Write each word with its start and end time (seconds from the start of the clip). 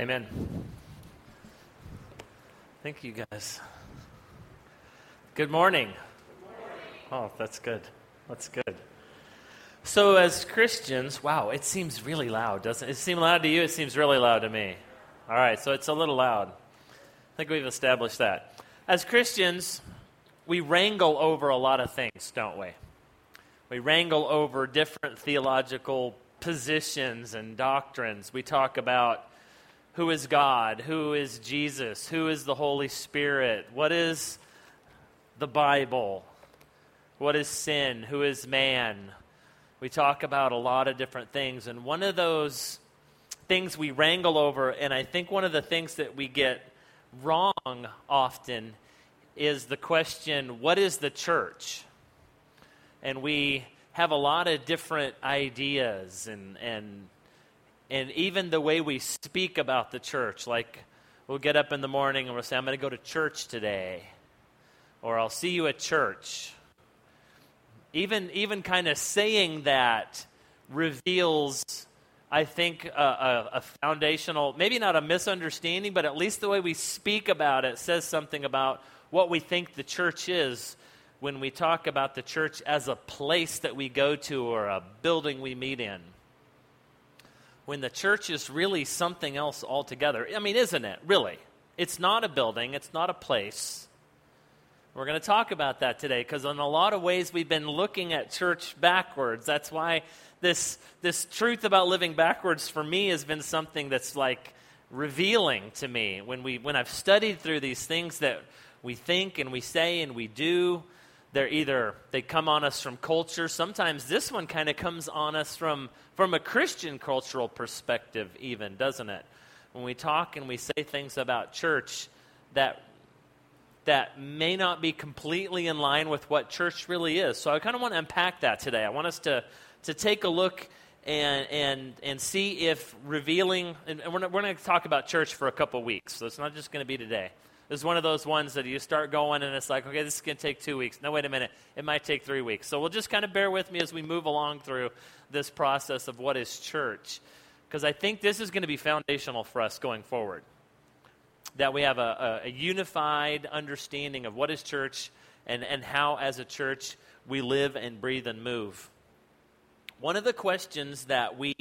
Amen. 0.00 0.28
Thank 2.84 3.02
you, 3.02 3.12
guys. 3.32 3.60
Good 5.34 5.50
morning. 5.50 5.92
Oh, 7.10 7.32
that's 7.36 7.58
good. 7.58 7.80
That's 8.28 8.48
good. 8.48 8.76
So, 9.82 10.14
as 10.14 10.44
Christians, 10.44 11.20
wow, 11.20 11.50
it 11.50 11.64
seems 11.64 12.06
really 12.06 12.28
loud, 12.28 12.62
doesn't 12.62 12.88
it? 12.88 12.92
It 12.92 12.94
seem 12.94 13.18
loud 13.18 13.42
to 13.42 13.48
you? 13.48 13.62
It 13.62 13.72
seems 13.72 13.96
really 13.96 14.18
loud 14.18 14.40
to 14.40 14.48
me. 14.48 14.76
All 15.28 15.34
right, 15.34 15.58
so 15.58 15.72
it's 15.72 15.88
a 15.88 15.92
little 15.92 16.14
loud. 16.14 16.46
I 16.92 17.36
think 17.36 17.50
we've 17.50 17.66
established 17.66 18.18
that. 18.18 18.62
As 18.86 19.04
Christians, 19.04 19.80
we 20.46 20.60
wrangle 20.60 21.18
over 21.18 21.48
a 21.48 21.56
lot 21.56 21.80
of 21.80 21.92
things, 21.92 22.30
don't 22.36 22.56
we? 22.56 22.68
We 23.68 23.80
wrangle 23.80 24.26
over 24.26 24.68
different 24.68 25.18
theological 25.18 26.14
positions 26.38 27.34
and 27.34 27.56
doctrines. 27.56 28.32
We 28.32 28.44
talk 28.44 28.76
about 28.76 29.27
who 29.98 30.10
is 30.10 30.28
God, 30.28 30.80
who 30.80 31.12
is 31.12 31.40
Jesus, 31.40 32.06
who 32.06 32.28
is 32.28 32.44
the 32.44 32.54
Holy 32.54 32.86
Spirit, 32.86 33.66
what 33.74 33.90
is 33.90 34.38
the 35.40 35.48
Bible, 35.48 36.24
what 37.18 37.34
is 37.34 37.48
sin, 37.48 38.04
who 38.04 38.22
is 38.22 38.46
man. 38.46 39.10
We 39.80 39.88
talk 39.88 40.22
about 40.22 40.52
a 40.52 40.56
lot 40.56 40.86
of 40.86 40.98
different 40.98 41.32
things, 41.32 41.66
and 41.66 41.84
one 41.84 42.04
of 42.04 42.14
those 42.14 42.78
things 43.48 43.76
we 43.76 43.90
wrangle 43.90 44.38
over, 44.38 44.70
and 44.70 44.94
I 44.94 45.02
think 45.02 45.32
one 45.32 45.42
of 45.42 45.50
the 45.50 45.62
things 45.62 45.96
that 45.96 46.14
we 46.14 46.28
get 46.28 46.60
wrong 47.20 47.88
often 48.08 48.74
is 49.34 49.64
the 49.64 49.76
question 49.76 50.60
what 50.60 50.78
is 50.78 50.98
the 50.98 51.10
church? 51.10 51.82
And 53.02 53.20
we 53.20 53.64
have 53.94 54.12
a 54.12 54.16
lot 54.16 54.46
of 54.46 54.64
different 54.64 55.16
ideas 55.24 56.28
and, 56.28 56.56
and, 56.58 57.08
and 57.90 58.10
even 58.12 58.50
the 58.50 58.60
way 58.60 58.80
we 58.80 58.98
speak 58.98 59.58
about 59.58 59.90
the 59.90 59.98
church. 59.98 60.46
Like, 60.46 60.84
we'll 61.26 61.38
get 61.38 61.56
up 61.56 61.72
in 61.72 61.80
the 61.80 61.88
morning 61.88 62.26
and 62.26 62.34
we'll 62.34 62.42
say, 62.42 62.56
I'm 62.56 62.64
going 62.64 62.76
to 62.76 62.80
go 62.80 62.88
to 62.88 62.98
church 62.98 63.48
today, 63.48 64.02
or 65.02 65.18
I'll 65.18 65.30
see 65.30 65.50
you 65.50 65.66
at 65.66 65.78
church. 65.78 66.52
Even, 67.92 68.30
even 68.32 68.62
kind 68.62 68.86
of 68.88 68.98
saying 68.98 69.62
that 69.62 70.26
reveals, 70.68 71.86
I 72.30 72.44
think, 72.44 72.84
a, 72.84 72.90
a, 72.90 73.50
a 73.54 73.60
foundational, 73.82 74.54
maybe 74.58 74.78
not 74.78 74.94
a 74.94 75.00
misunderstanding, 75.00 75.94
but 75.94 76.04
at 76.04 76.16
least 76.16 76.40
the 76.40 76.48
way 76.48 76.60
we 76.60 76.74
speak 76.74 77.28
about 77.30 77.64
it 77.64 77.78
says 77.78 78.04
something 78.04 78.44
about 78.44 78.82
what 79.10 79.30
we 79.30 79.40
think 79.40 79.74
the 79.74 79.82
church 79.82 80.28
is 80.28 80.76
when 81.20 81.40
we 81.40 81.50
talk 81.50 81.86
about 81.86 82.14
the 82.14 82.22
church 82.22 82.62
as 82.66 82.88
a 82.88 82.94
place 82.94 83.60
that 83.60 83.74
we 83.74 83.88
go 83.88 84.14
to 84.14 84.44
or 84.44 84.66
a 84.66 84.82
building 85.00 85.40
we 85.40 85.54
meet 85.54 85.80
in. 85.80 86.00
When 87.68 87.82
the 87.82 87.90
church 87.90 88.30
is 88.30 88.48
really 88.48 88.86
something 88.86 89.36
else 89.36 89.62
altogether. 89.62 90.26
I 90.34 90.38
mean, 90.38 90.56
isn't 90.56 90.86
it? 90.86 91.00
Really. 91.06 91.36
It's 91.76 91.98
not 91.98 92.24
a 92.24 92.28
building, 92.30 92.72
it's 92.72 92.94
not 92.94 93.10
a 93.10 93.12
place. 93.12 93.86
We're 94.94 95.04
going 95.04 95.20
to 95.20 95.26
talk 95.26 95.50
about 95.50 95.80
that 95.80 95.98
today 95.98 96.22
because, 96.22 96.46
in 96.46 96.58
a 96.60 96.66
lot 96.66 96.94
of 96.94 97.02
ways, 97.02 97.30
we've 97.30 97.46
been 97.46 97.68
looking 97.68 98.14
at 98.14 98.30
church 98.30 98.74
backwards. 98.80 99.44
That's 99.44 99.70
why 99.70 100.00
this, 100.40 100.78
this 101.02 101.26
truth 101.26 101.64
about 101.64 101.88
living 101.88 102.14
backwards 102.14 102.70
for 102.70 102.82
me 102.82 103.08
has 103.08 103.26
been 103.26 103.42
something 103.42 103.90
that's 103.90 104.16
like 104.16 104.54
revealing 104.90 105.70
to 105.74 105.88
me 105.88 106.22
when, 106.22 106.42
we, 106.42 106.56
when 106.56 106.74
I've 106.74 106.88
studied 106.88 107.40
through 107.40 107.60
these 107.60 107.84
things 107.84 108.20
that 108.20 108.40
we 108.82 108.94
think 108.94 109.38
and 109.38 109.52
we 109.52 109.60
say 109.60 110.00
and 110.00 110.14
we 110.14 110.26
do. 110.26 110.84
They're 111.32 111.48
either 111.48 111.94
they 112.10 112.22
come 112.22 112.48
on 112.48 112.64
us 112.64 112.80
from 112.80 112.96
culture. 112.96 113.48
Sometimes 113.48 114.06
this 114.06 114.32
one 114.32 114.46
kind 114.46 114.68
of 114.68 114.76
comes 114.76 115.08
on 115.08 115.36
us 115.36 115.56
from 115.56 115.90
from 116.14 116.34
a 116.34 116.38
Christian 116.38 116.98
cultural 116.98 117.48
perspective, 117.48 118.30
even 118.40 118.76
doesn't 118.76 119.10
it? 119.10 119.24
When 119.72 119.84
we 119.84 119.94
talk 119.94 120.36
and 120.36 120.48
we 120.48 120.56
say 120.56 120.82
things 120.84 121.18
about 121.18 121.52
church 121.52 122.08
that 122.54 122.82
that 123.84 124.20
may 124.20 124.56
not 124.56 124.82
be 124.82 124.92
completely 124.92 125.66
in 125.66 125.78
line 125.78 126.08
with 126.08 126.28
what 126.28 126.50
church 126.50 126.88
really 126.88 127.18
is. 127.18 127.38
So 127.38 127.50
I 127.50 127.58
kind 127.58 127.74
of 127.74 127.82
want 127.82 127.94
to 127.94 127.98
unpack 127.98 128.40
that 128.40 128.60
today. 128.60 128.84
I 128.84 128.90
want 128.90 129.06
us 129.06 129.18
to 129.20 129.44
to 129.84 129.94
take 129.94 130.24
a 130.24 130.28
look 130.28 130.66
and 131.04 131.46
and 131.50 131.92
and 132.02 132.20
see 132.20 132.68
if 132.68 132.94
revealing 133.04 133.76
and 133.86 134.02
we're, 134.12 134.20
we're 134.28 134.42
going 134.42 134.56
to 134.56 134.64
talk 134.64 134.86
about 134.86 135.06
church 135.06 135.34
for 135.34 135.46
a 135.48 135.52
couple 135.52 135.82
weeks. 135.82 136.16
So 136.16 136.26
it's 136.26 136.38
not 136.38 136.54
just 136.54 136.72
going 136.72 136.82
to 136.82 136.86
be 136.86 136.96
today. 136.96 137.30
Is 137.70 137.84
one 137.84 137.98
of 137.98 138.02
those 138.02 138.24
ones 138.24 138.54
that 138.54 138.64
you 138.64 138.78
start 138.78 139.12
going 139.12 139.42
and 139.42 139.54
it's 139.54 139.68
like, 139.68 139.86
okay, 139.86 140.02
this 140.02 140.16
is 140.16 140.20
going 140.22 140.36
to 140.36 140.42
take 140.42 140.62
two 140.62 140.78
weeks. 140.78 141.00
No, 141.02 141.12
wait 141.12 141.26
a 141.26 141.28
minute. 141.28 141.50
It 141.76 141.84
might 141.84 142.02
take 142.02 142.24
three 142.24 142.40
weeks. 142.40 142.66
So 142.66 142.80
we'll 142.80 142.88
just 142.88 143.10
kind 143.10 143.26
of 143.26 143.34
bear 143.34 143.50
with 143.50 143.70
me 143.70 143.80
as 143.80 143.92
we 143.92 144.00
move 144.00 144.24
along 144.24 144.60
through 144.60 144.88
this 145.30 145.50
process 145.50 146.08
of 146.08 146.18
what 146.18 146.38
is 146.38 146.60
church. 146.60 147.20
Because 147.68 147.84
I 147.84 147.92
think 147.92 148.22
this 148.22 148.40
is 148.40 148.50
going 148.50 148.62
to 148.62 148.68
be 148.68 148.78
foundational 148.78 149.44
for 149.44 149.60
us 149.60 149.78
going 149.78 150.02
forward. 150.02 150.44
That 151.58 151.74
we 151.74 151.82
have 151.82 151.98
a, 151.98 152.40
a, 152.44 152.48
a 152.48 152.50
unified 152.50 153.44
understanding 153.44 154.24
of 154.24 154.34
what 154.34 154.50
is 154.50 154.62
church 154.62 155.10
and, 155.46 155.62
and 155.62 155.84
how, 155.84 156.16
as 156.16 156.38
a 156.38 156.46
church, 156.46 156.96
we 157.26 157.42
live 157.42 157.76
and 157.76 158.00
breathe 158.00 158.26
and 158.26 158.42
move. 158.42 158.88
One 160.00 160.16
of 160.16 160.24
the 160.24 160.32
questions 160.32 161.04
that 161.04 161.38
we, 161.38 161.54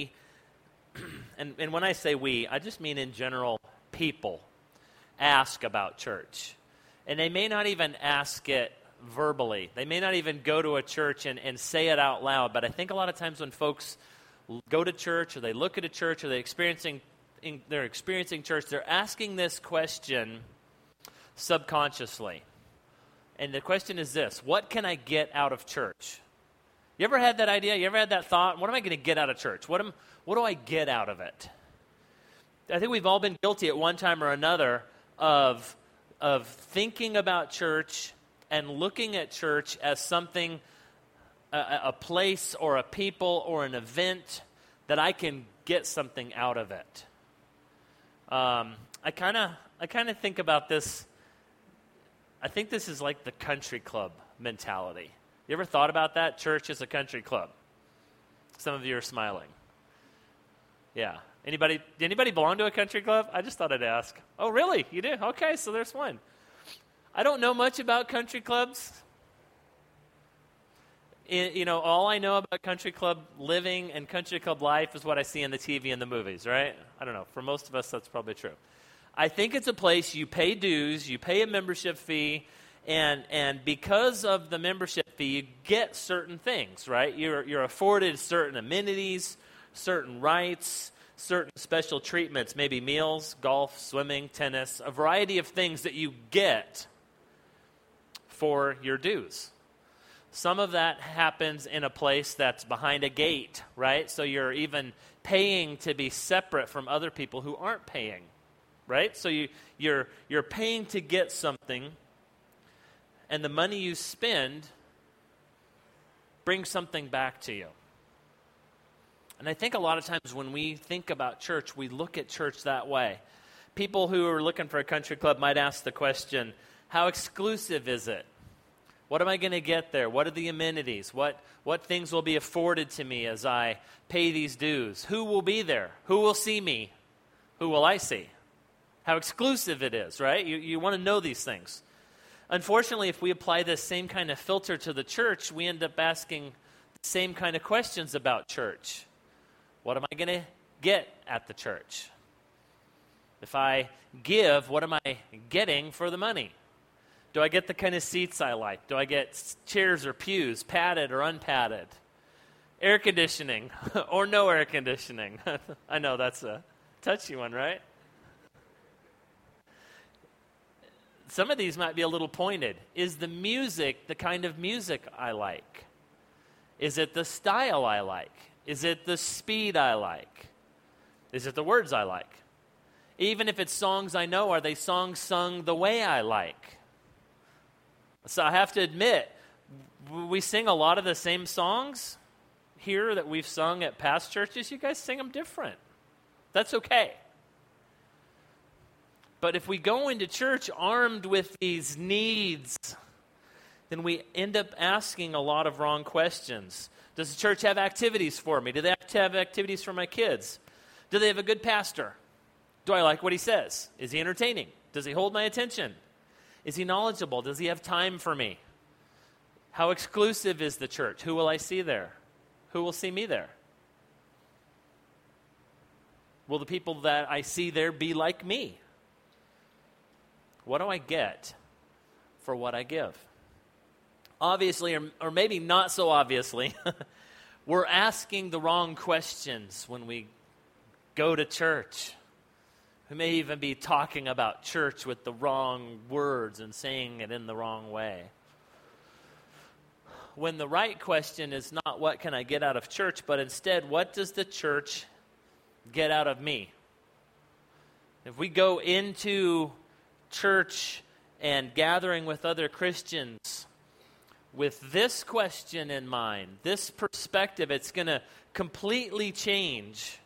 and, 1.37 1.53
and 1.59 1.73
when 1.73 1.83
I 1.83 1.91
say 1.91 2.15
we, 2.15 2.47
I 2.47 2.59
just 2.59 2.79
mean 2.79 2.97
in 2.97 3.11
general 3.11 3.59
people 3.91 4.46
ask 5.19 5.63
about 5.63 5.97
church. 5.97 6.55
And 7.05 7.19
they 7.19 7.29
may 7.29 7.47
not 7.47 7.67
even 7.67 7.95
ask 7.95 8.47
it 8.49 8.71
verbally. 9.01 9.69
They 9.75 9.85
may 9.85 9.99
not 9.99 10.15
even 10.15 10.41
go 10.43 10.61
to 10.61 10.75
a 10.75 10.81
church 10.81 11.25
and, 11.25 11.39
and 11.39 11.59
say 11.59 11.89
it 11.89 11.99
out 11.99 12.23
loud. 12.23 12.53
But 12.53 12.65
I 12.65 12.69
think 12.69 12.91
a 12.91 12.95
lot 12.95 13.09
of 13.09 13.15
times 13.15 13.39
when 13.39 13.51
folks 13.51 13.97
go 14.69 14.83
to 14.83 14.91
church 14.91 15.37
or 15.37 15.39
they 15.39 15.53
look 15.53 15.77
at 15.77 15.85
a 15.85 15.89
church 15.89 16.23
or 16.23 16.29
they're 16.29 16.37
experiencing, 16.37 17.01
they're 17.69 17.85
experiencing 17.85 18.43
church, 18.43 18.65
they're 18.65 18.89
asking 18.89 19.35
this 19.35 19.59
question 19.59 20.39
subconsciously. 21.35 22.43
And 23.39 23.53
the 23.53 23.61
question 23.61 23.99
is 23.99 24.13
this 24.13 24.41
What 24.43 24.69
can 24.69 24.85
I 24.85 24.95
get 24.95 25.29
out 25.33 25.53
of 25.53 25.65
church? 25.65 26.19
You 26.97 27.05
ever 27.05 27.19
had 27.19 27.37
that 27.37 27.49
idea? 27.49 27.75
You 27.75 27.85
ever 27.85 27.97
had 27.97 28.09
that 28.09 28.25
thought? 28.25 28.59
What 28.59 28.69
am 28.69 28.75
I 28.75 28.79
going 28.79 28.89
to 28.89 28.97
get 28.97 29.19
out 29.19 29.29
of 29.29 29.37
church? 29.37 29.69
What, 29.69 29.81
am, 29.81 29.93
what 30.25 30.35
do 30.35 30.41
I 30.41 30.55
get 30.55 30.89
out 30.89 31.09
of 31.09 31.19
it? 31.19 31.49
I 32.73 32.79
think 32.79 32.91
we've 32.91 33.05
all 33.05 33.19
been 33.19 33.37
guilty 33.41 33.67
at 33.67 33.77
one 33.77 33.97
time 33.97 34.23
or 34.23 34.31
another 34.31 34.81
of, 35.17 35.75
of 36.21 36.47
thinking 36.47 37.17
about 37.17 37.51
church 37.51 38.13
and 38.49 38.69
looking 38.69 39.15
at 39.15 39.31
church 39.31 39.77
as 39.81 39.99
something, 39.99 40.59
a, 41.51 41.79
a 41.85 41.93
place 41.93 42.55
or 42.55 42.77
a 42.77 42.83
people 42.83 43.43
or 43.45 43.65
an 43.65 43.75
event 43.75 44.41
that 44.87 44.99
I 44.99 45.11
can 45.11 45.45
get 45.65 45.85
something 45.85 46.33
out 46.33 46.57
of 46.57 46.71
it. 46.71 47.05
Um, 48.29 48.75
I 49.03 49.11
kind 49.11 49.37
of 49.37 49.51
I 49.79 49.87
kind 49.87 50.09
of 50.09 50.17
think 50.17 50.39
about 50.39 50.69
this. 50.69 51.05
I 52.41 52.47
think 52.47 52.69
this 52.69 52.87
is 52.87 53.01
like 53.01 53.23
the 53.23 53.31
country 53.31 53.79
club 53.79 54.11
mentality. 54.39 55.11
You 55.47 55.53
ever 55.53 55.65
thought 55.65 55.89
about 55.89 56.15
that? 56.15 56.37
Church 56.37 56.69
is 56.69 56.81
a 56.81 56.87
country 56.87 57.21
club. 57.21 57.49
Some 58.57 58.73
of 58.73 58.85
you 58.85 58.97
are 58.97 59.01
smiling. 59.01 59.47
Yeah, 60.95 61.17
Anybody, 61.47 61.79
anybody 62.01 62.31
belong 62.31 62.57
to 62.57 62.65
a 62.65 62.71
country 62.71 63.01
club? 63.01 63.29
I 63.31 63.41
just 63.41 63.57
thought 63.57 63.71
I'd 63.71 63.81
ask. 63.81 64.13
Oh, 64.37 64.49
really? 64.49 64.85
You 64.91 65.01
do? 65.01 65.13
Okay, 65.13 65.55
so 65.55 65.71
there's 65.71 65.93
one. 65.93 66.19
I 67.15 67.23
don't 67.23 67.39
know 67.39 67.53
much 67.53 67.79
about 67.79 68.09
country 68.09 68.41
clubs. 68.41 68.91
you 71.25 71.63
know, 71.63 71.79
all 71.79 72.07
I 72.07 72.17
know 72.17 72.35
about 72.35 72.61
country 72.63 72.91
club 72.91 73.19
living 73.39 73.93
and 73.93 74.09
country 74.09 74.41
club 74.41 74.61
life 74.61 74.93
is 74.93 75.05
what 75.05 75.17
I 75.17 75.21
see 75.21 75.41
in 75.41 75.49
the 75.51 75.57
TV 75.57 75.93
and 75.93 76.01
the 76.01 76.05
movies, 76.05 76.45
right? 76.45 76.75
I 76.99 77.05
don't 77.05 77.13
know. 77.13 77.25
For 77.33 77.41
most 77.41 77.69
of 77.69 77.75
us, 77.75 77.89
that's 77.89 78.09
probably 78.09 78.33
true. 78.33 78.55
I 79.15 79.29
think 79.29 79.55
it's 79.55 79.67
a 79.67 79.73
place 79.73 80.13
you 80.13 80.27
pay 80.27 80.53
dues, 80.53 81.09
you 81.09 81.17
pay 81.17 81.43
a 81.43 81.47
membership 81.47 81.97
fee, 81.97 82.45
and, 82.85 83.23
and 83.29 83.63
because 83.63 84.25
of 84.25 84.49
the 84.49 84.59
membership 84.59 85.15
fee, 85.15 85.37
you 85.37 85.47
get 85.63 85.95
certain 85.95 86.39
things, 86.39 86.89
right? 86.89 87.17
You're, 87.17 87.47
you're 87.47 87.63
afforded 87.63 88.19
certain 88.19 88.57
amenities, 88.57 89.37
certain 89.73 90.19
rights, 90.19 90.91
certain 91.17 91.51
special 91.55 91.99
treatments, 91.99 92.55
maybe 92.55 92.79
meals, 92.79 93.35
golf, 93.41 93.77
swimming, 93.79 94.29
tennis, 94.29 94.81
a 94.85 94.91
variety 94.91 95.39
of 95.39 95.47
things 95.47 95.81
that 95.81 95.93
you 95.93 96.13
get 96.31 96.87
for 98.27 98.77
your 98.81 98.97
dues. 98.97 99.49
Some 100.31 100.59
of 100.59 100.71
that 100.71 100.99
happens 101.01 101.65
in 101.65 101.83
a 101.83 101.89
place 101.89 102.35
that's 102.35 102.63
behind 102.63 103.03
a 103.03 103.09
gate, 103.09 103.63
right? 103.75 104.09
So 104.09 104.21
you're 104.21 104.53
even 104.53 104.93
paying 105.23 105.77
to 105.77 105.95
be 105.95 106.11
separate 106.11 106.69
from 106.69 106.87
other 106.87 107.09
people 107.09 107.41
who 107.41 107.55
aren't 107.55 107.87
paying, 107.87 108.21
right? 108.85 109.17
So 109.17 109.29
you, 109.29 109.49
you're, 109.79 110.07
you're 110.29 110.43
paying 110.43 110.85
to 110.87 111.01
get 111.01 111.31
something, 111.31 111.91
and 113.29 113.43
the 113.43 113.49
money 113.49 113.79
you 113.79 113.95
spend 113.95 114.67
brings 116.45 116.69
something 116.69 117.07
back 117.07 117.41
to 117.41 117.53
you. 117.53 117.67
And 119.39 119.47
I 119.47 119.53
think 119.53 119.75
a 119.75 119.79
lot 119.79 119.97
of 119.97 120.05
times 120.05 120.33
when 120.33 120.51
we 120.51 120.75
think 120.75 121.09
about 121.09 121.39
church, 121.39 121.77
we 121.77 121.89
look 121.89 122.17
at 122.17 122.27
church 122.27 122.63
that 122.63 122.87
way. 122.87 123.19
People 123.75 124.07
who 124.07 124.27
are 124.27 124.41
looking 124.41 124.67
for 124.67 124.79
a 124.79 124.83
country 124.83 125.15
club 125.15 125.37
might 125.37 125.57
ask 125.57 125.83
the 125.83 125.91
question 125.91 126.53
how 126.89 127.07
exclusive 127.07 127.87
is 127.87 128.07
it? 128.07 128.25
What 129.09 129.21
am 129.21 129.27
I 129.27 129.37
going 129.37 129.51
to 129.51 129.61
get 129.61 129.91
there? 129.91 130.09
What 130.09 130.27
are 130.27 130.31
the 130.31 130.47
amenities? 130.47 131.13
What, 131.13 131.39
what 131.63 131.85
things 131.85 132.11
will 132.11 132.21
be 132.21 132.35
afforded 132.35 132.89
to 132.91 133.03
me 133.03 133.25
as 133.25 133.45
I 133.45 133.77
pay 134.09 134.31
these 134.31 134.55
dues? 134.55 135.05
Who 135.05 135.23
will 135.23 135.41
be 135.41 135.61
there? 135.61 135.91
Who 136.05 136.19
will 136.19 136.33
see 136.33 136.59
me? 136.59 136.91
Who 137.59 137.69
will 137.69 137.85
I 137.85 137.97
see? 137.97 138.29
How 139.03 139.15
exclusive 139.15 139.83
it 139.83 139.93
is, 139.93 140.19
right? 140.19 140.45
You, 140.45 140.57
you 140.57 140.79
want 140.79 140.95
to 140.95 141.01
know 141.01 141.19
these 141.19 141.43
things. 141.43 141.81
Unfortunately, 142.49 143.09
if 143.09 143.21
we 143.21 143.31
apply 143.31 143.63
this 143.63 143.83
same 143.83 144.07
kind 144.07 144.29
of 144.31 144.39
filter 144.39 144.77
to 144.77 144.93
the 144.93 145.03
church, 145.03 145.51
we 145.51 145.67
end 145.67 145.83
up 145.83 145.97
asking 145.97 146.51
the 147.01 147.07
same 147.07 147.33
kind 147.33 147.55
of 147.55 147.63
questions 147.63 148.15
about 148.15 148.47
church. 148.47 149.06
What 149.87 149.95
am 149.95 150.03
I 150.11 150.15
going 150.15 150.41
to 150.41 150.45
get 150.81 151.07
at 151.29 151.47
the 151.47 151.53
church? 151.53 152.09
If 153.41 153.55
I 153.55 153.87
give, 154.21 154.69
what 154.69 154.83
am 154.83 154.91
I 154.91 155.19
getting 155.47 155.91
for 155.91 156.11
the 156.11 156.17
money? 156.17 156.51
Do 157.31 157.41
I 157.41 157.47
get 157.47 157.67
the 157.67 157.73
kind 157.73 157.95
of 157.95 158.03
seats 158.03 158.41
I 158.41 158.51
like? 158.51 158.85
Do 158.89 158.97
I 158.97 159.05
get 159.05 159.41
chairs 159.65 160.05
or 160.05 160.11
pews, 160.11 160.61
padded 160.61 161.13
or 161.13 161.21
unpadded? 161.21 161.87
Air 162.81 162.99
conditioning 162.99 163.71
or 164.11 164.27
no 164.27 164.49
air 164.49 164.65
conditioning? 164.65 165.39
I 165.89 165.99
know 165.99 166.17
that's 166.17 166.43
a 166.43 166.65
touchy 167.01 167.37
one, 167.37 167.53
right? 167.53 167.79
Some 171.29 171.49
of 171.49 171.57
these 171.57 171.77
might 171.77 171.95
be 171.95 172.01
a 172.01 172.09
little 172.09 172.27
pointed. 172.27 172.75
Is 172.93 173.15
the 173.15 173.29
music 173.29 174.07
the 174.07 174.15
kind 174.15 174.43
of 174.43 174.59
music 174.59 175.07
I 175.17 175.31
like? 175.31 175.85
Is 176.77 176.97
it 176.97 177.13
the 177.13 177.23
style 177.23 177.85
I 177.85 178.01
like? 178.01 178.33
Is 178.67 178.83
it 178.83 179.05
the 179.05 179.17
speed 179.17 179.75
I 179.77 179.95
like? 179.95 180.47
Is 181.31 181.47
it 181.47 181.55
the 181.55 181.63
words 181.63 181.93
I 181.93 182.03
like? 182.03 182.29
Even 183.17 183.47
if 183.47 183.59
it's 183.59 183.73
songs 183.73 184.13
I 184.13 184.27
know, 184.27 184.51
are 184.51 184.61
they 184.61 184.75
songs 184.75 185.17
sung 185.19 185.63
the 185.63 185.73
way 185.73 186.03
I 186.03 186.21
like? 186.21 186.77
So 188.25 188.43
I 188.43 188.51
have 188.51 188.73
to 188.73 188.81
admit, 188.81 189.31
we 190.11 190.41
sing 190.41 190.67
a 190.67 190.73
lot 190.73 190.97
of 190.97 191.05
the 191.05 191.15
same 191.15 191.45
songs 191.45 192.17
here 192.77 193.15
that 193.15 193.27
we've 193.27 193.47
sung 193.47 193.83
at 193.83 193.97
past 193.97 194.31
churches. 194.31 194.69
You 194.69 194.77
guys 194.77 194.97
sing 194.97 195.17
them 195.17 195.31
different. 195.31 195.77
That's 196.51 196.73
okay. 196.73 197.13
But 199.39 199.55
if 199.55 199.67
we 199.67 199.77
go 199.77 200.09
into 200.09 200.27
church 200.27 200.69
armed 200.75 201.25
with 201.25 201.55
these 201.61 201.95
needs, 201.95 202.77
then 203.89 204.03
we 204.03 204.23
end 204.35 204.57
up 204.57 204.67
asking 204.77 205.35
a 205.35 205.41
lot 205.41 205.67
of 205.67 205.79
wrong 205.79 206.03
questions. 206.03 206.89
Does 207.17 207.33
the 207.33 207.39
church 207.39 207.63
have 207.63 207.79
activities 207.79 208.37
for 208.37 208.61
me? 208.61 208.71
Do 208.71 208.79
they 208.79 208.89
have 208.89 209.07
to 209.07 209.17
have 209.17 209.35
activities 209.35 209.83
for 209.83 209.91
my 209.91 210.05
kids? 210.05 210.59
Do 211.09 211.17
they 211.17 211.27
have 211.27 211.39
a 211.39 211.43
good 211.43 211.63
pastor? 211.63 212.13
Do 212.85 212.93
I 212.93 213.01
like 213.01 213.23
what 213.23 213.31
he 213.31 213.39
says? 213.39 213.89
Is 213.97 214.11
he 214.11 214.19
entertaining? 214.19 214.67
Does 214.93 215.03
he 215.03 215.13
hold 215.13 215.33
my 215.33 215.41
attention? 215.41 215.95
Is 216.63 216.75
he 216.75 216.85
knowledgeable? 216.85 217.41
Does 217.41 217.57
he 217.57 217.65
have 217.65 217.81
time 217.81 218.19
for 218.19 218.35
me? 218.35 218.59
How 219.71 219.89
exclusive 219.89 220.61
is 220.61 220.77
the 220.77 220.87
church? 220.87 221.23
Who 221.23 221.33
will 221.33 221.47
I 221.47 221.57
see 221.57 221.81
there? 221.81 222.13
Who 222.73 222.83
will 222.83 222.93
see 222.93 223.09
me 223.09 223.25
there? 223.25 223.49
Will 226.47 226.59
the 226.59 226.65
people 226.65 227.01
that 227.01 227.31
I 227.31 227.41
see 227.41 227.71
there 227.71 227.91
be 227.91 228.13
like 228.13 228.45
me? 228.45 228.79
What 230.65 230.81
do 230.81 230.87
I 230.87 230.99
get 230.99 231.55
for 232.41 232.55
what 232.55 232.75
I 232.75 232.83
give? 232.83 233.17
Obviously, 234.39 234.95
or, 234.95 235.11
or 235.19 235.31
maybe 235.31 235.59
not 235.59 235.91
so 235.91 236.09
obviously, 236.09 236.75
we're 237.65 237.85
asking 237.85 238.49
the 238.49 238.61
wrong 238.61 238.95
questions 238.95 239.85
when 239.87 240.07
we 240.07 240.27
go 241.15 241.35
to 241.35 241.43
church. 241.43 242.13
We 243.09 243.15
may 243.15 243.31
even 243.35 243.59
be 243.59 243.73
talking 243.73 244.27
about 244.27 244.63
church 244.63 245.05
with 245.05 245.23
the 245.23 245.33
wrong 245.33 245.99
words 246.09 246.59
and 246.59 246.75
saying 246.75 247.21
it 247.21 247.31
in 247.31 247.47
the 247.47 247.55
wrong 247.55 247.89
way. 247.89 248.23
When 250.35 250.57
the 250.57 250.67
right 250.67 250.99
question 250.99 251.53
is 251.53 251.71
not 251.71 251.99
what 251.99 252.19
can 252.19 252.33
I 252.33 252.43
get 252.43 252.63
out 252.63 252.77
of 252.77 252.89
church, 252.89 253.23
but 253.25 253.39
instead, 253.39 253.89
what 253.89 254.13
does 254.13 254.33
the 254.33 254.45
church 254.45 255.05
get 255.91 256.11
out 256.11 256.27
of 256.27 256.41
me? 256.41 256.71
If 258.25 258.37
we 258.37 258.49
go 258.49 258.79
into 258.79 259.71
church 260.29 261.01
and 261.41 261.73
gathering 261.73 262.25
with 262.25 262.45
other 262.45 262.67
Christians 262.67 263.66
with 264.57 264.91
this 264.91 265.23
question 265.23 265.91
in 265.91 266.07
mind, 266.07 266.49
this 266.63 266.89
perspective, 266.89 267.69
it's 267.69 267.91
going 267.91 268.07
to 268.07 268.21
completely 268.53 269.31
change 269.31 270.17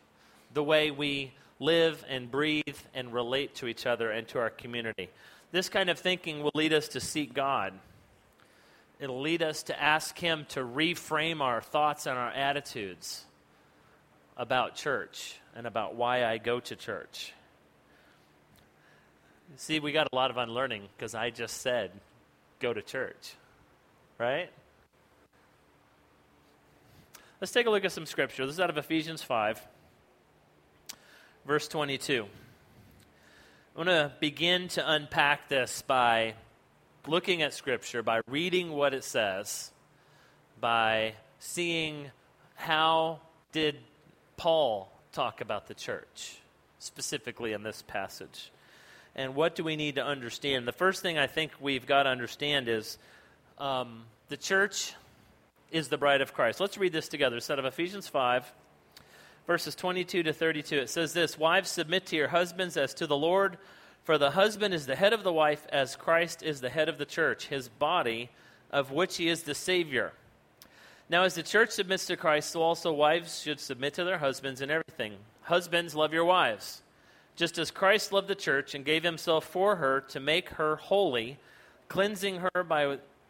the 0.54 0.64
way 0.64 0.90
we 0.90 1.32
live 1.60 2.02
and 2.08 2.30
breathe 2.30 2.78
and 2.94 3.12
relate 3.12 3.54
to 3.56 3.66
each 3.66 3.86
other 3.86 4.10
and 4.10 4.26
to 4.28 4.38
our 4.38 4.48
community. 4.48 5.10
This 5.52 5.68
kind 5.68 5.90
of 5.90 5.98
thinking 5.98 6.42
will 6.42 6.50
lead 6.54 6.72
us 6.72 6.88
to 6.88 7.00
seek 7.00 7.34
God. 7.34 7.74
It'll 8.98 9.20
lead 9.20 9.42
us 9.42 9.64
to 9.64 9.80
ask 9.80 10.18
Him 10.18 10.46
to 10.50 10.60
reframe 10.60 11.40
our 11.42 11.60
thoughts 11.60 12.06
and 12.06 12.18
our 12.18 12.30
attitudes 12.30 13.26
about 14.38 14.76
church 14.76 15.38
and 15.54 15.66
about 15.66 15.94
why 15.94 16.24
I 16.24 16.38
go 16.38 16.58
to 16.58 16.74
church. 16.74 17.34
See, 19.56 19.78
we 19.78 19.92
got 19.92 20.08
a 20.10 20.16
lot 20.16 20.30
of 20.30 20.38
unlearning 20.38 20.88
because 20.96 21.14
I 21.14 21.28
just 21.28 21.60
said, 21.60 21.90
go 22.60 22.72
to 22.72 22.80
church. 22.80 23.34
Right? 24.22 24.52
Let's 27.40 27.50
take 27.50 27.66
a 27.66 27.70
look 27.70 27.84
at 27.84 27.90
some 27.90 28.06
scripture. 28.06 28.46
This 28.46 28.54
is 28.54 28.60
out 28.60 28.70
of 28.70 28.78
Ephesians 28.78 29.20
5 29.20 29.60
verse 31.44 31.66
22. 31.66 32.26
I 33.74 33.76
want 33.76 33.88
to 33.88 34.12
begin 34.20 34.68
to 34.68 34.92
unpack 34.92 35.48
this 35.48 35.82
by 35.82 36.34
looking 37.08 37.42
at 37.42 37.52
Scripture, 37.52 38.04
by 38.04 38.20
reading 38.28 38.70
what 38.70 38.94
it 38.94 39.02
says, 39.02 39.72
by 40.60 41.14
seeing 41.40 42.12
how 42.54 43.18
did 43.50 43.76
Paul 44.36 44.88
talk 45.10 45.40
about 45.40 45.66
the 45.66 45.74
church, 45.74 46.36
specifically 46.78 47.54
in 47.54 47.64
this 47.64 47.82
passage. 47.82 48.52
And 49.16 49.34
what 49.34 49.56
do 49.56 49.64
we 49.64 49.74
need 49.74 49.96
to 49.96 50.04
understand? 50.04 50.68
The 50.68 50.70
first 50.70 51.02
thing 51.02 51.18
I 51.18 51.26
think 51.26 51.50
we've 51.60 51.86
got 51.86 52.04
to 52.04 52.10
understand 52.10 52.68
is 52.68 52.98
um, 53.58 54.04
the 54.32 54.36
church 54.38 54.94
is 55.70 55.88
the 55.88 55.98
bride 55.98 56.22
of 56.22 56.32
Christ. 56.32 56.58
Let's 56.58 56.78
read 56.78 56.94
this 56.94 57.06
together. 57.06 57.36
It's 57.36 57.50
out 57.50 57.58
of 57.58 57.66
Ephesians 57.66 58.08
5, 58.08 58.50
verses 59.46 59.74
22 59.74 60.22
to 60.22 60.32
32. 60.32 60.78
It 60.78 60.88
says 60.88 61.12
this 61.12 61.36
Wives, 61.36 61.70
submit 61.70 62.06
to 62.06 62.16
your 62.16 62.28
husbands 62.28 62.78
as 62.78 62.94
to 62.94 63.06
the 63.06 63.14
Lord, 63.14 63.58
for 64.04 64.16
the 64.16 64.30
husband 64.30 64.72
is 64.72 64.86
the 64.86 64.96
head 64.96 65.12
of 65.12 65.22
the 65.22 65.34
wife, 65.34 65.66
as 65.70 65.96
Christ 65.96 66.42
is 66.42 66.62
the 66.62 66.70
head 66.70 66.88
of 66.88 66.96
the 66.96 67.04
church, 67.04 67.48
his 67.48 67.68
body, 67.68 68.30
of 68.70 68.90
which 68.90 69.18
he 69.18 69.28
is 69.28 69.42
the 69.42 69.54
Savior. 69.54 70.14
Now, 71.10 71.24
as 71.24 71.34
the 71.34 71.42
church 71.42 71.68
submits 71.68 72.06
to 72.06 72.16
Christ, 72.16 72.52
so 72.52 72.62
also 72.62 72.90
wives 72.90 73.42
should 73.42 73.60
submit 73.60 73.92
to 73.94 74.04
their 74.04 74.16
husbands 74.16 74.62
in 74.62 74.70
everything. 74.70 75.16
Husbands, 75.42 75.94
love 75.94 76.14
your 76.14 76.24
wives, 76.24 76.80
just 77.36 77.58
as 77.58 77.70
Christ 77.70 78.14
loved 78.14 78.28
the 78.28 78.34
church 78.34 78.74
and 78.74 78.82
gave 78.82 79.02
himself 79.02 79.44
for 79.44 79.76
her 79.76 80.00
to 80.08 80.20
make 80.20 80.48
her 80.52 80.76
holy, 80.76 81.36
cleansing 81.90 82.40
her 82.54 82.64
by 82.64 82.96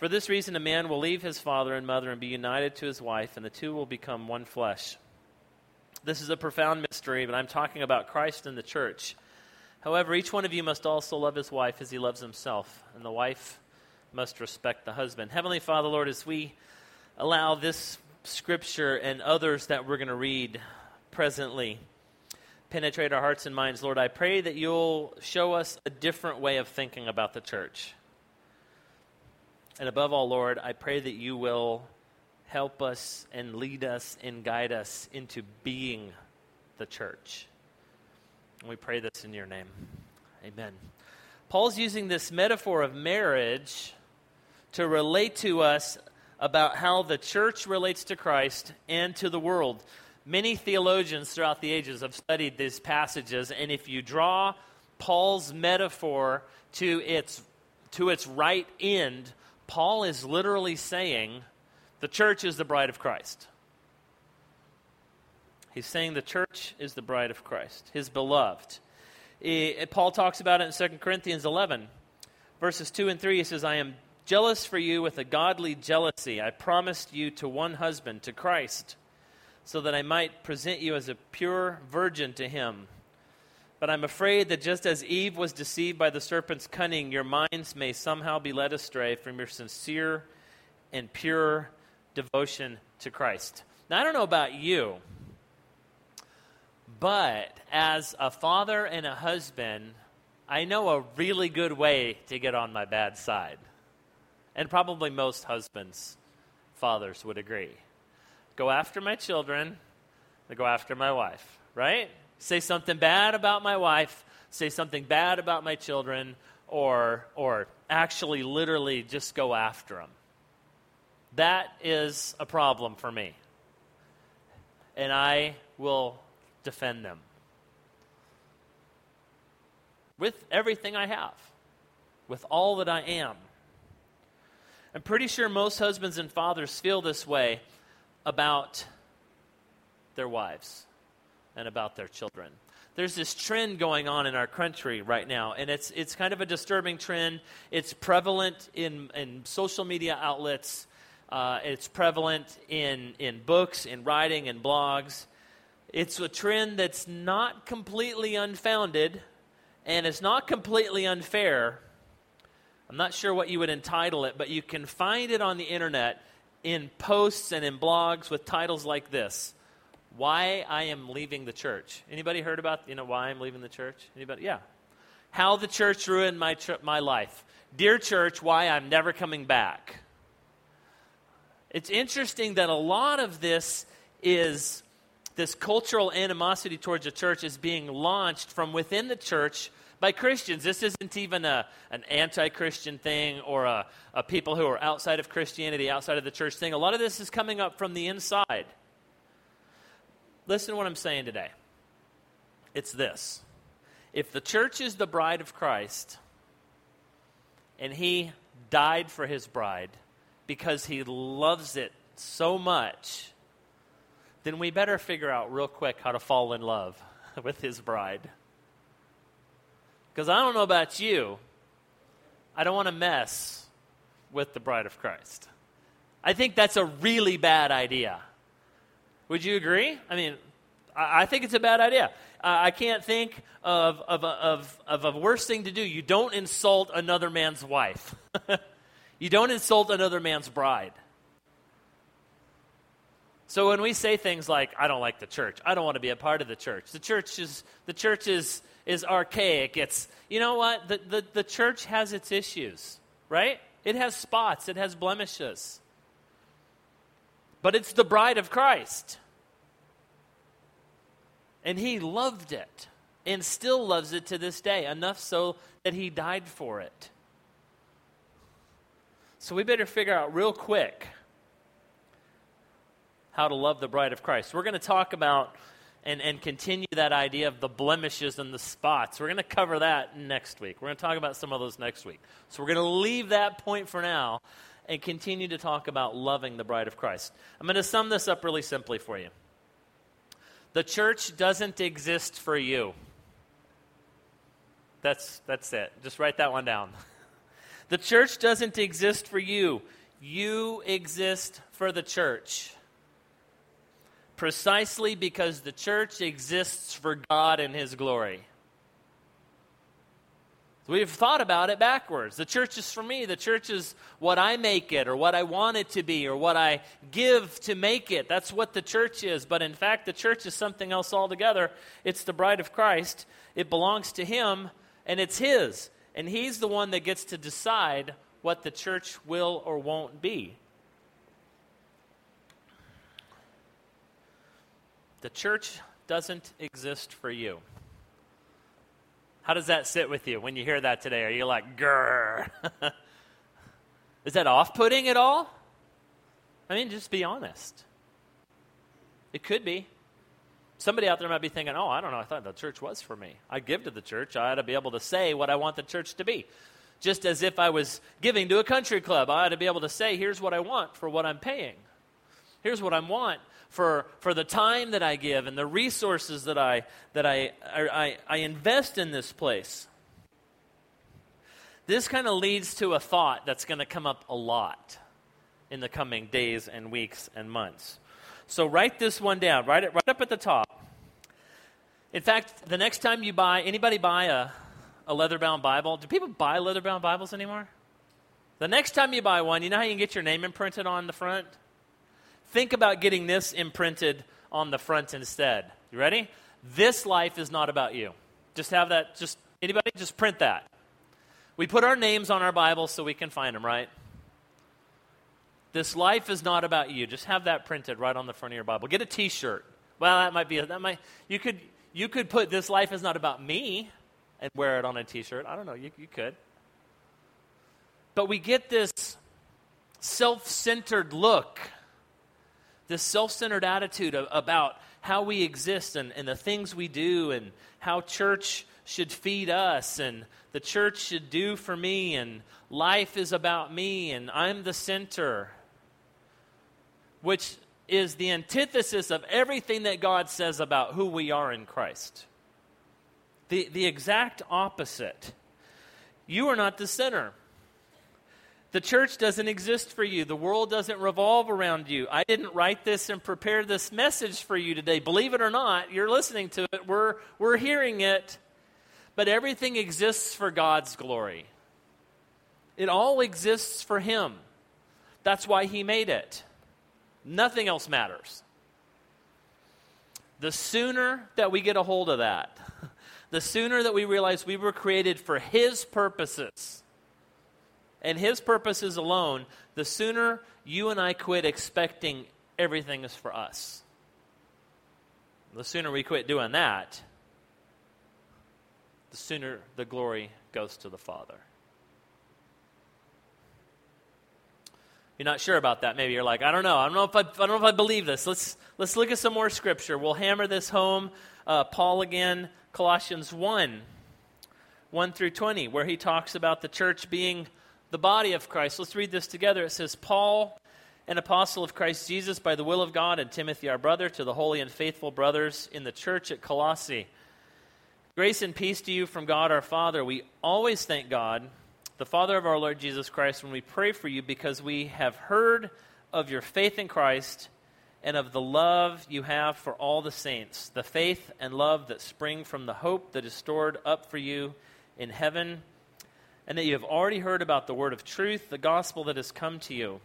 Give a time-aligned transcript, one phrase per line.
[0.00, 2.86] For this reason, a man will leave his father and mother and be united to
[2.86, 4.96] his wife, and the two will become one flesh.
[6.04, 9.14] This is a profound mystery, but I'm talking about Christ and the church.
[9.80, 13.04] However, each one of you must also love his wife as he loves himself, and
[13.04, 13.60] the wife
[14.10, 15.32] must respect the husband.
[15.32, 16.54] Heavenly Father, Lord, as we
[17.18, 20.62] allow this scripture and others that we're going to read
[21.10, 21.78] presently
[22.70, 26.56] penetrate our hearts and minds, Lord, I pray that you'll show us a different way
[26.56, 27.92] of thinking about the church.
[29.80, 31.82] And above all, Lord, I pray that you will
[32.48, 36.12] help us and lead us and guide us into being
[36.76, 37.46] the church.
[38.60, 39.64] And we pray this in your name.
[40.44, 40.74] Amen.
[41.48, 43.94] Paul's using this metaphor of marriage
[44.72, 45.96] to relate to us
[46.38, 49.82] about how the church relates to Christ and to the world.
[50.26, 54.52] Many theologians throughout the ages have studied these passages, and if you draw
[54.98, 56.42] Paul's metaphor
[56.74, 57.42] to its
[57.92, 59.32] to its right end,
[59.70, 61.44] Paul is literally saying
[62.00, 63.46] the church is the bride of Christ.
[65.72, 68.80] He's saying the church is the bride of Christ, his beloved.
[69.38, 71.86] He, Paul talks about it in 2 Corinthians 11,
[72.58, 73.36] verses 2 and 3.
[73.36, 73.94] He says, I am
[74.26, 76.42] jealous for you with a godly jealousy.
[76.42, 78.96] I promised you to one husband, to Christ,
[79.64, 82.88] so that I might present you as a pure virgin to him.
[83.80, 87.74] But I'm afraid that just as Eve was deceived by the serpent's cunning, your minds
[87.74, 90.24] may somehow be led astray from your sincere
[90.92, 91.70] and pure
[92.14, 93.64] devotion to Christ.
[93.88, 94.96] Now, I don't know about you,
[97.00, 99.94] but as a father and a husband,
[100.46, 103.58] I know a really good way to get on my bad side.
[104.54, 106.18] And probably most husbands,
[106.74, 107.76] fathers would agree.
[108.56, 109.78] Go after my children,
[110.54, 112.10] go after my wife, right?
[112.40, 116.36] Say something bad about my wife, say something bad about my children,
[116.68, 120.08] or, or actually literally just go after them.
[121.36, 123.34] That is a problem for me.
[124.96, 126.18] And I will
[126.64, 127.18] defend them
[130.18, 131.34] with everything I have,
[132.26, 133.36] with all that I am.
[134.94, 137.60] I'm pretty sure most husbands and fathers feel this way
[138.24, 138.86] about
[140.14, 140.86] their wives
[141.56, 142.52] and about their children.
[142.96, 146.40] There's this trend going on in our country right now, and it's, it's kind of
[146.40, 147.40] a disturbing trend.
[147.70, 150.86] It's prevalent in, in social media outlets,
[151.30, 155.26] uh, it's prevalent in, in books, in writing, in blogs.
[155.92, 159.22] It's a trend that's not completely unfounded
[159.86, 161.78] and it's not completely unfair.
[162.88, 165.64] I'm not sure what you would entitle it, but you can find it on the
[165.64, 166.22] internet
[166.62, 169.54] in posts and in blogs with titles like this
[170.16, 173.68] why i am leaving the church anybody heard about you know why i'm leaving the
[173.68, 174.58] church anybody yeah
[175.30, 177.44] how the church ruined my, tr- my life
[177.76, 180.00] dear church why i'm never coming back
[181.70, 183.86] it's interesting that a lot of this
[184.22, 184.82] is
[185.36, 190.64] this cultural animosity towards the church is being launched from within the church by Christians.
[190.64, 195.20] This isn't even a, an anti Christian thing or a, a people who are outside
[195.20, 196.72] of Christianity, outside of the church thing.
[196.72, 198.66] A lot of this is coming up from the inside.
[200.50, 201.48] Listen to what I'm saying today.
[202.74, 203.40] It's this
[204.12, 206.18] if the church is the bride of Christ
[207.78, 208.32] and he
[208.68, 209.90] died for his bride
[210.48, 213.30] because he loves it so much
[214.42, 217.00] then we better figure out real quick how to fall in love
[217.44, 218.28] with his bride.
[220.12, 221.38] Because I don't know about you,
[222.56, 223.66] I don't want to mess
[224.32, 225.48] with the bride of Christ.
[226.24, 228.20] I think that's a really bad idea.
[229.30, 229.96] Would you agree?
[230.10, 230.34] I mean,
[230.94, 232.10] I, think it's a bad idea.
[232.42, 235.82] Uh, I can't think of, of, of, of a worse thing to do.
[235.82, 238.16] You don't insult another man's wife,
[239.20, 240.92] you don't insult another man's bride.
[243.46, 246.00] So when we say things like, I don't like the church, I don't want to
[246.00, 249.76] be a part of the church, the church is, the church is, is archaic.
[249.76, 250.88] It's, you know what?
[250.88, 253.60] The, the, the church has its issues, right?
[253.84, 255.80] It has spots, it has blemishes.
[257.62, 259.18] But it's the bride of Christ.
[261.64, 262.88] And he loved it
[263.26, 267.10] and still loves it to this day, enough so that he died for it.
[269.38, 271.06] So we better figure out real quick
[273.32, 274.52] how to love the bride of Christ.
[274.52, 275.54] We're going to talk about
[276.04, 279.20] and, and continue that idea of the blemishes and the spots.
[279.20, 280.80] We're going to cover that next week.
[280.80, 282.20] We're going to talk about some of those next week.
[282.48, 284.40] So we're going to leave that point for now
[284.88, 287.32] and continue to talk about loving the bride of Christ.
[287.60, 289.28] I'm going to sum this up really simply for you.
[290.72, 292.94] The church doesn't exist for you.
[295.02, 295.92] That's, that's it.
[296.02, 296.90] Just write that one down.
[297.88, 299.82] The church doesn't exist for you.
[300.22, 302.72] You exist for the church
[304.40, 308.40] precisely because the church exists for God and His glory.
[310.90, 312.34] We've thought about it backwards.
[312.34, 313.24] The church is for me.
[313.24, 316.36] The church is what I make it, or what I want it to be, or
[316.36, 316.82] what I
[317.12, 318.28] give to make it.
[318.28, 319.44] That's what the church is.
[319.44, 321.70] But in fact, the church is something else altogether.
[322.02, 324.70] It's the bride of Christ, it belongs to Him,
[325.06, 325.90] and it's His.
[326.16, 330.56] And He's the one that gets to decide what the church will or won't be.
[335.20, 335.78] The church
[336.08, 337.60] doesn't exist for you.
[339.42, 341.24] How does that sit with you when you hear that today?
[341.24, 342.50] Are you like, grrr?
[344.24, 345.52] Is that off putting at all?
[346.68, 347.84] I mean, just be honest.
[349.32, 349.86] It could be.
[350.78, 353.02] Somebody out there might be thinking, oh, I don't know, I thought the church was
[353.02, 353.36] for me.
[353.48, 354.36] I give to the church.
[354.36, 356.46] I ought to be able to say what I want the church to be.
[357.00, 359.30] just as if I was giving to a country club.
[359.30, 361.74] I ought to be able to say, here's what I want for what I'm paying.
[362.62, 363.40] Here's what I want
[363.70, 366.82] for, for the time that I give and the resources that I,
[367.14, 369.86] that I, I, I invest in this place.
[371.86, 374.98] This kind of leads to a thought that's going to come up a lot
[375.70, 377.98] in the coming days and weeks and months.
[378.46, 380.66] So write this one down, write it right up at the top.
[382.12, 384.48] In fact, the next time you buy, anybody buy a,
[385.06, 385.96] a leather bound Bible?
[385.96, 387.68] Do people buy leather bound Bibles anymore?
[388.58, 390.86] The next time you buy one, you know how you can get your name imprinted
[390.86, 391.46] on the front?
[392.50, 395.70] Think about getting this imprinted on the front instead.
[395.92, 396.28] You ready?
[396.74, 398.12] This life is not about you.
[398.54, 400.66] Just have that, just anybody, just print that.
[401.56, 403.88] We put our names on our Bibles so we can find them, right?
[405.72, 407.06] This life is not about you.
[407.06, 408.88] Just have that printed right on the front of your Bible.
[408.88, 409.64] Get a T-shirt.
[410.00, 411.60] Well, that might be that might you could
[411.92, 413.90] you could put this life is not about me
[414.40, 415.46] and wear it on a T-shirt.
[415.46, 415.74] I don't know.
[415.74, 416.34] You you could.
[418.14, 419.16] But we get this
[420.00, 421.60] self-centered look,
[422.90, 427.52] this self-centered attitude of, about how we exist and, and the things we do and
[427.78, 433.32] how church should feed us and the church should do for me and life is
[433.32, 435.50] about me and I'm the center
[437.22, 437.56] which
[437.88, 442.24] is the antithesis of everything that God says about who we are in Christ.
[443.48, 445.32] The, the exact opposite.
[446.26, 447.32] You are not the center.
[448.72, 450.24] The church doesn't exist for you.
[450.24, 452.06] The world doesn't revolve around you.
[452.10, 455.00] I didn't write this and prepare this message for you today.
[455.00, 456.86] Believe it or not, you're listening to it.
[456.86, 458.38] We're, we're hearing it.
[459.16, 461.46] But everything exists for God's glory.
[462.76, 464.34] It all exists for Him.
[465.24, 466.44] That's why He made it.
[467.24, 468.44] Nothing else matters.
[470.38, 472.56] The sooner that we get a hold of that,
[473.30, 476.79] the sooner that we realize we were created for His purposes
[478.02, 482.24] and His purposes alone, the sooner you and I quit expecting
[482.58, 483.82] everything is for us.
[485.54, 487.00] The sooner we quit doing that,
[489.10, 491.38] the sooner the glory goes to the Father.
[495.20, 496.78] you're not sure about that, maybe you're like, I don't know.
[496.78, 498.26] I don't know if I, I don't know if I believe this.
[498.26, 499.98] Let's let's look at some more scripture.
[499.98, 501.10] We'll hammer this home.
[501.46, 503.82] Uh, Paul again, Colossians one,
[504.90, 507.48] one through twenty, where he talks about the church being
[507.90, 508.78] the body of Christ.
[508.78, 509.64] Let's read this together.
[509.64, 510.58] It says, Paul,
[511.08, 514.24] an apostle of Christ Jesus, by the will of God, and Timothy, our brother, to
[514.24, 517.06] the holy and faithful brothers in the church at Colossae.
[518.16, 520.04] Grace and peace to you from God our Father.
[520.04, 521.48] We always thank God
[522.00, 525.16] the Father of our Lord Jesus Christ, when we pray for you because we have
[525.16, 525.68] heard
[526.14, 527.50] of your faith in Christ
[528.02, 532.00] and of the love you have for all the saints, the faith and love that
[532.00, 534.54] spring from the hope that is stored up for you
[534.98, 535.62] in heaven,
[536.50, 539.30] and that you have already heard about the word of truth, the gospel that has
[539.30, 540.00] come to you.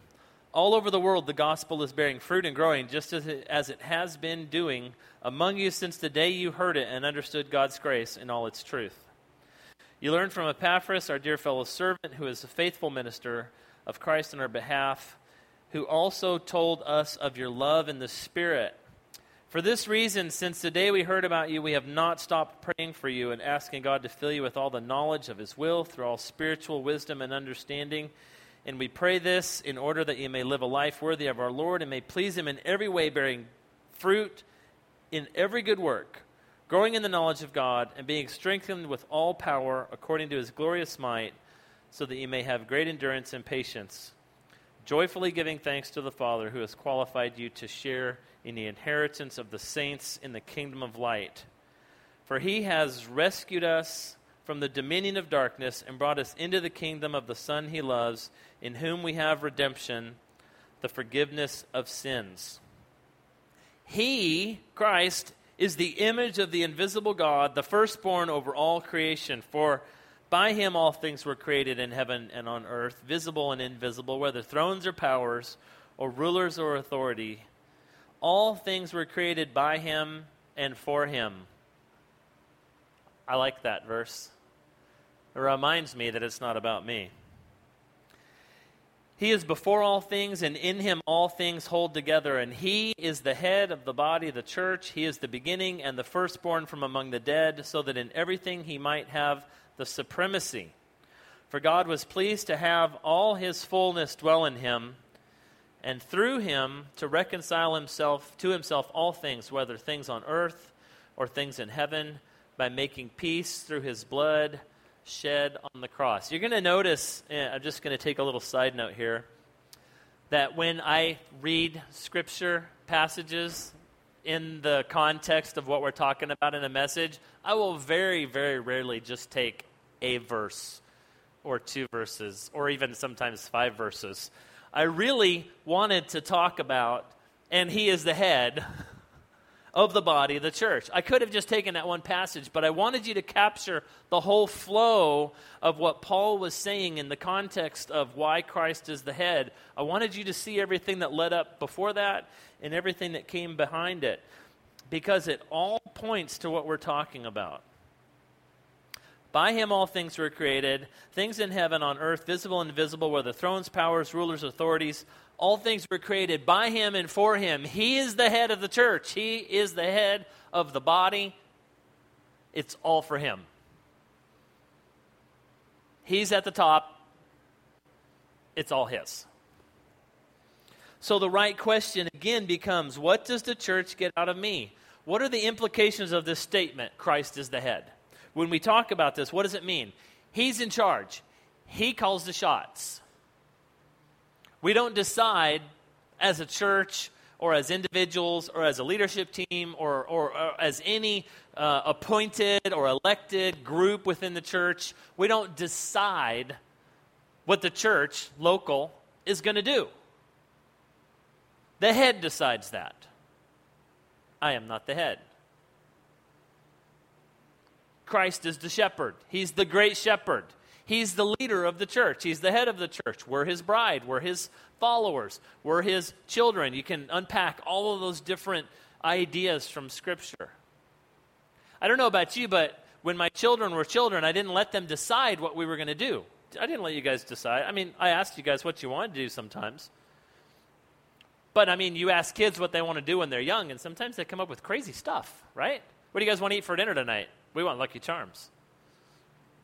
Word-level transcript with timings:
All 0.54 0.76
over 0.76 0.92
the 0.92 1.00
world, 1.00 1.26
the 1.26 1.32
gospel 1.32 1.82
is 1.82 1.92
bearing 1.92 2.20
fruit 2.20 2.46
and 2.46 2.54
growing, 2.54 2.86
just 2.86 3.12
as 3.12 3.26
it, 3.26 3.48
as 3.50 3.68
it 3.68 3.82
has 3.82 4.16
been 4.16 4.46
doing 4.46 4.94
among 5.22 5.56
you 5.56 5.72
since 5.72 5.96
the 5.96 6.08
day 6.08 6.28
you 6.28 6.52
heard 6.52 6.76
it 6.76 6.86
and 6.88 7.04
understood 7.04 7.50
God's 7.50 7.80
grace 7.80 8.16
in 8.16 8.30
all 8.30 8.46
its 8.46 8.62
truth. 8.62 8.96
You 9.98 10.12
learned 10.12 10.32
from 10.32 10.48
Epaphras, 10.48 11.10
our 11.10 11.18
dear 11.18 11.36
fellow 11.36 11.64
servant, 11.64 12.14
who 12.14 12.28
is 12.28 12.44
a 12.44 12.46
faithful 12.46 12.90
minister 12.90 13.50
of 13.84 13.98
Christ 13.98 14.32
on 14.32 14.38
our 14.38 14.46
behalf, 14.46 15.18
who 15.70 15.82
also 15.82 16.38
told 16.38 16.80
us 16.86 17.16
of 17.16 17.36
your 17.36 17.50
love 17.50 17.88
in 17.88 17.98
the 17.98 18.06
Spirit. 18.06 18.78
For 19.48 19.62
this 19.62 19.86
reason, 19.86 20.30
since 20.30 20.60
the 20.60 20.70
day 20.70 20.90
we 20.90 21.02
heard 21.02 21.24
about 21.24 21.50
you, 21.50 21.62
we 21.62 21.72
have 21.72 21.86
not 21.86 22.20
stopped 22.20 22.62
praying 22.62 22.94
for 22.94 23.08
you 23.08 23.30
and 23.30 23.40
asking 23.40 23.82
God 23.82 24.02
to 24.02 24.08
fill 24.08 24.32
you 24.32 24.42
with 24.42 24.56
all 24.56 24.70
the 24.70 24.80
knowledge 24.80 25.28
of 25.28 25.38
His 25.38 25.56
will 25.56 25.84
through 25.84 26.04
all 26.04 26.18
spiritual 26.18 26.82
wisdom 26.82 27.22
and 27.22 27.32
understanding. 27.32 28.10
And 28.64 28.78
we 28.78 28.88
pray 28.88 29.18
this 29.18 29.60
in 29.60 29.78
order 29.78 30.04
that 30.04 30.18
you 30.18 30.28
may 30.28 30.42
live 30.42 30.62
a 30.62 30.66
life 30.66 31.00
worthy 31.00 31.28
of 31.28 31.38
our 31.38 31.52
Lord 31.52 31.80
and 31.80 31.90
may 31.90 32.00
please 32.00 32.36
Him 32.36 32.48
in 32.48 32.58
every 32.64 32.88
way, 32.88 33.08
bearing 33.08 33.46
fruit 33.92 34.42
in 35.12 35.28
every 35.34 35.62
good 35.62 35.78
work 35.78 36.22
growing 36.68 36.94
in 36.94 37.02
the 37.02 37.08
knowledge 37.08 37.42
of 37.42 37.52
God, 37.52 37.90
and 37.96 38.06
being 38.06 38.28
strengthened 38.28 38.86
with 38.88 39.04
all 39.08 39.34
power 39.34 39.86
according 39.92 40.28
to 40.30 40.36
his 40.36 40.50
glorious 40.50 40.98
might, 40.98 41.32
so 41.90 42.04
that 42.04 42.16
you 42.16 42.26
may 42.26 42.42
have 42.42 42.66
great 42.66 42.88
endurance 42.88 43.32
and 43.32 43.44
patience, 43.44 44.12
joyfully 44.86 45.32
giving 45.32 45.58
thanks 45.58 45.90
to 45.90 46.00
the 46.00 46.12
Father 46.12 46.48
who 46.48 46.60
has 46.60 46.74
qualified 46.74 47.36
you 47.36 47.50
to 47.50 47.66
share 47.66 48.20
in 48.44 48.54
the 48.54 48.66
inheritance 48.66 49.36
of 49.36 49.50
the 49.50 49.58
saints 49.58 50.18
in 50.22 50.32
the 50.32 50.40
kingdom 50.40 50.82
of 50.82 50.96
light. 50.96 51.44
For 52.24 52.38
he 52.38 52.62
has 52.62 53.06
rescued 53.08 53.64
us 53.64 54.16
from 54.44 54.60
the 54.60 54.68
dominion 54.68 55.16
of 55.16 55.28
darkness 55.28 55.82
and 55.86 55.98
brought 55.98 56.20
us 56.20 56.34
into 56.38 56.60
the 56.60 56.70
kingdom 56.70 57.16
of 57.16 57.26
the 57.26 57.34
Son 57.34 57.68
he 57.68 57.82
loves, 57.82 58.30
in 58.62 58.76
whom 58.76 59.02
we 59.02 59.14
have 59.14 59.42
redemption, 59.42 60.14
the 60.80 60.88
forgiveness 60.88 61.66
of 61.74 61.88
sins. 61.88 62.60
He, 63.84 64.60
Christ, 64.76 65.34
is 65.58 65.74
the 65.76 65.98
image 65.98 66.38
of 66.38 66.52
the 66.52 66.62
invisible 66.62 67.14
God, 67.14 67.56
the 67.56 67.62
firstborn 67.64 68.30
over 68.30 68.54
all 68.54 68.80
creation. 68.80 69.42
For 69.50 69.82
by 70.28 70.52
him 70.52 70.76
all 70.76 70.92
things 70.92 71.24
were 71.24 71.36
created 71.36 71.78
in 71.78 71.92
heaven 71.92 72.30
and 72.34 72.48
on 72.48 72.66
earth, 72.66 73.00
visible 73.06 73.52
and 73.52 73.60
invisible, 73.60 74.18
whether 74.18 74.42
thrones 74.42 74.86
or 74.86 74.92
powers, 74.92 75.56
or 75.98 76.10
rulers 76.10 76.58
or 76.58 76.76
authority. 76.76 77.42
All 78.20 78.54
things 78.54 78.92
were 78.92 79.06
created 79.06 79.54
by 79.54 79.78
him 79.78 80.24
and 80.56 80.76
for 80.76 81.06
him. 81.06 81.32
I 83.28 83.36
like 83.36 83.62
that 83.62 83.86
verse. 83.86 84.30
It 85.34 85.40
reminds 85.40 85.94
me 85.94 86.10
that 86.10 86.22
it's 86.22 86.40
not 86.40 86.56
about 86.56 86.86
me. 86.86 87.10
He 89.18 89.30
is 89.30 89.44
before 89.44 89.82
all 89.82 90.02
things, 90.02 90.42
and 90.42 90.56
in 90.56 90.78
him 90.78 91.00
all 91.06 91.28
things 91.28 91.66
hold 91.66 91.94
together. 91.94 92.38
And 92.38 92.52
he 92.52 92.92
is 92.98 93.20
the 93.20 93.34
head 93.34 93.70
of 93.70 93.84
the 93.84 93.94
body, 93.94 94.30
the 94.30 94.42
church. 94.42 94.90
He 94.90 95.04
is 95.04 95.18
the 95.18 95.28
beginning 95.28 95.82
and 95.82 95.98
the 95.98 96.04
firstborn 96.04 96.66
from 96.66 96.82
among 96.82 97.10
the 97.10 97.20
dead, 97.20 97.64
so 97.64 97.80
that 97.82 97.96
in 97.96 98.10
everything 98.14 98.64
he 98.64 98.76
might 98.76 99.08
have 99.08 99.44
the 99.76 99.86
supremacy. 99.86 100.72
For 101.48 101.60
God 101.60 101.86
was 101.86 102.04
pleased 102.04 102.48
to 102.48 102.56
have 102.56 102.94
all 102.96 103.34
his 103.34 103.64
fullness 103.64 104.14
dwell 104.16 104.44
in 104.44 104.56
him, 104.56 104.96
and 105.82 106.02
through 106.02 106.40
him 106.40 106.86
to 106.96 107.06
reconcile 107.06 107.74
himself 107.74 108.36
to 108.38 108.48
himself 108.50 108.90
all 108.92 109.12
things, 109.12 109.52
whether 109.52 109.76
things 109.76 110.08
on 110.08 110.24
earth 110.26 110.72
or 111.16 111.28
things 111.28 111.58
in 111.58 111.68
heaven, 111.68 112.18
by 112.56 112.68
making 112.68 113.10
peace 113.10 113.60
through 113.60 113.82
his 113.82 114.02
blood 114.02 114.60
shed 115.04 115.56
on 115.72 115.80
the 115.80 115.88
cross. 115.88 116.32
You're 116.32 116.40
going 116.40 116.50
to 116.50 116.60
notice, 116.60 117.22
eh, 117.30 117.48
I'm 117.48 117.62
just 117.62 117.82
going 117.82 117.96
to 117.96 118.02
take 118.02 118.18
a 118.18 118.22
little 118.24 118.40
side 118.40 118.74
note 118.74 118.94
here, 118.94 119.24
that 120.30 120.56
when 120.56 120.80
I 120.80 121.18
read 121.40 121.80
scripture 121.90 122.68
passages 122.88 123.72
in 124.24 124.60
the 124.62 124.84
context 124.88 125.56
of 125.56 125.68
what 125.68 125.82
we're 125.82 125.92
talking 125.92 126.32
about 126.32 126.54
in 126.54 126.64
a 126.64 126.68
message, 126.68 127.18
I 127.44 127.54
will 127.54 127.76
very, 127.76 128.24
very 128.24 128.58
rarely 128.58 128.98
just 128.98 129.30
take 129.30 129.65
a 130.02 130.18
verse 130.18 130.80
or 131.44 131.58
two 131.58 131.86
verses, 131.92 132.50
or 132.52 132.68
even 132.68 132.94
sometimes 132.94 133.46
five 133.48 133.76
verses. 133.76 134.30
I 134.72 134.82
really 134.82 135.50
wanted 135.64 136.08
to 136.08 136.20
talk 136.20 136.58
about, 136.58 137.06
and 137.50 137.70
he 137.70 137.88
is 137.88 138.04
the 138.04 138.14
head 138.14 138.64
of 139.74 139.92
the 139.92 140.02
body, 140.02 140.38
the 140.38 140.50
church. 140.50 140.90
I 140.92 141.02
could 141.02 141.20
have 141.20 141.30
just 141.30 141.48
taken 141.48 141.74
that 141.74 141.86
one 141.86 142.02
passage, 142.02 142.50
but 142.52 142.64
I 142.64 142.70
wanted 142.70 143.06
you 143.06 143.14
to 143.14 143.22
capture 143.22 143.84
the 144.08 144.20
whole 144.20 144.46
flow 144.46 145.32
of 145.62 145.78
what 145.78 146.02
Paul 146.02 146.38
was 146.38 146.52
saying 146.52 146.98
in 146.98 147.08
the 147.08 147.16
context 147.16 147.90
of 147.90 148.16
why 148.16 148.42
Christ 148.42 148.88
is 148.88 149.02
the 149.02 149.12
head. 149.12 149.52
I 149.76 149.82
wanted 149.82 150.16
you 150.16 150.24
to 150.24 150.32
see 150.32 150.60
everything 150.60 150.98
that 150.98 151.12
led 151.12 151.32
up 151.32 151.60
before 151.60 151.92
that 151.92 152.28
and 152.60 152.74
everything 152.74 153.12
that 153.12 153.28
came 153.28 153.56
behind 153.56 154.02
it, 154.02 154.20
because 154.90 155.28
it 155.28 155.42
all 155.50 155.78
points 155.94 156.38
to 156.38 156.50
what 156.50 156.66
we're 156.66 156.76
talking 156.76 157.24
about. 157.24 157.62
By 159.36 159.52
him 159.52 159.70
all 159.70 159.86
things 159.86 160.16
were 160.16 160.30
created, 160.30 160.88
things 161.12 161.40
in 161.40 161.50
heaven, 161.50 161.82
on 161.82 161.98
earth, 161.98 162.24
visible 162.24 162.62
and 162.62 162.70
invisible, 162.70 163.10
whether 163.10 163.34
thrones, 163.34 163.68
powers, 163.68 164.14
rulers, 164.14 164.42
authorities. 164.42 165.04
All 165.36 165.58
things 165.58 165.86
were 165.90 165.98
created 165.98 166.46
by 166.46 166.70
him 166.70 166.94
and 166.94 167.10
for 167.10 167.36
him. 167.36 167.62
He 167.62 167.98
is 167.98 168.16
the 168.16 168.30
head 168.30 168.50
of 168.50 168.62
the 168.62 168.66
church, 168.68 169.12
he 169.12 169.36
is 169.36 169.74
the 169.74 169.84
head 169.84 170.24
of 170.54 170.72
the 170.72 170.80
body. 170.80 171.36
It's 172.54 172.78
all 172.82 173.02
for 173.02 173.18
him. 173.18 173.40
He's 176.04 176.32
at 176.32 176.44
the 176.44 176.50
top, 176.50 176.98
it's 178.56 178.72
all 178.72 178.86
his. 178.86 179.26
So 181.00 181.18
the 181.18 181.28
right 181.28 181.58
question 181.58 182.08
again 182.14 182.46
becomes 182.46 182.98
what 182.98 183.26
does 183.26 183.42
the 183.42 183.54
church 183.54 183.98
get 183.98 184.12
out 184.16 184.30
of 184.30 184.38
me? 184.38 184.72
What 185.04 185.20
are 185.20 185.28
the 185.28 185.42
implications 185.42 186.12
of 186.12 186.24
this 186.24 186.40
statement, 186.40 186.96
Christ 186.96 187.36
is 187.36 187.50
the 187.50 187.60
head? 187.60 187.84
When 188.36 188.50
we 188.50 188.58
talk 188.58 188.90
about 188.90 189.14
this, 189.14 189.32
what 189.32 189.44
does 189.44 189.54
it 189.54 189.64
mean? 189.64 189.94
He's 190.30 190.60
in 190.60 190.68
charge, 190.68 191.22
He 191.64 191.94
calls 191.94 192.26
the 192.26 192.34
shots. 192.34 193.00
We 194.60 194.74
don't 194.74 194.94
decide 194.94 195.62
as 196.20 196.38
a 196.38 196.44
church 196.44 197.10
or 197.38 197.54
as 197.54 197.70
individuals 197.70 198.50
or 198.50 198.62
as 198.62 198.78
a 198.78 198.84
leadership 198.84 199.32
team 199.32 199.74
or, 199.78 200.04
or, 200.04 200.36
or 200.36 200.60
as 200.60 200.82
any 200.84 201.24
uh, 201.56 201.80
appointed 201.86 202.74
or 202.74 202.88
elected 202.88 203.64
group 203.64 204.04
within 204.04 204.34
the 204.34 204.42
church. 204.42 204.92
We 205.16 205.28
don't 205.28 205.56
decide 205.56 206.56
what 207.46 207.62
the 207.62 207.70
church, 207.70 208.28
local, 208.38 208.92
is 209.24 209.40
going 209.40 209.54
to 209.54 209.62
do. 209.62 209.88
The 211.80 211.94
head 211.94 212.20
decides 212.20 212.68
that. 212.72 213.06
I 214.42 214.52
am 214.52 214.66
not 214.66 214.86
the 214.86 214.94
head. 214.94 215.20
Christ 218.06 218.46
is 218.46 218.58
the 218.58 218.68
shepherd. 218.68 219.14
He's 219.28 219.52
the 219.52 219.64
great 219.64 219.96
shepherd. 219.96 220.44
He's 220.84 221.14
the 221.14 221.26
leader 221.40 221.64
of 221.64 221.78
the 221.78 221.86
church. 221.86 222.22
He's 222.22 222.40
the 222.40 222.52
head 222.52 222.68
of 222.68 222.78
the 222.78 222.88
church. 222.88 223.26
We're 223.26 223.44
his 223.44 223.60
bride. 223.60 224.06
We're 224.06 224.20
his 224.20 224.48
followers. 224.78 225.40
We're 225.64 225.82
his 225.82 226.14
children. 226.28 226.74
You 226.74 226.84
can 226.84 227.08
unpack 227.10 227.60
all 227.66 227.94
of 227.94 228.00
those 228.00 228.20
different 228.20 228.68
ideas 229.04 229.68
from 229.68 229.90
Scripture. 229.90 230.48
I 231.80 231.88
don't 231.88 231.98
know 231.98 232.06
about 232.06 232.36
you, 232.36 232.46
but 232.46 232.84
when 233.02 233.16
my 233.16 233.28
children 233.30 233.74
were 233.74 233.84
children, 233.84 234.24
I 234.24 234.32
didn't 234.32 234.54
let 234.54 234.70
them 234.70 234.86
decide 234.86 235.40
what 235.40 235.56
we 235.56 235.66
were 235.66 235.76
going 235.76 235.88
to 235.88 235.94
do. 235.94 236.24
I 236.58 236.66
didn't 236.66 236.82
let 236.82 236.94
you 236.94 237.00
guys 237.00 237.24
decide. 237.24 237.64
I 237.64 237.72
mean, 237.72 237.92
I 237.98 238.10
asked 238.10 238.38
you 238.38 238.44
guys 238.44 238.64
what 238.64 238.82
you 238.82 238.88
wanted 238.88 239.14
to 239.14 239.20
do 239.20 239.28
sometimes. 239.28 239.90
But 241.52 241.68
I 241.68 241.76
mean, 241.76 241.96
you 241.96 242.10
ask 242.10 242.34
kids 242.34 242.60
what 242.60 242.70
they 242.70 242.82
want 242.82 242.96
to 242.96 243.02
do 243.02 243.18
when 243.18 243.30
they're 243.30 243.40
young, 243.40 243.70
and 243.70 243.80
sometimes 243.80 244.16
they 244.16 244.24
come 244.24 244.40
up 244.40 244.48
with 244.48 244.62
crazy 244.62 244.92
stuff, 244.92 245.42
right? 245.54 245.82
What 246.12 246.20
do 246.20 246.24
you 246.24 246.30
guys 246.30 246.40
want 246.40 246.52
to 246.52 246.58
eat 246.58 246.64
for 246.64 246.76
dinner 246.76 246.94
tonight? 246.94 247.28
We 247.56 247.64
want 247.64 247.78
Lucky 247.78 248.00
Charms. 248.00 248.50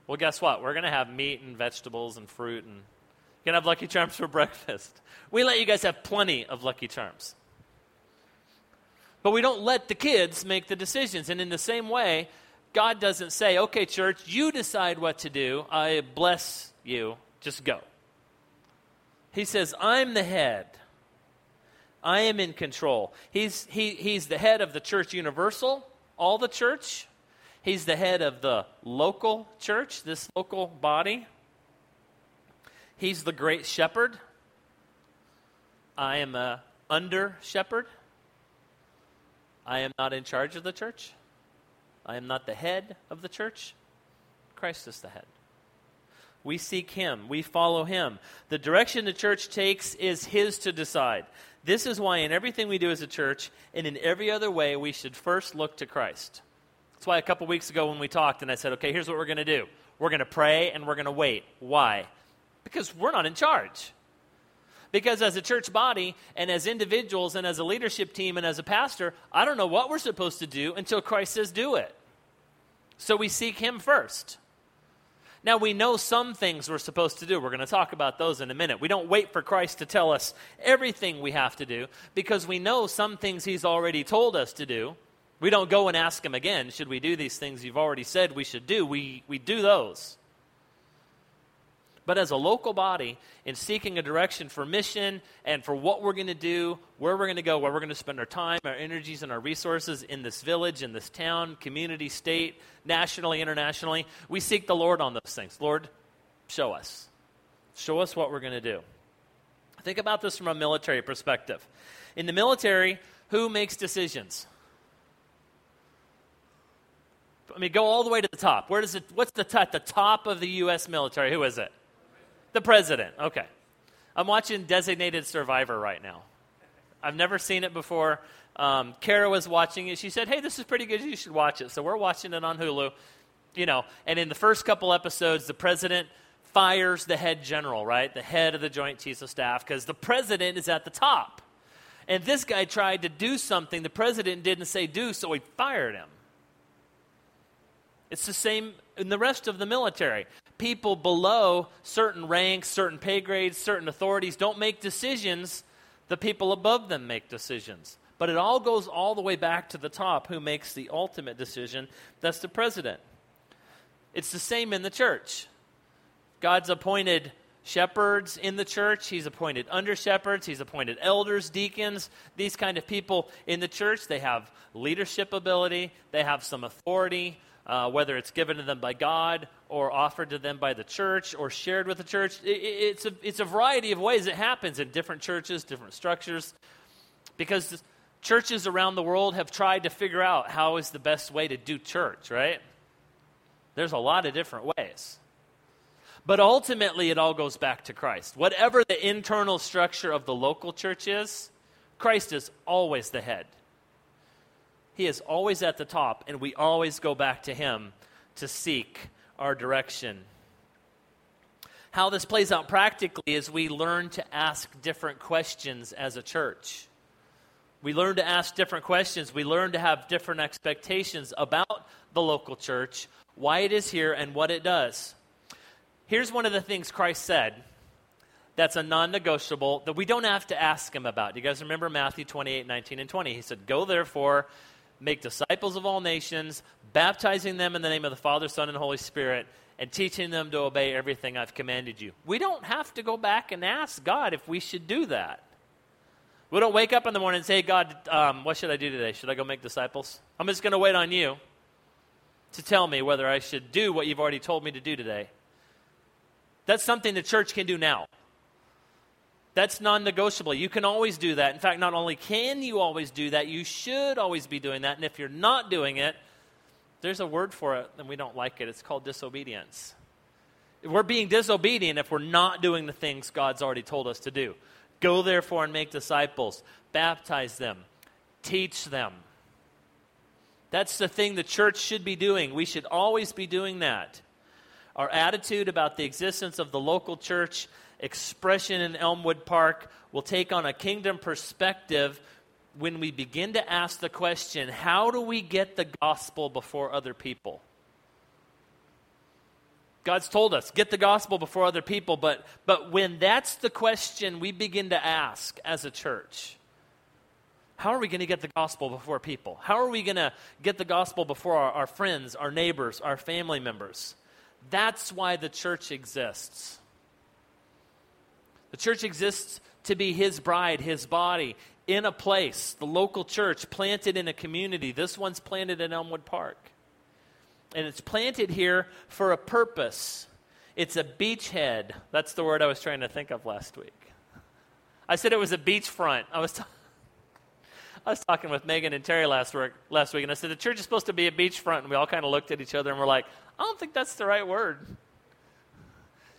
Well, 0.06 0.16
guess 0.16 0.40
what? 0.40 0.62
We're 0.62 0.72
going 0.72 0.84
to 0.84 0.90
have 0.90 1.10
meat 1.10 1.42
and 1.42 1.58
vegetables 1.58 2.16
and 2.16 2.26
fruit, 2.26 2.64
and 2.64 2.76
going 3.44 3.52
to 3.52 3.58
have 3.58 3.66
Lucky 3.66 3.86
Charms 3.86 4.16
for 4.16 4.26
breakfast. 4.38 5.02
We 5.30 5.44
let 5.44 5.60
you 5.60 5.66
guys 5.66 5.82
have 5.82 6.02
plenty 6.02 6.46
of 6.46 6.64
Lucky 6.64 6.88
Charms. 6.88 7.34
But 9.22 9.32
we 9.32 9.42
don't 9.42 9.60
let 9.60 9.88
the 9.88 9.94
kids 9.94 10.42
make 10.42 10.68
the 10.68 10.74
decisions. 10.74 11.28
And 11.28 11.38
in 11.38 11.50
the 11.50 11.58
same 11.58 11.90
way, 11.90 12.30
God 12.72 12.98
doesn't 12.98 13.30
say, 13.30 13.58
okay, 13.58 13.84
church, 13.84 14.26
you 14.26 14.52
decide 14.52 14.98
what 14.98 15.18
to 15.18 15.28
do. 15.28 15.66
I 15.70 16.00
bless 16.14 16.72
you. 16.84 17.16
Just 17.40 17.62
go. 17.62 17.80
He 19.32 19.44
says, 19.44 19.74
I'm 19.78 20.14
the 20.14 20.24
head. 20.24 20.66
I 22.02 22.20
am 22.20 22.40
in 22.40 22.54
control. 22.54 23.12
He's, 23.30 23.66
he, 23.68 23.90
he's 23.90 24.28
the 24.28 24.38
head 24.38 24.62
of 24.62 24.72
the 24.72 24.80
church 24.80 25.12
universal, 25.12 25.86
all 26.16 26.38
the 26.38 26.48
church. 26.48 27.06
He's 27.62 27.84
the 27.84 27.96
head 27.96 28.22
of 28.22 28.40
the 28.40 28.66
local 28.84 29.48
church, 29.60 30.02
this 30.02 30.28
local 30.34 30.66
body. 30.66 31.26
He's 32.96 33.24
the 33.24 33.32
great 33.32 33.66
shepherd. 33.66 34.18
I 35.96 36.18
am 36.18 36.34
a 36.34 36.62
under 36.90 37.36
shepherd. 37.40 37.86
I 39.64 39.80
am 39.80 39.92
not 39.98 40.12
in 40.12 40.24
charge 40.24 40.56
of 40.56 40.64
the 40.64 40.72
church. 40.72 41.12
I 42.04 42.16
am 42.16 42.26
not 42.26 42.46
the 42.46 42.54
head 42.54 42.96
of 43.10 43.22
the 43.22 43.28
church. 43.28 43.74
Christ 44.56 44.88
is 44.88 45.00
the 45.00 45.08
head. 45.08 45.26
We 46.44 46.58
seek 46.58 46.90
him. 46.90 47.28
We 47.28 47.42
follow 47.42 47.84
him. 47.84 48.18
The 48.48 48.58
direction 48.58 49.04
the 49.04 49.12
church 49.12 49.48
takes 49.48 49.94
is 49.94 50.24
his 50.24 50.58
to 50.60 50.72
decide. 50.72 51.26
This 51.64 51.86
is 51.86 52.00
why, 52.00 52.18
in 52.18 52.32
everything 52.32 52.66
we 52.66 52.78
do 52.78 52.90
as 52.90 53.02
a 53.02 53.06
church 53.06 53.52
and 53.72 53.86
in 53.86 53.96
every 53.98 54.30
other 54.30 54.50
way, 54.50 54.74
we 54.74 54.90
should 54.90 55.14
first 55.14 55.54
look 55.54 55.76
to 55.76 55.86
Christ. 55.86 56.42
That's 57.02 57.08
why 57.08 57.18
a 57.18 57.22
couple 57.22 57.48
weeks 57.48 57.68
ago 57.68 57.88
when 57.88 57.98
we 57.98 58.06
talked 58.06 58.42
and 58.42 58.50
I 58.52 58.54
said, 58.54 58.74
okay, 58.74 58.92
here's 58.92 59.08
what 59.08 59.18
we're 59.18 59.26
going 59.26 59.38
to 59.38 59.44
do 59.44 59.66
we're 59.98 60.10
going 60.10 60.20
to 60.20 60.24
pray 60.24 60.70
and 60.70 60.86
we're 60.86 60.94
going 60.94 61.06
to 61.06 61.10
wait. 61.10 61.42
Why? 61.58 62.06
Because 62.62 62.94
we're 62.94 63.10
not 63.10 63.26
in 63.26 63.34
charge. 63.34 63.92
Because 64.92 65.20
as 65.20 65.34
a 65.34 65.42
church 65.42 65.72
body 65.72 66.14
and 66.36 66.48
as 66.48 66.64
individuals 66.64 67.34
and 67.34 67.44
as 67.44 67.58
a 67.58 67.64
leadership 67.64 68.12
team 68.12 68.36
and 68.36 68.46
as 68.46 68.60
a 68.60 68.62
pastor, 68.62 69.14
I 69.32 69.44
don't 69.44 69.56
know 69.56 69.66
what 69.66 69.90
we're 69.90 69.98
supposed 69.98 70.38
to 70.38 70.46
do 70.46 70.74
until 70.74 71.02
Christ 71.02 71.32
says 71.32 71.50
do 71.50 71.74
it. 71.74 71.92
So 72.98 73.16
we 73.16 73.28
seek 73.28 73.58
Him 73.58 73.80
first. 73.80 74.38
Now, 75.42 75.56
we 75.56 75.72
know 75.72 75.96
some 75.96 76.34
things 76.34 76.70
we're 76.70 76.78
supposed 76.78 77.18
to 77.18 77.26
do. 77.26 77.40
We're 77.40 77.50
going 77.50 77.58
to 77.58 77.66
talk 77.66 77.92
about 77.92 78.16
those 78.16 78.40
in 78.40 78.48
a 78.52 78.54
minute. 78.54 78.80
We 78.80 78.86
don't 78.86 79.08
wait 79.08 79.32
for 79.32 79.42
Christ 79.42 79.78
to 79.78 79.86
tell 79.86 80.12
us 80.12 80.34
everything 80.62 81.20
we 81.20 81.32
have 81.32 81.56
to 81.56 81.66
do 81.66 81.88
because 82.14 82.46
we 82.46 82.60
know 82.60 82.86
some 82.86 83.16
things 83.16 83.44
He's 83.44 83.64
already 83.64 84.04
told 84.04 84.36
us 84.36 84.52
to 84.52 84.66
do. 84.66 84.94
We 85.42 85.50
don't 85.50 85.68
go 85.68 85.88
and 85.88 85.96
ask 85.96 86.24
him 86.24 86.36
again, 86.36 86.70
should 86.70 86.86
we 86.86 87.00
do 87.00 87.16
these 87.16 87.36
things 87.36 87.64
you've 87.64 87.76
already 87.76 88.04
said 88.04 88.30
we 88.30 88.44
should 88.44 88.64
do? 88.64 88.86
We, 88.86 89.24
we 89.26 89.40
do 89.40 89.60
those. 89.60 90.16
But 92.06 92.16
as 92.16 92.30
a 92.30 92.36
local 92.36 92.72
body, 92.72 93.18
in 93.44 93.56
seeking 93.56 93.98
a 93.98 94.02
direction 94.02 94.48
for 94.48 94.64
mission 94.64 95.20
and 95.44 95.64
for 95.64 95.74
what 95.74 96.00
we're 96.00 96.12
going 96.12 96.28
to 96.28 96.34
do, 96.34 96.78
where 96.98 97.16
we're 97.16 97.26
going 97.26 97.36
to 97.36 97.42
go, 97.42 97.58
where 97.58 97.72
we're 97.72 97.80
going 97.80 97.88
to 97.88 97.96
spend 97.96 98.20
our 98.20 98.26
time, 98.26 98.60
our 98.64 98.74
energies, 98.74 99.24
and 99.24 99.32
our 99.32 99.40
resources 99.40 100.04
in 100.04 100.22
this 100.22 100.42
village, 100.42 100.84
in 100.84 100.92
this 100.92 101.10
town, 101.10 101.56
community, 101.60 102.08
state, 102.08 102.54
nationally, 102.84 103.40
internationally, 103.40 104.06
we 104.28 104.38
seek 104.38 104.68
the 104.68 104.76
Lord 104.76 105.00
on 105.00 105.12
those 105.12 105.34
things. 105.34 105.58
Lord, 105.60 105.88
show 106.46 106.70
us. 106.70 107.08
Show 107.74 107.98
us 107.98 108.14
what 108.14 108.30
we're 108.30 108.38
going 108.38 108.52
to 108.52 108.60
do. 108.60 108.78
Think 109.82 109.98
about 109.98 110.20
this 110.20 110.38
from 110.38 110.46
a 110.46 110.54
military 110.54 111.02
perspective. 111.02 111.66
In 112.14 112.26
the 112.26 112.32
military, 112.32 113.00
who 113.30 113.48
makes 113.48 113.76
decisions? 113.76 114.46
I 117.54 117.58
mean, 117.58 117.72
go 117.72 117.84
all 117.84 118.04
the 118.04 118.10
way 118.10 118.20
to 118.20 118.28
the 118.30 118.36
top. 118.36 118.70
Where 118.70 118.80
does 118.80 118.94
it? 118.94 119.04
What's 119.14 119.30
the 119.32 119.46
at 119.60 119.72
the 119.72 119.78
top 119.78 120.26
of 120.26 120.40
the 120.40 120.48
U.S. 120.48 120.88
military? 120.88 121.32
Who 121.32 121.42
is 121.42 121.58
it? 121.58 121.72
The 122.52 122.60
president. 122.60 123.14
Okay. 123.18 123.46
I'm 124.14 124.26
watching 124.26 124.64
Designated 124.64 125.26
Survivor 125.26 125.78
right 125.78 126.02
now. 126.02 126.22
I've 127.02 127.16
never 127.16 127.38
seen 127.38 127.64
it 127.64 127.72
before. 127.72 128.20
Um, 128.56 128.94
Kara 129.00 129.30
was 129.30 129.48
watching 129.48 129.88
it. 129.88 129.98
She 129.98 130.10
said, 130.10 130.28
"Hey, 130.28 130.40
this 130.40 130.58
is 130.58 130.64
pretty 130.64 130.86
good. 130.86 131.00
You 131.00 131.16
should 131.16 131.32
watch 131.32 131.60
it." 131.60 131.70
So 131.70 131.82
we're 131.82 131.96
watching 131.96 132.32
it 132.34 132.44
on 132.44 132.58
Hulu. 132.58 132.92
You 133.54 133.66
know, 133.66 133.84
and 134.06 134.18
in 134.18 134.28
the 134.28 134.34
first 134.34 134.64
couple 134.64 134.92
episodes, 134.92 135.46
the 135.46 135.54
president 135.54 136.08
fires 136.52 137.06
the 137.06 137.16
head 137.16 137.42
general, 137.42 137.84
right? 137.84 138.12
The 138.12 138.22
head 138.22 138.54
of 138.54 138.60
the 138.60 138.70
Joint 138.70 138.98
Chiefs 138.98 139.22
of 139.22 139.30
Staff, 139.30 139.66
because 139.66 139.84
the 139.84 139.94
president 139.94 140.58
is 140.58 140.68
at 140.68 140.84
the 140.84 140.90
top. 140.90 141.42
And 142.08 142.24
this 142.24 142.44
guy 142.44 142.64
tried 142.64 143.02
to 143.02 143.08
do 143.08 143.38
something 143.38 143.82
the 143.82 143.90
president 143.90 144.42
didn't 144.42 144.66
say 144.66 144.86
do, 144.86 145.12
so 145.12 145.32
he 145.32 145.40
fired 145.56 145.94
him. 145.94 146.08
It's 148.12 148.26
the 148.26 148.34
same 148.34 148.74
in 148.98 149.08
the 149.08 149.16
rest 149.16 149.48
of 149.48 149.56
the 149.56 149.64
military. 149.64 150.26
People 150.58 150.96
below 150.96 151.68
certain 151.82 152.28
ranks, 152.28 152.68
certain 152.68 152.98
pay 152.98 153.22
grades, 153.22 153.56
certain 153.56 153.88
authorities 153.88 154.36
don't 154.36 154.58
make 154.58 154.82
decisions. 154.82 155.64
The 156.08 156.18
people 156.18 156.52
above 156.52 156.90
them 156.90 157.06
make 157.06 157.30
decisions. 157.30 157.96
But 158.18 158.28
it 158.28 158.36
all 158.36 158.60
goes 158.60 158.86
all 158.86 159.14
the 159.14 159.22
way 159.22 159.36
back 159.36 159.70
to 159.70 159.78
the 159.78 159.88
top 159.88 160.26
who 160.26 160.40
makes 160.40 160.74
the 160.74 160.90
ultimate 160.92 161.38
decision. 161.38 161.88
That's 162.20 162.40
the 162.40 162.48
president. 162.48 163.00
It's 164.12 164.30
the 164.30 164.38
same 164.38 164.74
in 164.74 164.82
the 164.82 164.90
church. 164.90 165.46
God's 166.40 166.68
appointed 166.68 167.32
shepherds 167.62 168.36
in 168.36 168.56
the 168.56 168.64
church. 168.66 169.08
He's 169.08 169.24
appointed 169.24 169.64
under 169.70 169.96
shepherds. 169.96 170.44
He's 170.44 170.60
appointed 170.60 170.98
elders, 171.00 171.48
deacons, 171.48 172.10
these 172.36 172.56
kind 172.56 172.76
of 172.76 172.86
people 172.86 173.30
in 173.46 173.60
the 173.60 173.68
church. 173.68 174.06
They 174.06 174.18
have 174.18 174.50
leadership 174.74 175.32
ability, 175.32 175.92
they 176.10 176.22
have 176.22 176.44
some 176.44 176.64
authority, 176.64 177.38
uh, 177.66 177.90
whether 177.90 178.16
it's 178.16 178.30
given 178.30 178.56
to 178.56 178.62
them 178.62 178.80
by 178.80 178.92
God 178.92 179.48
or 179.68 179.92
offered 179.92 180.30
to 180.30 180.38
them 180.38 180.58
by 180.58 180.74
the 180.74 180.84
church 180.84 181.34
or 181.34 181.50
shared 181.50 181.86
with 181.86 181.98
the 181.98 182.04
church. 182.04 182.38
It, 182.44 182.50
it's, 182.50 183.06
a, 183.06 183.12
it's 183.22 183.40
a 183.40 183.44
variety 183.44 183.92
of 183.92 184.00
ways 184.00 184.26
it 184.26 184.34
happens 184.34 184.78
in 184.78 184.90
different 184.90 185.22
churches, 185.22 185.64
different 185.64 185.94
structures, 185.94 186.54
because 187.36 187.82
churches 188.20 188.66
around 188.66 188.94
the 188.94 189.02
world 189.02 189.34
have 189.34 189.50
tried 189.50 189.84
to 189.84 189.90
figure 189.90 190.22
out 190.22 190.50
how 190.50 190.76
is 190.76 190.90
the 190.90 190.98
best 190.98 191.30
way 191.30 191.48
to 191.48 191.56
do 191.56 191.78
church, 191.78 192.30
right? 192.30 192.60
There's 193.74 193.92
a 193.92 193.98
lot 193.98 194.26
of 194.26 194.34
different 194.34 194.66
ways. 194.76 195.18
But 196.24 196.38
ultimately, 196.38 197.10
it 197.10 197.18
all 197.18 197.34
goes 197.34 197.56
back 197.56 197.84
to 197.84 197.92
Christ. 197.92 198.36
Whatever 198.36 198.84
the 198.84 199.08
internal 199.08 199.58
structure 199.58 200.12
of 200.12 200.24
the 200.24 200.34
local 200.34 200.72
church 200.72 201.08
is, 201.08 201.50
Christ 201.98 202.32
is 202.32 202.50
always 202.64 203.10
the 203.10 203.20
head. 203.20 203.46
He 204.94 205.06
is 205.06 205.20
always 205.20 205.62
at 205.62 205.78
the 205.78 205.84
top, 205.84 206.24
and 206.26 206.40
we 206.40 206.54
always 206.54 206.98
go 206.98 207.14
back 207.14 207.44
to 207.44 207.54
Him 207.54 207.92
to 208.36 208.48
seek 208.48 208.98
our 209.38 209.54
direction. 209.54 210.20
How 211.90 212.10
this 212.10 212.24
plays 212.24 212.52
out 212.52 212.68
practically 212.68 213.34
is 213.34 213.50
we 213.50 213.68
learn 213.68 214.08
to 214.10 214.34
ask 214.34 214.68
different 214.80 215.18
questions 215.18 215.92
as 215.92 216.16
a 216.16 216.22
church. 216.22 216.86
We 217.82 217.92
learn 217.94 218.16
to 218.16 218.26
ask 218.26 218.54
different 218.54 218.84
questions. 218.84 219.34
We 219.34 219.44
learn 219.44 219.72
to 219.72 219.78
have 219.78 220.08
different 220.08 220.40
expectations 220.40 221.34
about 221.36 221.86
the 222.14 222.22
local 222.22 222.56
church, 222.56 223.08
why 223.34 223.60
it 223.60 223.72
is 223.72 223.90
here, 223.90 224.12
and 224.12 224.34
what 224.34 224.50
it 224.50 224.62
does. 224.62 225.14
Here's 226.06 226.32
one 226.32 226.46
of 226.46 226.52
the 226.52 226.60
things 226.60 226.90
Christ 226.90 227.24
said 227.24 227.54
that's 228.54 228.76
a 228.76 228.82
non 228.82 229.10
negotiable 229.10 229.82
that 229.86 229.94
we 229.94 230.04
don't 230.04 230.24
have 230.24 230.46
to 230.48 230.60
ask 230.60 230.94
him 230.94 231.06
about. 231.06 231.36
You 231.36 231.42
guys 231.42 231.62
remember 231.62 231.88
Matthew 231.88 232.24
28 232.24 232.66
19 232.66 232.98
and 233.00 233.08
20? 233.08 233.34
He 233.34 233.42
said, 233.42 233.66
Go 233.66 233.84
therefore, 233.84 234.46
make 235.02 235.20
disciples 235.20 235.76
of 235.76 235.84
all 235.84 236.00
nations, 236.00 236.62
baptizing 236.92 237.56
them 237.56 237.74
in 237.74 237.82
the 237.82 237.88
name 237.88 238.04
of 238.04 238.10
the 238.10 238.16
Father, 238.16 238.48
Son, 238.48 238.68
and 238.68 238.78
Holy 238.78 238.96
Spirit, 238.96 239.46
and 239.78 239.90
teaching 239.90 240.30
them 240.30 240.50
to 240.52 240.58
obey 240.58 240.94
everything 240.94 241.36
I've 241.36 241.54
commanded 241.54 242.00
you. 242.00 242.12
We 242.24 242.38
don't 242.38 242.64
have 242.64 242.94
to 242.94 243.02
go 243.02 243.16
back 243.16 243.50
and 243.50 243.64
ask 243.64 244.02
God 244.04 244.32
if 244.32 244.46
we 244.46 244.60
should 244.60 244.86
do 244.86 245.06
that. 245.06 245.42
We 246.50 246.60
don't 246.60 246.74
wake 246.74 246.92
up 246.92 247.06
in 247.06 247.14
the 247.14 247.20
morning 247.20 247.38
and 247.38 247.46
say, 247.46 247.62
God, 247.62 247.96
um, 248.08 248.44
what 248.44 248.56
should 248.58 248.70
I 248.70 248.76
do 248.76 248.90
today? 248.90 249.12
Should 249.12 249.30
I 249.30 249.34
go 249.34 249.42
make 249.42 249.62
disciples? 249.62 250.20
I'm 250.38 250.46
just 250.46 250.62
going 250.62 250.72
to 250.72 250.78
wait 250.78 250.94
on 250.94 251.10
you 251.10 251.36
to 252.52 252.62
tell 252.62 252.86
me 252.86 253.02
whether 253.02 253.26
I 253.26 253.38
should 253.38 253.72
do 253.72 253.92
what 253.92 254.06
you've 254.06 254.20
already 254.20 254.38
told 254.38 254.62
me 254.62 254.70
to 254.70 254.80
do 254.80 254.94
today. 254.94 255.30
That's 256.66 256.84
something 256.84 257.14
the 257.14 257.22
church 257.22 257.54
can 257.54 257.66
do 257.66 257.78
now. 257.78 258.06
That's 259.54 259.80
non 259.80 260.04
negotiable. 260.04 260.54
You 260.54 260.68
can 260.68 260.84
always 260.84 261.18
do 261.18 261.34
that. 261.34 261.54
In 261.54 261.60
fact, 261.60 261.78
not 261.78 261.94
only 261.94 262.16
can 262.16 262.62
you 262.62 262.80
always 262.80 263.10
do 263.10 263.30
that, 263.30 263.48
you 263.48 263.64
should 263.64 264.18
always 264.18 264.46
be 264.46 264.58
doing 264.58 264.82
that. 264.82 264.96
And 264.96 265.04
if 265.04 265.18
you're 265.18 265.28
not 265.28 265.70
doing 265.70 265.98
it, 265.98 266.16
there's 267.02 267.20
a 267.20 267.26
word 267.26 267.52
for 267.52 267.76
it 267.76 267.90
and 267.98 268.08
we 268.08 268.16
don't 268.16 268.36
like 268.36 268.60
it. 268.60 268.68
It's 268.68 268.82
called 268.82 269.04
disobedience. 269.04 269.94
We're 270.82 271.02
being 271.02 271.28
disobedient 271.28 271.98
if 271.98 272.10
we're 272.10 272.18
not 272.18 272.62
doing 272.62 272.86
the 272.86 272.92
things 272.92 273.30
God's 273.30 273.62
already 273.62 273.82
told 273.82 274.06
us 274.06 274.20
to 274.20 274.30
do. 274.30 274.54
Go 275.00 275.22
therefore 275.22 275.64
and 275.64 275.72
make 275.72 275.90
disciples, 275.90 276.62
baptize 276.92 277.58
them, 277.58 277.78
teach 278.42 278.86
them. 278.86 279.12
That's 280.70 280.96
the 280.96 281.08
thing 281.08 281.34
the 281.34 281.42
church 281.42 281.76
should 281.76 282.04
be 282.04 282.16
doing. 282.16 282.54
We 282.54 282.64
should 282.64 282.86
always 282.86 283.32
be 283.32 283.46
doing 283.46 283.80
that 283.80 284.20
our 284.94 285.08
attitude 285.08 285.68
about 285.68 285.96
the 285.96 286.04
existence 286.04 286.58
of 286.58 286.70
the 286.70 286.80
local 286.80 287.16
church 287.16 287.68
expression 288.02 288.82
in 288.82 288.96
Elmwood 288.96 289.46
Park 289.46 289.90
will 290.10 290.22
take 290.22 290.52
on 290.52 290.66
a 290.66 290.72
kingdom 290.74 291.18
perspective 291.18 292.20
when 292.78 293.00
we 293.00 293.10
begin 293.10 293.54
to 293.54 293.72
ask 293.72 294.00
the 294.00 294.08
question 294.08 294.68
how 294.68 295.10
do 295.10 295.20
we 295.20 295.40
get 295.40 295.76
the 295.76 295.86
gospel 296.00 296.50
before 296.50 296.92
other 296.92 297.14
people? 297.14 297.62
God's 300.04 300.28
told 300.28 300.52
us, 300.52 300.72
get 300.72 300.90
the 300.90 300.98
gospel 300.98 301.38
before 301.38 301.64
other 301.64 301.82
people, 301.82 302.16
but, 302.16 302.44
but 302.66 302.90
when 302.90 303.20
that's 303.20 303.54
the 303.56 303.70
question 303.70 304.40
we 304.40 304.50
begin 304.50 304.90
to 304.90 305.06
ask 305.06 305.60
as 305.64 305.84
a 305.84 305.92
church, 305.92 306.56
how 307.76 307.90
are 307.90 307.98
we 307.98 308.08
going 308.08 308.20
to 308.20 308.26
get 308.26 308.40
the 308.40 308.48
gospel 308.48 308.90
before 308.90 309.20
people? 309.20 309.60
How 309.62 309.76
are 309.76 309.88
we 309.88 310.02
going 310.02 310.16
to 310.16 310.32
get 310.60 310.76
the 310.76 310.84
gospel 310.84 311.24
before 311.24 311.56
our, 311.56 311.72
our 311.72 311.86
friends, 311.86 312.34
our 312.34 312.50
neighbors, 312.50 313.00
our 313.00 313.16
family 313.16 313.60
members? 313.60 314.16
That's 314.70 315.12
why 315.12 315.36
the 315.36 315.48
church 315.48 315.92
exists. 315.92 316.78
The 318.72 318.76
church 318.76 319.04
exists 319.04 319.60
to 319.84 319.94
be 319.94 320.12
his 320.12 320.40
bride, 320.40 320.80
his 320.80 321.06
body, 321.06 321.56
in 321.86 322.04
a 322.04 322.12
place, 322.12 322.74
the 322.78 322.86
local 322.86 323.24
church, 323.24 323.68
planted 323.70 324.16
in 324.16 324.28
a 324.28 324.32
community. 324.32 324.92
This 324.92 325.16
one's 325.18 325.40
planted 325.40 325.80
in 325.80 325.92
Elmwood 325.92 326.24
Park. 326.24 326.58
And 327.74 327.86
it's 327.86 328.00
planted 328.00 328.50
here 328.50 328.86
for 329.08 329.32
a 329.32 329.36
purpose. 329.36 330.26
It's 330.76 330.96
a 330.96 331.04
beachhead. 331.04 331.92
That's 332.10 332.34
the 332.34 332.44
word 332.44 332.62
I 332.62 332.66
was 332.66 332.80
trying 332.80 333.00
to 333.00 333.08
think 333.08 333.30
of 333.30 333.44
last 333.44 333.76
week. 333.76 333.92
I 335.08 335.16
said 335.16 335.32
it 335.32 335.38
was 335.38 335.52
a 335.52 335.58
beachfront. 335.58 336.24
I 336.32 336.40
was, 336.40 336.52
t- 336.52 336.62
I 338.06 338.10
was 338.10 338.24
talking 338.24 338.50
with 338.50 338.64
Megan 338.64 338.92
and 338.92 339.04
Terry 339.04 339.26
last, 339.26 339.52
work, 339.52 339.74
last 339.90 340.14
week, 340.14 340.22
and 340.22 340.30
I 340.30 340.34
said 340.34 340.50
the 340.50 340.56
church 340.56 340.76
is 340.76 340.82
supposed 340.82 341.06
to 341.06 341.12
be 341.12 341.26
a 341.26 341.32
beachfront. 341.32 341.80
And 341.80 341.90
we 341.90 341.96
all 341.96 342.06
kind 342.06 342.24
of 342.24 342.30
looked 342.30 342.50
at 342.50 342.60
each 342.60 342.74
other 342.74 342.90
and 342.90 342.98
we're 342.98 343.06
like, 343.06 343.26
I 343.58 343.64
don't 343.64 343.78
think 343.78 343.92
that's 343.92 344.14
the 344.14 344.24
right 344.24 344.46
word. 344.46 344.96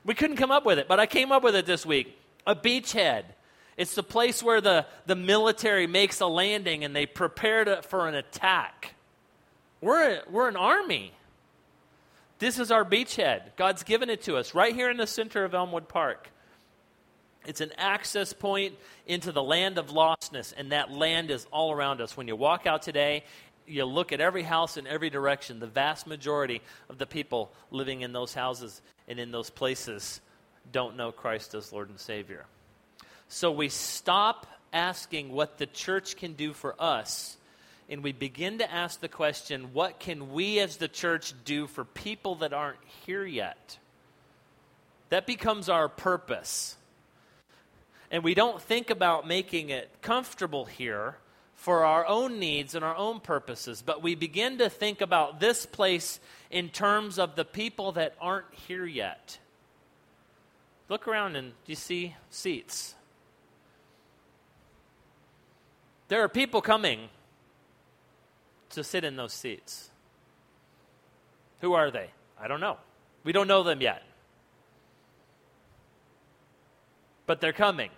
We 0.06 0.14
couldn't 0.14 0.38
come 0.38 0.52
up 0.52 0.66
with 0.66 0.80
it, 0.80 0.88
but 0.88 1.00
I 1.00 1.06
came 1.06 1.32
up 1.32 1.44
with 1.44 1.56
it 1.56 1.66
this 1.66 1.86
week. 1.86 2.18
A 2.46 2.56
beachhead. 2.56 3.24
It's 3.78 3.96
the 3.96 4.04
place 4.04 4.44
where 4.44 4.62
the, 4.62 4.86
the 5.06 5.16
military 5.16 5.88
makes 5.88 6.20
a 6.20 6.28
landing 6.28 6.84
and 6.84 6.96
they 6.96 7.06
prepare 7.06 7.64
to, 7.64 7.82
for 7.82 8.08
an 8.08 8.16
attack. 8.16 8.96
We're, 9.82 10.18
a, 10.18 10.22
we're 10.30 10.48
an 10.48 10.56
army. 10.56 11.14
This 12.40 12.60
is 12.60 12.72
our 12.72 12.86
beachhead. 12.86 13.56
God's 13.56 13.84
given 13.84 14.10
it 14.10 14.24
to 14.24 14.38
us 14.38 14.54
right 14.54 14.76
here 14.76 14.90
in 14.90 14.98
the 14.98 15.08
center 15.08 15.44
of 15.44 15.54
Elmwood 15.54 15.88
Park. 15.88 16.30
It's 17.46 17.62
an 17.62 17.72
access 17.78 18.32
point 18.32 18.76
into 19.06 19.32
the 19.32 19.44
land 19.44 19.78
of 19.78 19.88
lostness, 19.88 20.54
and 20.56 20.72
that 20.72 20.92
land 20.92 21.30
is 21.30 21.46
all 21.52 21.74
around 21.74 22.00
us. 22.00 22.16
When 22.16 22.28
you 22.28 22.38
walk 22.38 22.66
out 22.66 22.84
today 22.84 23.24
you 23.68 23.86
look 23.86 24.12
at 24.12 24.22
every 24.22 24.44
house 24.44 24.78
in 24.78 24.88
every 24.88 25.10
direction, 25.10 25.60
the 25.60 25.68
vast 25.68 26.08
majority 26.08 26.62
of 26.90 26.98
the 26.98 27.06
people 27.06 27.52
living 27.72 28.02
in 28.02 28.14
those 28.14 28.34
houses 28.34 28.82
and 29.08 29.20
in 29.20 29.32
those 29.32 29.50
places 29.50 30.22
don't 30.72 30.98
know 30.98 31.12
Christ 31.12 31.54
as 31.54 31.72
Lord 31.72 31.90
and 31.90 32.00
Savior. 32.00 32.46
So 33.28 33.52
we 33.52 33.70
stop 33.70 34.48
asking 34.72 35.32
what 35.32 35.58
the 35.58 35.66
church 35.68 36.16
can 36.16 36.34
do 36.34 36.54
for 36.54 36.76
us 36.80 37.38
and 37.90 38.04
we 38.04 38.12
begin 38.12 38.60
to 38.60 38.72
ask 38.72 39.02
the 39.02 39.08
question 39.08 39.74
what 39.74 40.00
can 40.00 40.34
we 40.34 40.60
as 40.60 40.78
the 40.78 40.88
church 40.88 41.34
do 41.46 41.68
for 41.68 41.84
people 41.84 42.36
that 42.36 42.54
aren't 42.54 42.80
here 43.06 43.26
yet? 43.26 43.78
That 45.10 45.28
becomes 45.28 45.70
our 45.70 45.90
purpose. 45.90 46.76
And 48.10 48.24
we 48.24 48.34
don't 48.34 48.62
think 48.62 48.90
about 48.90 49.28
making 49.28 49.70
it 49.70 49.90
comfortable 50.02 50.66
here 50.66 51.18
for 51.56 51.86
our 51.86 52.06
own 52.08 52.40
needs 52.40 52.76
and 52.76 52.84
our 52.84 52.96
own 52.96 53.20
purposes, 53.20 53.84
but 53.86 54.02
we 54.02 54.16
begin 54.16 54.58
to 54.58 54.70
think 54.70 55.02
about 55.02 55.40
this 55.40 55.66
place 55.66 56.20
in 56.50 56.70
terms 56.70 57.18
of 57.20 57.36
the 57.36 57.46
people 57.46 57.94
that 57.94 58.16
aren't 58.20 58.52
here 58.68 58.86
yet. 58.86 59.38
Look 60.90 61.08
around 61.08 61.36
and 61.36 61.52
do 61.66 61.72
you 61.72 61.76
see 61.76 62.16
seats? 62.30 62.96
There 66.08 66.22
are 66.24 66.30
people 66.30 66.62
coming 66.62 67.10
to 68.72 68.84
sit 68.84 69.04
in 69.04 69.16
those 69.16 69.34
seats. 69.34 69.90
Who 71.62 71.74
are 71.74 71.92
they? 71.92 72.10
I 72.40 72.48
don't 72.48 72.60
know. 72.60 72.78
We 73.24 73.32
don't 73.32 73.48
know 73.48 73.64
them 73.64 73.82
yet. 73.82 74.04
But 77.26 77.40
they're 77.40 77.54
coming. 77.54 77.90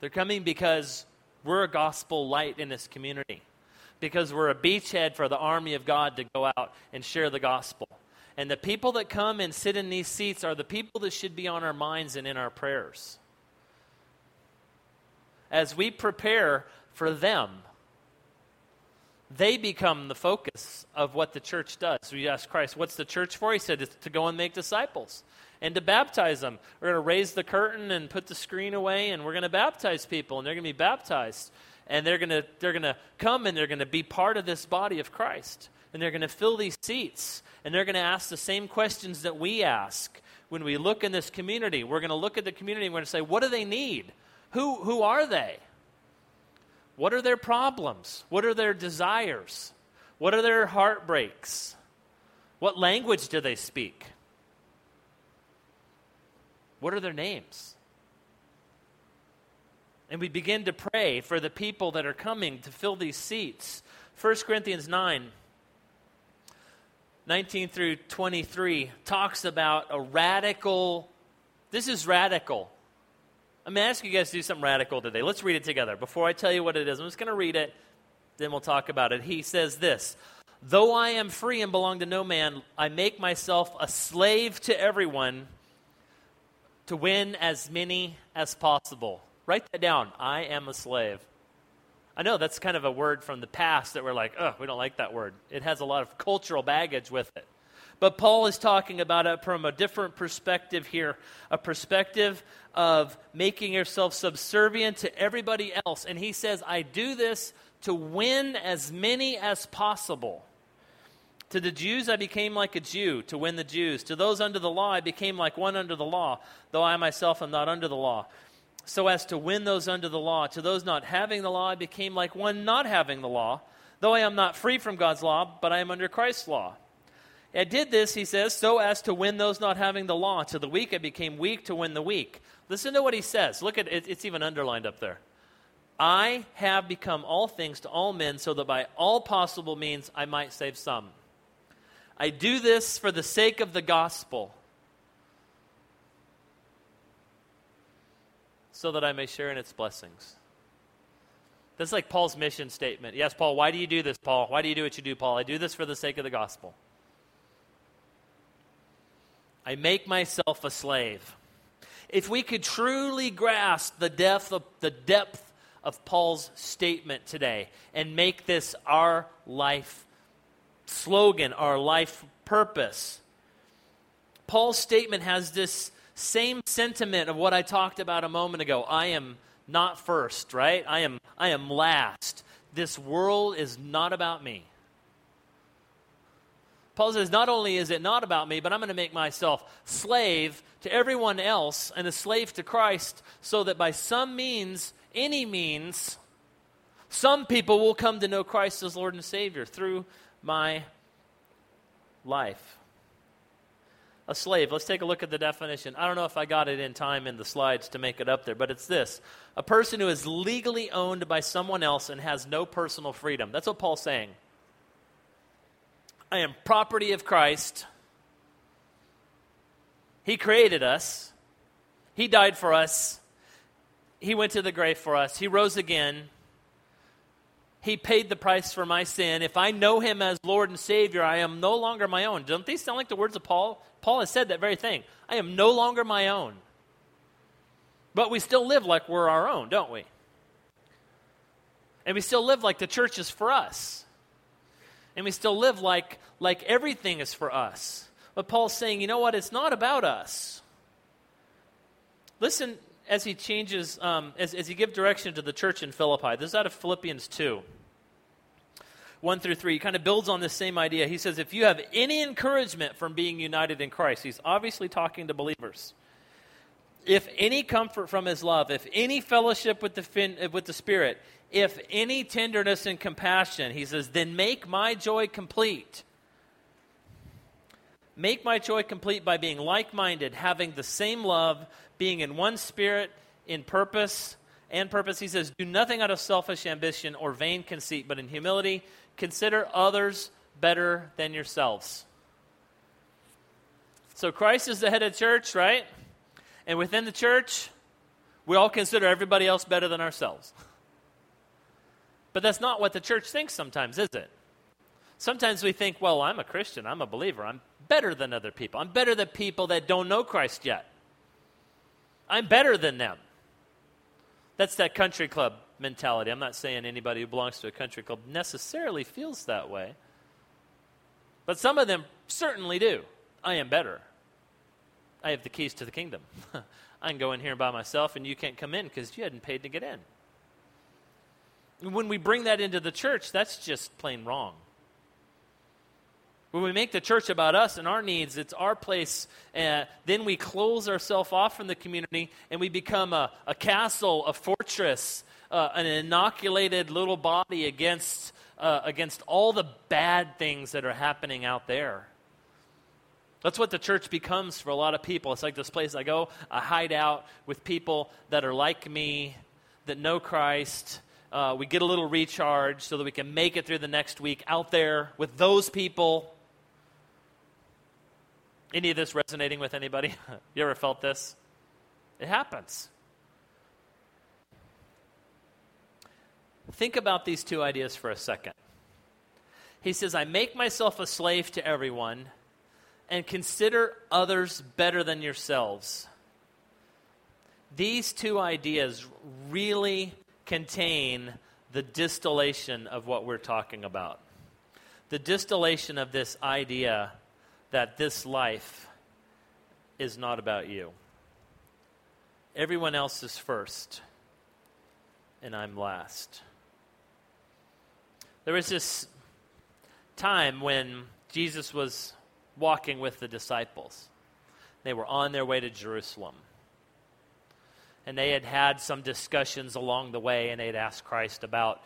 They're 0.00 0.10
coming 0.10 0.42
because 0.42 1.06
we're 1.44 1.64
a 1.64 1.68
gospel 1.68 2.28
light 2.28 2.60
in 2.60 2.68
this 2.68 2.86
community, 2.86 3.42
because 4.00 4.32
we're 4.32 4.50
a 4.50 4.54
beachhead 4.54 5.16
for 5.16 5.28
the 5.28 5.36
army 5.36 5.74
of 5.74 5.84
God 5.84 6.16
to 6.16 6.24
go 6.34 6.50
out 6.56 6.72
and 6.92 7.04
share 7.04 7.30
the 7.30 7.40
gospel. 7.40 7.88
And 8.36 8.50
the 8.50 8.56
people 8.56 8.92
that 8.92 9.08
come 9.08 9.40
and 9.40 9.54
sit 9.54 9.76
in 9.76 9.90
these 9.90 10.08
seats 10.08 10.42
are 10.44 10.54
the 10.54 10.64
people 10.64 11.00
that 11.00 11.12
should 11.12 11.36
be 11.36 11.48
on 11.48 11.64
our 11.64 11.72
minds 11.72 12.16
and 12.16 12.26
in 12.26 12.36
our 12.36 12.50
prayers. 12.50 13.18
As 15.50 15.76
we 15.76 15.90
prepare 15.90 16.64
for 16.94 17.12
them, 17.12 17.50
they 19.36 19.56
become 19.56 20.08
the 20.08 20.14
focus 20.14 20.86
of 20.94 21.14
what 21.14 21.32
the 21.32 21.40
church 21.40 21.78
does. 21.78 21.98
We 22.12 22.28
ask 22.28 22.48
Christ, 22.48 22.76
what's 22.76 22.96
the 22.96 23.04
church 23.04 23.36
for? 23.36 23.52
He 23.52 23.58
said, 23.58 23.82
it's 23.82 23.94
to 24.02 24.10
go 24.10 24.28
and 24.28 24.36
make 24.36 24.52
disciples 24.52 25.24
and 25.60 25.74
to 25.74 25.80
baptize 25.80 26.40
them. 26.40 26.58
We're 26.80 26.88
going 26.88 27.02
to 27.02 27.06
raise 27.06 27.32
the 27.32 27.44
curtain 27.44 27.90
and 27.90 28.10
put 28.10 28.26
the 28.26 28.34
screen 28.34 28.74
away, 28.74 29.10
and 29.10 29.24
we're 29.24 29.32
going 29.32 29.42
to 29.42 29.48
baptize 29.48 30.04
people, 30.06 30.38
and 30.38 30.46
they're 30.46 30.54
going 30.54 30.64
to 30.64 30.68
be 30.68 30.76
baptized. 30.76 31.50
And 31.86 32.06
they're 32.06 32.18
going 32.18 32.30
to, 32.30 32.44
they're 32.60 32.72
going 32.72 32.82
to 32.82 32.96
come 33.18 33.46
and 33.46 33.56
they're 33.56 33.66
going 33.66 33.80
to 33.80 33.86
be 33.86 34.02
part 34.02 34.36
of 34.36 34.46
this 34.46 34.64
body 34.64 35.00
of 35.00 35.12
Christ. 35.12 35.68
And 35.92 36.00
they're 36.00 36.10
going 36.10 36.22
to 36.22 36.28
fill 36.28 36.56
these 36.56 36.76
seats, 36.82 37.42
and 37.64 37.74
they're 37.74 37.84
going 37.84 37.94
to 37.94 38.00
ask 38.00 38.28
the 38.28 38.36
same 38.36 38.68
questions 38.68 39.22
that 39.22 39.38
we 39.38 39.62
ask 39.62 40.20
when 40.48 40.64
we 40.64 40.76
look 40.76 41.04
in 41.04 41.12
this 41.12 41.30
community. 41.30 41.84
We're 41.84 42.00
going 42.00 42.10
to 42.10 42.14
look 42.14 42.38
at 42.38 42.44
the 42.44 42.52
community 42.52 42.86
and 42.86 42.92
we're 42.92 42.98
going 42.98 43.06
to 43.06 43.10
say, 43.10 43.20
what 43.20 43.42
do 43.42 43.48
they 43.48 43.64
need? 43.64 44.12
Who, 44.50 44.76
who 44.76 45.02
are 45.02 45.26
they? 45.26 45.56
What 46.96 47.14
are 47.14 47.22
their 47.22 47.36
problems? 47.36 48.24
What 48.28 48.44
are 48.44 48.54
their 48.54 48.74
desires? 48.74 49.72
What 50.18 50.34
are 50.34 50.42
their 50.42 50.66
heartbreaks? 50.66 51.74
What 52.58 52.78
language 52.78 53.28
do 53.28 53.40
they 53.40 53.54
speak? 53.54 54.04
What 56.80 56.94
are 56.94 57.00
their 57.00 57.12
names? 57.12 57.74
And 60.10 60.20
we 60.20 60.28
begin 60.28 60.64
to 60.64 60.72
pray 60.72 61.22
for 61.22 61.40
the 61.40 61.48
people 61.48 61.92
that 61.92 62.04
are 62.04 62.12
coming 62.12 62.58
to 62.60 62.70
fill 62.70 62.96
these 62.96 63.16
seats. 63.16 63.82
1 64.20 64.36
Corinthians 64.46 64.86
9 64.86 65.30
19 67.32 67.70
through 67.70 67.96
23 67.96 68.90
talks 69.06 69.46
about 69.46 69.86
a 69.88 69.98
radical, 69.98 71.08
this 71.70 71.88
is 71.88 72.06
radical. 72.06 72.70
I'm 73.64 73.72
going 73.72 73.86
to 73.86 73.88
ask 73.88 74.04
you 74.04 74.10
guys 74.10 74.30
to 74.32 74.36
do 74.36 74.42
something 74.42 74.62
radical 74.62 75.00
today. 75.00 75.22
Let's 75.22 75.42
read 75.42 75.56
it 75.56 75.64
together. 75.64 75.96
Before 75.96 76.26
I 76.28 76.34
tell 76.34 76.52
you 76.52 76.62
what 76.62 76.76
it 76.76 76.86
is, 76.86 77.00
I'm 77.00 77.06
just 77.06 77.16
going 77.16 77.28
to 77.28 77.34
read 77.34 77.56
it, 77.56 77.72
then 78.36 78.50
we'll 78.50 78.60
talk 78.60 78.90
about 78.90 79.12
it. 79.12 79.22
He 79.22 79.40
says 79.40 79.76
this 79.76 80.14
Though 80.62 80.92
I 80.92 81.12
am 81.12 81.30
free 81.30 81.62
and 81.62 81.72
belong 81.72 82.00
to 82.00 82.06
no 82.06 82.22
man, 82.22 82.60
I 82.76 82.90
make 82.90 83.18
myself 83.18 83.74
a 83.80 83.88
slave 83.88 84.60
to 84.64 84.78
everyone 84.78 85.46
to 86.88 86.96
win 86.96 87.34
as 87.36 87.70
many 87.70 88.18
as 88.34 88.54
possible. 88.54 89.22
Write 89.46 89.64
that 89.72 89.80
down. 89.80 90.12
I 90.18 90.42
am 90.42 90.68
a 90.68 90.74
slave. 90.74 91.18
I 92.16 92.22
know 92.22 92.36
that's 92.36 92.58
kind 92.58 92.76
of 92.76 92.84
a 92.84 92.90
word 92.90 93.24
from 93.24 93.40
the 93.40 93.46
past 93.46 93.94
that 93.94 94.04
we're 94.04 94.12
like, 94.12 94.34
oh, 94.38 94.54
we 94.60 94.66
don't 94.66 94.78
like 94.78 94.98
that 94.98 95.14
word. 95.14 95.34
It 95.50 95.62
has 95.62 95.80
a 95.80 95.84
lot 95.84 96.02
of 96.02 96.18
cultural 96.18 96.62
baggage 96.62 97.10
with 97.10 97.30
it. 97.36 97.46
But 98.00 98.18
Paul 98.18 98.46
is 98.46 98.58
talking 98.58 99.00
about 99.00 99.26
it 99.26 99.44
from 99.44 99.64
a 99.64 99.72
different 99.72 100.16
perspective 100.16 100.88
here 100.88 101.16
a 101.50 101.58
perspective 101.58 102.42
of 102.74 103.16
making 103.32 103.72
yourself 103.72 104.12
subservient 104.12 104.98
to 104.98 105.18
everybody 105.18 105.72
else. 105.86 106.04
And 106.04 106.18
he 106.18 106.32
says, 106.32 106.62
I 106.66 106.82
do 106.82 107.14
this 107.14 107.52
to 107.82 107.94
win 107.94 108.56
as 108.56 108.90
many 108.90 109.38
as 109.38 109.66
possible. 109.66 110.44
To 111.50 111.60
the 111.60 111.70
Jews, 111.70 112.08
I 112.08 112.16
became 112.16 112.54
like 112.54 112.76
a 112.76 112.80
Jew 112.80 113.22
to 113.24 113.38
win 113.38 113.56
the 113.56 113.64
Jews. 113.64 114.02
To 114.04 114.16
those 114.16 114.40
under 114.40 114.58
the 114.58 114.70
law, 114.70 114.90
I 114.90 115.00
became 115.00 115.38
like 115.38 115.56
one 115.56 115.76
under 115.76 115.94
the 115.94 116.04
law, 116.04 116.40
though 116.72 116.82
I 116.82 116.96
myself 116.96 117.40
am 117.40 117.50
not 117.50 117.68
under 117.68 117.88
the 117.88 117.96
law 117.96 118.26
so 118.84 119.08
as 119.08 119.26
to 119.26 119.38
win 119.38 119.64
those 119.64 119.88
under 119.88 120.08
the 120.08 120.18
law. 120.18 120.46
To 120.48 120.62
those 120.62 120.84
not 120.84 121.04
having 121.04 121.42
the 121.42 121.50
law, 121.50 121.70
I 121.70 121.74
became 121.74 122.14
like 122.14 122.34
one 122.34 122.64
not 122.64 122.86
having 122.86 123.20
the 123.20 123.28
law, 123.28 123.60
though 124.00 124.14
I 124.14 124.20
am 124.20 124.34
not 124.34 124.56
free 124.56 124.78
from 124.78 124.96
God's 124.96 125.22
law, 125.22 125.58
but 125.60 125.72
I 125.72 125.78
am 125.78 125.90
under 125.90 126.08
Christ's 126.08 126.48
law. 126.48 126.74
I 127.54 127.64
did 127.64 127.90
this, 127.90 128.14
he 128.14 128.24
says, 128.24 128.54
so 128.54 128.78
as 128.78 129.02
to 129.02 129.12
win 129.12 129.36
those 129.36 129.60
not 129.60 129.76
having 129.76 130.06
the 130.06 130.16
law. 130.16 130.42
To 130.44 130.58
the 130.58 130.68
weak, 130.68 130.94
I 130.94 130.98
became 130.98 131.36
weak 131.36 131.66
to 131.66 131.74
win 131.74 131.92
the 131.92 132.02
weak. 132.02 132.40
Listen 132.68 132.94
to 132.94 133.02
what 133.02 133.14
he 133.14 133.20
says. 133.20 133.60
Look 133.60 133.76
at 133.76 133.88
it, 133.88 134.08
it's 134.08 134.24
even 134.24 134.42
underlined 134.42 134.86
up 134.86 135.00
there. 135.00 135.18
I 136.00 136.46
have 136.54 136.88
become 136.88 137.24
all 137.24 137.48
things 137.48 137.80
to 137.80 137.88
all 137.88 138.12
men, 138.12 138.38
so 138.38 138.54
that 138.54 138.66
by 138.66 138.86
all 138.96 139.20
possible 139.20 139.76
means 139.76 140.10
I 140.14 140.24
might 140.24 140.52
save 140.52 140.78
some. 140.78 141.10
I 142.16 142.30
do 142.30 142.58
this 142.58 142.98
for 142.98 143.12
the 143.12 143.22
sake 143.22 143.60
of 143.60 143.72
the 143.72 143.82
gospel 143.82 144.54
so 148.82 148.90
that 148.90 149.04
I 149.04 149.12
may 149.12 149.26
share 149.26 149.52
in 149.52 149.58
its 149.58 149.72
blessings. 149.72 150.34
That's 151.76 151.92
like 151.92 152.08
Paul's 152.08 152.36
mission 152.36 152.68
statement. 152.68 153.14
Yes, 153.14 153.32
Paul, 153.32 153.54
why 153.54 153.70
do 153.70 153.78
you 153.78 153.86
do 153.86 154.02
this, 154.02 154.18
Paul? 154.18 154.48
Why 154.48 154.60
do 154.60 154.68
you 154.68 154.74
do 154.74 154.82
what 154.82 154.96
you 154.96 155.04
do, 155.04 155.14
Paul? 155.14 155.38
I 155.38 155.44
do 155.44 155.56
this 155.56 155.72
for 155.72 155.86
the 155.86 155.94
sake 155.94 156.18
of 156.18 156.24
the 156.24 156.30
gospel. 156.30 156.74
I 159.64 159.76
make 159.76 160.08
myself 160.08 160.64
a 160.64 160.70
slave. 160.70 161.36
If 162.08 162.28
we 162.28 162.42
could 162.42 162.64
truly 162.64 163.30
grasp 163.30 164.00
the 164.00 164.10
depth 164.10 164.52
of, 164.52 164.64
the 164.80 164.90
depth 164.90 165.52
of 165.84 166.04
Paul's 166.04 166.50
statement 166.56 167.24
today 167.26 167.68
and 167.94 168.16
make 168.16 168.46
this 168.46 168.74
our 168.84 169.26
life 169.46 170.04
slogan, 170.86 171.52
our 171.52 171.78
life 171.78 172.24
purpose, 172.44 173.20
Paul's 174.48 174.76
statement 174.76 175.22
has 175.22 175.52
this 175.52 175.92
same 176.14 176.60
sentiment 176.66 177.28
of 177.28 177.36
what 177.36 177.54
I 177.54 177.62
talked 177.62 178.00
about 178.00 178.24
a 178.24 178.28
moment 178.28 178.62
ago. 178.62 178.82
I 178.82 179.06
am 179.06 179.36
not 179.66 179.98
first, 179.98 180.52
right? 180.52 180.84
I 180.86 181.00
am, 181.00 181.18
I 181.38 181.48
am 181.48 181.70
last. 181.70 182.44
This 182.74 182.98
world 182.98 183.56
is 183.56 183.78
not 183.78 184.12
about 184.12 184.42
me. 184.42 184.64
Paul 186.94 187.14
says, 187.14 187.30
not 187.30 187.48
only 187.48 187.76
is 187.76 187.90
it 187.90 188.02
not 188.02 188.22
about 188.22 188.48
me, 188.48 188.60
but 188.60 188.72
I'm 188.72 188.80
going 188.80 188.88
to 188.88 188.94
make 188.94 189.14
myself 189.14 189.64
slave 189.86 190.62
to 190.82 190.92
everyone 190.92 191.40
else 191.40 191.90
and 191.96 192.06
a 192.06 192.12
slave 192.12 192.52
to 192.54 192.62
Christ 192.62 193.22
so 193.40 193.64
that 193.64 193.78
by 193.78 193.92
some 193.92 194.36
means, 194.36 194.92
any 195.14 195.46
means, 195.46 196.18
some 197.08 197.46
people 197.46 197.80
will 197.80 197.94
come 197.94 198.20
to 198.20 198.28
know 198.28 198.44
Christ 198.44 198.82
as 198.82 198.94
Lord 198.94 199.14
and 199.14 199.24
Savior 199.24 199.64
through 199.64 200.04
my 200.42 200.84
life 202.24 202.78
a 204.28 204.34
slave. 204.34 204.70
Let's 204.70 204.84
take 204.84 205.02
a 205.02 205.04
look 205.04 205.22
at 205.22 205.30
the 205.30 205.38
definition. 205.38 205.94
I 205.96 206.06
don't 206.06 206.16
know 206.16 206.24
if 206.24 206.36
I 206.36 206.44
got 206.44 206.68
it 206.68 206.80
in 206.80 206.94
time 206.94 207.26
in 207.26 207.36
the 207.36 207.44
slides 207.44 207.88
to 207.90 207.98
make 207.98 208.20
it 208.20 208.28
up 208.28 208.44
there, 208.44 208.54
but 208.54 208.70
it's 208.70 208.86
this 208.86 209.20
a 209.56 209.62
person 209.62 210.00
who 210.00 210.08
is 210.08 210.26
legally 210.26 210.90
owned 210.90 211.28
by 211.28 211.40
someone 211.40 211.82
else 211.82 212.08
and 212.08 212.20
has 212.20 212.46
no 212.46 212.64
personal 212.64 213.12
freedom. 213.12 213.50
That's 213.52 213.66
what 213.66 213.78
Paul's 213.78 214.02
saying. 214.02 214.30
I 216.30 216.38
am 216.38 216.54
property 216.64 217.12
of 217.12 217.24
Christ. 217.24 217.86
He 220.24 220.36
created 220.36 220.82
us, 220.82 221.32
He 222.14 222.28
died 222.28 222.56
for 222.56 222.72
us, 222.72 223.20
He 224.20 224.34
went 224.34 224.52
to 224.52 224.62
the 224.62 224.72
grave 224.72 224.98
for 224.98 225.16
us, 225.16 225.38
He 225.38 225.48
rose 225.48 225.76
again. 225.76 226.30
He 227.82 227.96
paid 227.96 228.28
the 228.28 228.36
price 228.36 228.72
for 228.72 228.86
my 228.86 229.02
sin. 229.02 229.42
If 229.42 229.56
I 229.56 229.72
know 229.72 229.98
him 229.98 230.22
as 230.22 230.38
Lord 230.44 230.70
and 230.70 230.78
Savior, 230.78 231.22
I 231.22 231.38
am 231.38 231.58
no 231.60 231.74
longer 231.74 232.06
my 232.06 232.26
own. 232.26 232.44
Don't 232.44 232.64
these 232.64 232.80
sound 232.80 232.96
like 232.96 233.08
the 233.08 233.16
words 233.16 233.34
of 233.34 233.42
Paul? 233.42 233.84
Paul 234.00 234.20
has 234.20 234.30
said 234.30 234.48
that 234.48 234.60
very 234.60 234.76
thing. 234.76 235.02
I 235.28 235.36
am 235.36 235.56
no 235.56 235.72
longer 235.72 236.04
my 236.04 236.28
own. 236.28 236.54
But 238.14 238.30
we 238.30 238.38
still 238.38 238.66
live 238.66 238.86
like 238.86 239.08
we're 239.08 239.28
our 239.28 239.48
own, 239.48 239.68
don't 239.68 239.90
we? 239.90 240.04
And 242.06 242.14
we 242.14 242.20
still 242.20 242.44
live 242.44 242.62
like 242.62 242.78
the 242.78 242.86
church 242.86 243.18
is 243.18 243.30
for 243.30 243.50
us. 243.50 244.04
And 245.16 245.24
we 245.24 245.32
still 245.32 245.58
live 245.58 245.80
like, 245.80 246.18
like 246.38 246.62
everything 246.62 247.18
is 247.18 247.34
for 247.34 247.52
us. 247.52 248.08
But 248.36 248.46
Paul's 248.46 248.74
saying, 248.74 249.00
you 249.00 249.08
know 249.08 249.18
what? 249.18 249.34
It's 249.34 249.50
not 249.50 249.72
about 249.72 250.04
us. 250.04 250.62
Listen 252.38 252.78
as 253.08 253.24
he 253.24 253.34
changes, 253.34 253.98
um, 254.00 254.32
as, 254.38 254.54
as 254.54 254.66
he 254.66 254.74
gives 254.74 254.94
direction 254.94 255.34
to 255.34 255.42
the 255.42 255.52
church 255.52 255.82
in 255.82 255.92
Philippi. 255.92 256.36
This 256.36 256.50
is 256.50 256.54
out 256.54 256.66
of 256.66 256.72
Philippians 256.72 257.28
2. 257.28 257.62
1 259.20 259.38
through 259.38 259.54
3, 259.54 259.74
he 259.74 259.78
kind 259.78 259.94
of 259.94 260.02
builds 260.02 260.28
on 260.28 260.40
this 260.40 260.52
same 260.52 260.76
idea. 260.76 261.06
He 261.06 261.16
says, 261.16 261.38
If 261.38 261.54
you 261.54 261.64
have 261.64 261.80
any 261.92 262.22
encouragement 262.22 262.96
from 262.96 263.14
being 263.14 263.38
united 263.38 263.80
in 263.80 263.88
Christ, 263.88 264.24
he's 264.24 264.40
obviously 264.44 264.88
talking 264.88 265.28
to 265.28 265.34
believers. 265.34 265.94
If 267.06 267.28
any 267.38 267.62
comfort 267.62 268.08
from 268.08 268.26
his 268.26 268.42
love, 268.42 268.70
if 268.70 268.86
any 268.92 269.20
fellowship 269.20 269.80
with 269.80 269.94
the, 269.94 270.02
fin- 270.02 270.36
with 270.52 270.64
the 270.64 270.72
Spirit, 270.72 271.20
if 271.52 271.78
any 271.90 272.24
tenderness 272.24 272.84
and 272.86 272.98
compassion, 272.98 273.72
he 273.72 273.84
says, 273.84 274.08
then 274.08 274.34
make 274.34 274.66
my 274.66 274.94
joy 274.94 275.28
complete. 275.28 276.02
Make 278.16 278.44
my 278.44 278.58
joy 278.58 278.82
complete 278.82 279.24
by 279.24 279.36
being 279.36 279.58
like 279.58 279.94
minded, 279.94 280.34
having 280.34 280.72
the 280.72 280.82
same 280.82 281.24
love, 281.24 281.64
being 282.02 282.18
in 282.18 282.34
one 282.34 282.56
spirit, 282.56 283.12
in 283.46 283.62
purpose 283.62 284.36
and 284.72 284.90
purpose. 284.90 285.20
He 285.20 285.28
says, 285.28 285.52
Do 285.56 285.64
nothing 285.64 286.00
out 286.00 286.10
of 286.10 286.18
selfish 286.18 286.66
ambition 286.66 287.14
or 287.14 287.30
vain 287.30 287.62
conceit, 287.62 288.08
but 288.08 288.18
in 288.18 288.26
humility 288.26 288.82
consider 289.16 289.68
others 289.72 290.32
better 290.60 291.12
than 291.16 291.32
yourselves. 291.32 292.04
So 294.16 294.32
Christ 294.32 294.66
is 294.66 294.80
the 294.80 294.90
head 294.90 295.04
of 295.04 295.12
the 295.12 295.18
church, 295.20 295.54
right? 295.54 295.84
And 296.66 296.76
within 296.76 297.04
the 297.04 297.12
church, 297.12 297.70
we 298.46 298.56
all 298.56 298.68
consider 298.68 299.06
everybody 299.06 299.46
else 299.46 299.64
better 299.64 299.86
than 299.86 300.00
ourselves. 300.00 300.52
But 302.32 302.42
that's 302.42 302.60
not 302.60 302.80
what 302.80 302.92
the 302.94 303.00
church 303.00 303.30
thinks 303.30 303.54
sometimes, 303.54 303.96
is 303.96 304.08
it? 304.12 304.28
Sometimes 305.18 305.62
we 305.62 305.70
think, 305.70 305.98
well, 306.00 306.20
I'm 306.20 306.40
a 306.40 306.44
Christian, 306.44 306.84
I'm 306.84 307.00
a 307.00 307.06
believer, 307.06 307.46
I'm 307.46 307.60
better 307.86 308.12
than 308.12 308.32
other 308.32 308.50
people. 308.50 308.80
I'm 308.80 308.90
better 308.90 309.14
than 309.14 309.28
people 309.28 309.68
that 309.68 309.86
don't 309.86 310.08
know 310.08 310.24
Christ 310.24 310.64
yet. 310.64 310.91
I'm 312.32 312.46
better 312.46 312.78
than 312.78 312.96
them. 312.96 313.18
That's 314.56 314.76
that 314.76 314.94
country 314.94 315.28
club 315.28 315.52
mentality. 315.78 316.30
I'm 316.30 316.38
not 316.38 316.56
saying 316.56 316.86
anybody 316.86 317.20
who 317.20 317.26
belongs 317.26 317.60
to 317.60 317.66
a 317.66 317.70
country 317.70 318.02
club 318.02 318.20
necessarily 318.26 319.04
feels 319.04 319.44
that 319.44 319.68
way, 319.68 319.94
but 321.44 321.58
some 321.58 321.76
of 321.76 321.88
them 321.88 322.06
certainly 322.28 322.78
do. 322.78 323.02
I 323.44 323.56
am 323.56 323.68
better. 323.68 324.00
I 325.22 325.32
have 325.32 325.42
the 325.42 325.50
keys 325.50 325.74
to 325.74 325.84
the 325.84 325.90
kingdom. 325.90 326.22
I 327.02 327.08
can 327.08 327.18
go 327.18 327.32
in 327.32 327.40
here 327.40 327.54
by 327.54 327.70
myself 327.70 328.16
and 328.16 328.26
you 328.26 328.34
can't 328.34 328.56
come 328.56 328.74
in 328.74 328.86
because 328.86 329.14
you 329.18 329.24
hadn't 329.24 329.42
paid 329.42 329.62
to 329.64 329.68
get 329.68 329.82
in. 329.82 329.98
When 331.92 332.08
we 332.08 332.16
bring 332.16 332.44
that 332.44 332.62
into 332.62 332.80
the 332.80 332.92
church, 332.92 333.30
that's 333.30 333.58
just 333.58 333.98
plain 333.98 334.24
wrong. 334.24 334.54
When 336.52 336.62
we 336.62 336.72
make 336.72 336.92
the 336.92 337.00
church 337.00 337.30
about 337.30 337.54
us 337.54 337.78
and 337.78 337.88
our 337.88 338.02
needs, 338.02 338.36
it's 338.36 338.52
our 338.52 338.76
place. 338.76 339.26
Uh, 339.56 339.84
then 340.04 340.26
we 340.26 340.36
close 340.36 340.86
ourselves 340.86 341.32
off 341.32 341.56
from 341.56 341.66
the 341.66 341.74
community 341.74 342.30
and 342.50 342.60
we 342.60 342.68
become 342.68 343.14
a, 343.14 343.32
a 343.46 343.54
castle, 343.54 344.26
a 344.26 344.34
fortress, 344.34 345.24
uh, 345.50 345.70
an 345.74 345.86
inoculated 345.86 346.90
little 346.90 347.16
body 347.16 347.64
against, 347.64 348.34
uh, 348.58 348.80
against 348.84 349.22
all 349.26 349.54
the 349.54 349.64
bad 349.88 350.38
things 350.38 350.72
that 350.72 350.84
are 350.84 350.92
happening 350.92 351.46
out 351.46 351.66
there. 351.66 352.06
That's 353.42 353.58
what 353.58 353.70
the 353.70 353.78
church 353.78 354.10
becomes 354.10 354.60
for 354.60 354.68
a 354.68 354.74
lot 354.74 354.92
of 354.92 355.02
people. 355.02 355.32
It's 355.32 355.42
like 355.42 355.54
this 355.54 355.70
place 355.70 355.94
I 355.94 356.02
go, 356.02 356.28
I 356.50 356.60
hide 356.60 356.92
out 356.92 357.24
with 357.46 357.64
people 357.64 358.10
that 358.28 358.44
are 358.44 358.52
like 358.52 358.90
me, 358.90 359.36
that 359.86 359.96
know 359.96 360.20
Christ. 360.20 361.00
Uh, 361.32 361.56
we 361.58 361.64
get 361.64 361.80
a 361.80 361.86
little 361.86 362.10
recharge 362.10 362.82
so 362.82 362.98
that 362.98 363.04
we 363.04 363.10
can 363.10 363.32
make 363.32 363.56
it 363.56 363.64
through 363.64 363.78
the 363.78 363.88
next 363.88 364.20
week 364.20 364.44
out 364.46 364.70
there 364.70 365.12
with 365.16 365.38
those 365.38 365.70
people. 365.70 366.34
Any 368.74 368.90
of 368.90 368.96
this 368.96 369.14
resonating 369.14 369.60
with 369.60 369.74
anybody? 369.74 370.14
you 370.54 370.62
ever 370.62 370.74
felt 370.74 371.00
this? 371.00 371.36
It 372.18 372.28
happens. 372.28 372.88
Think 376.72 376.96
about 376.96 377.24
these 377.24 377.44
two 377.44 377.62
ideas 377.62 377.96
for 377.96 378.10
a 378.10 378.16
second. 378.16 378.54
He 379.82 379.92
says, 379.92 380.14
I 380.14 380.24
make 380.24 380.54
myself 380.54 381.00
a 381.00 381.06
slave 381.06 381.50
to 381.52 381.66
everyone 381.66 382.26
and 383.10 383.26
consider 383.26 383.94
others 384.10 384.62
better 384.76 385.04
than 385.04 385.20
yourselves. 385.20 386.06
These 387.76 388.12
two 388.12 388.38
ideas 388.38 389.04
really 389.50 390.14
contain 390.46 391.34
the 391.72 391.82
distillation 391.82 392.86
of 392.86 393.06
what 393.06 393.24
we're 393.24 393.38
talking 393.38 393.84
about. 393.84 394.20
The 395.08 395.18
distillation 395.18 395.98
of 395.98 396.12
this 396.12 396.38
idea 396.42 397.12
that 397.72 397.96
this 397.96 398.24
life 398.24 398.86
is 399.98 400.16
not 400.16 400.38
about 400.38 400.68
you. 400.68 400.90
Everyone 402.54 402.94
else 402.94 403.22
is 403.22 403.36
first, 403.36 404.02
and 405.42 405.56
I'm 405.56 405.76
last. 405.76 406.42
There 408.44 408.54
was 408.54 408.68
this 408.68 409.06
time 410.16 410.60
when 410.60 411.04
Jesus 411.30 411.72
was 411.72 412.12
walking 412.56 413.00
with 413.00 413.18
the 413.20 413.28
disciples. 413.28 414.08
They 414.84 414.92
were 414.92 415.06
on 415.06 415.32
their 415.32 415.44
way 415.44 415.60
to 415.60 415.70
Jerusalem. 415.70 416.34
And 418.04 418.18
they 418.18 418.30
had 418.32 418.44
had 418.44 418.80
some 418.80 419.00
discussions 419.00 419.76
along 419.76 420.12
the 420.12 420.20
way, 420.20 420.50
and 420.50 420.60
they 420.60 420.66
had 420.66 420.76
asked 420.76 421.04
Christ 421.04 421.44
about 421.44 421.82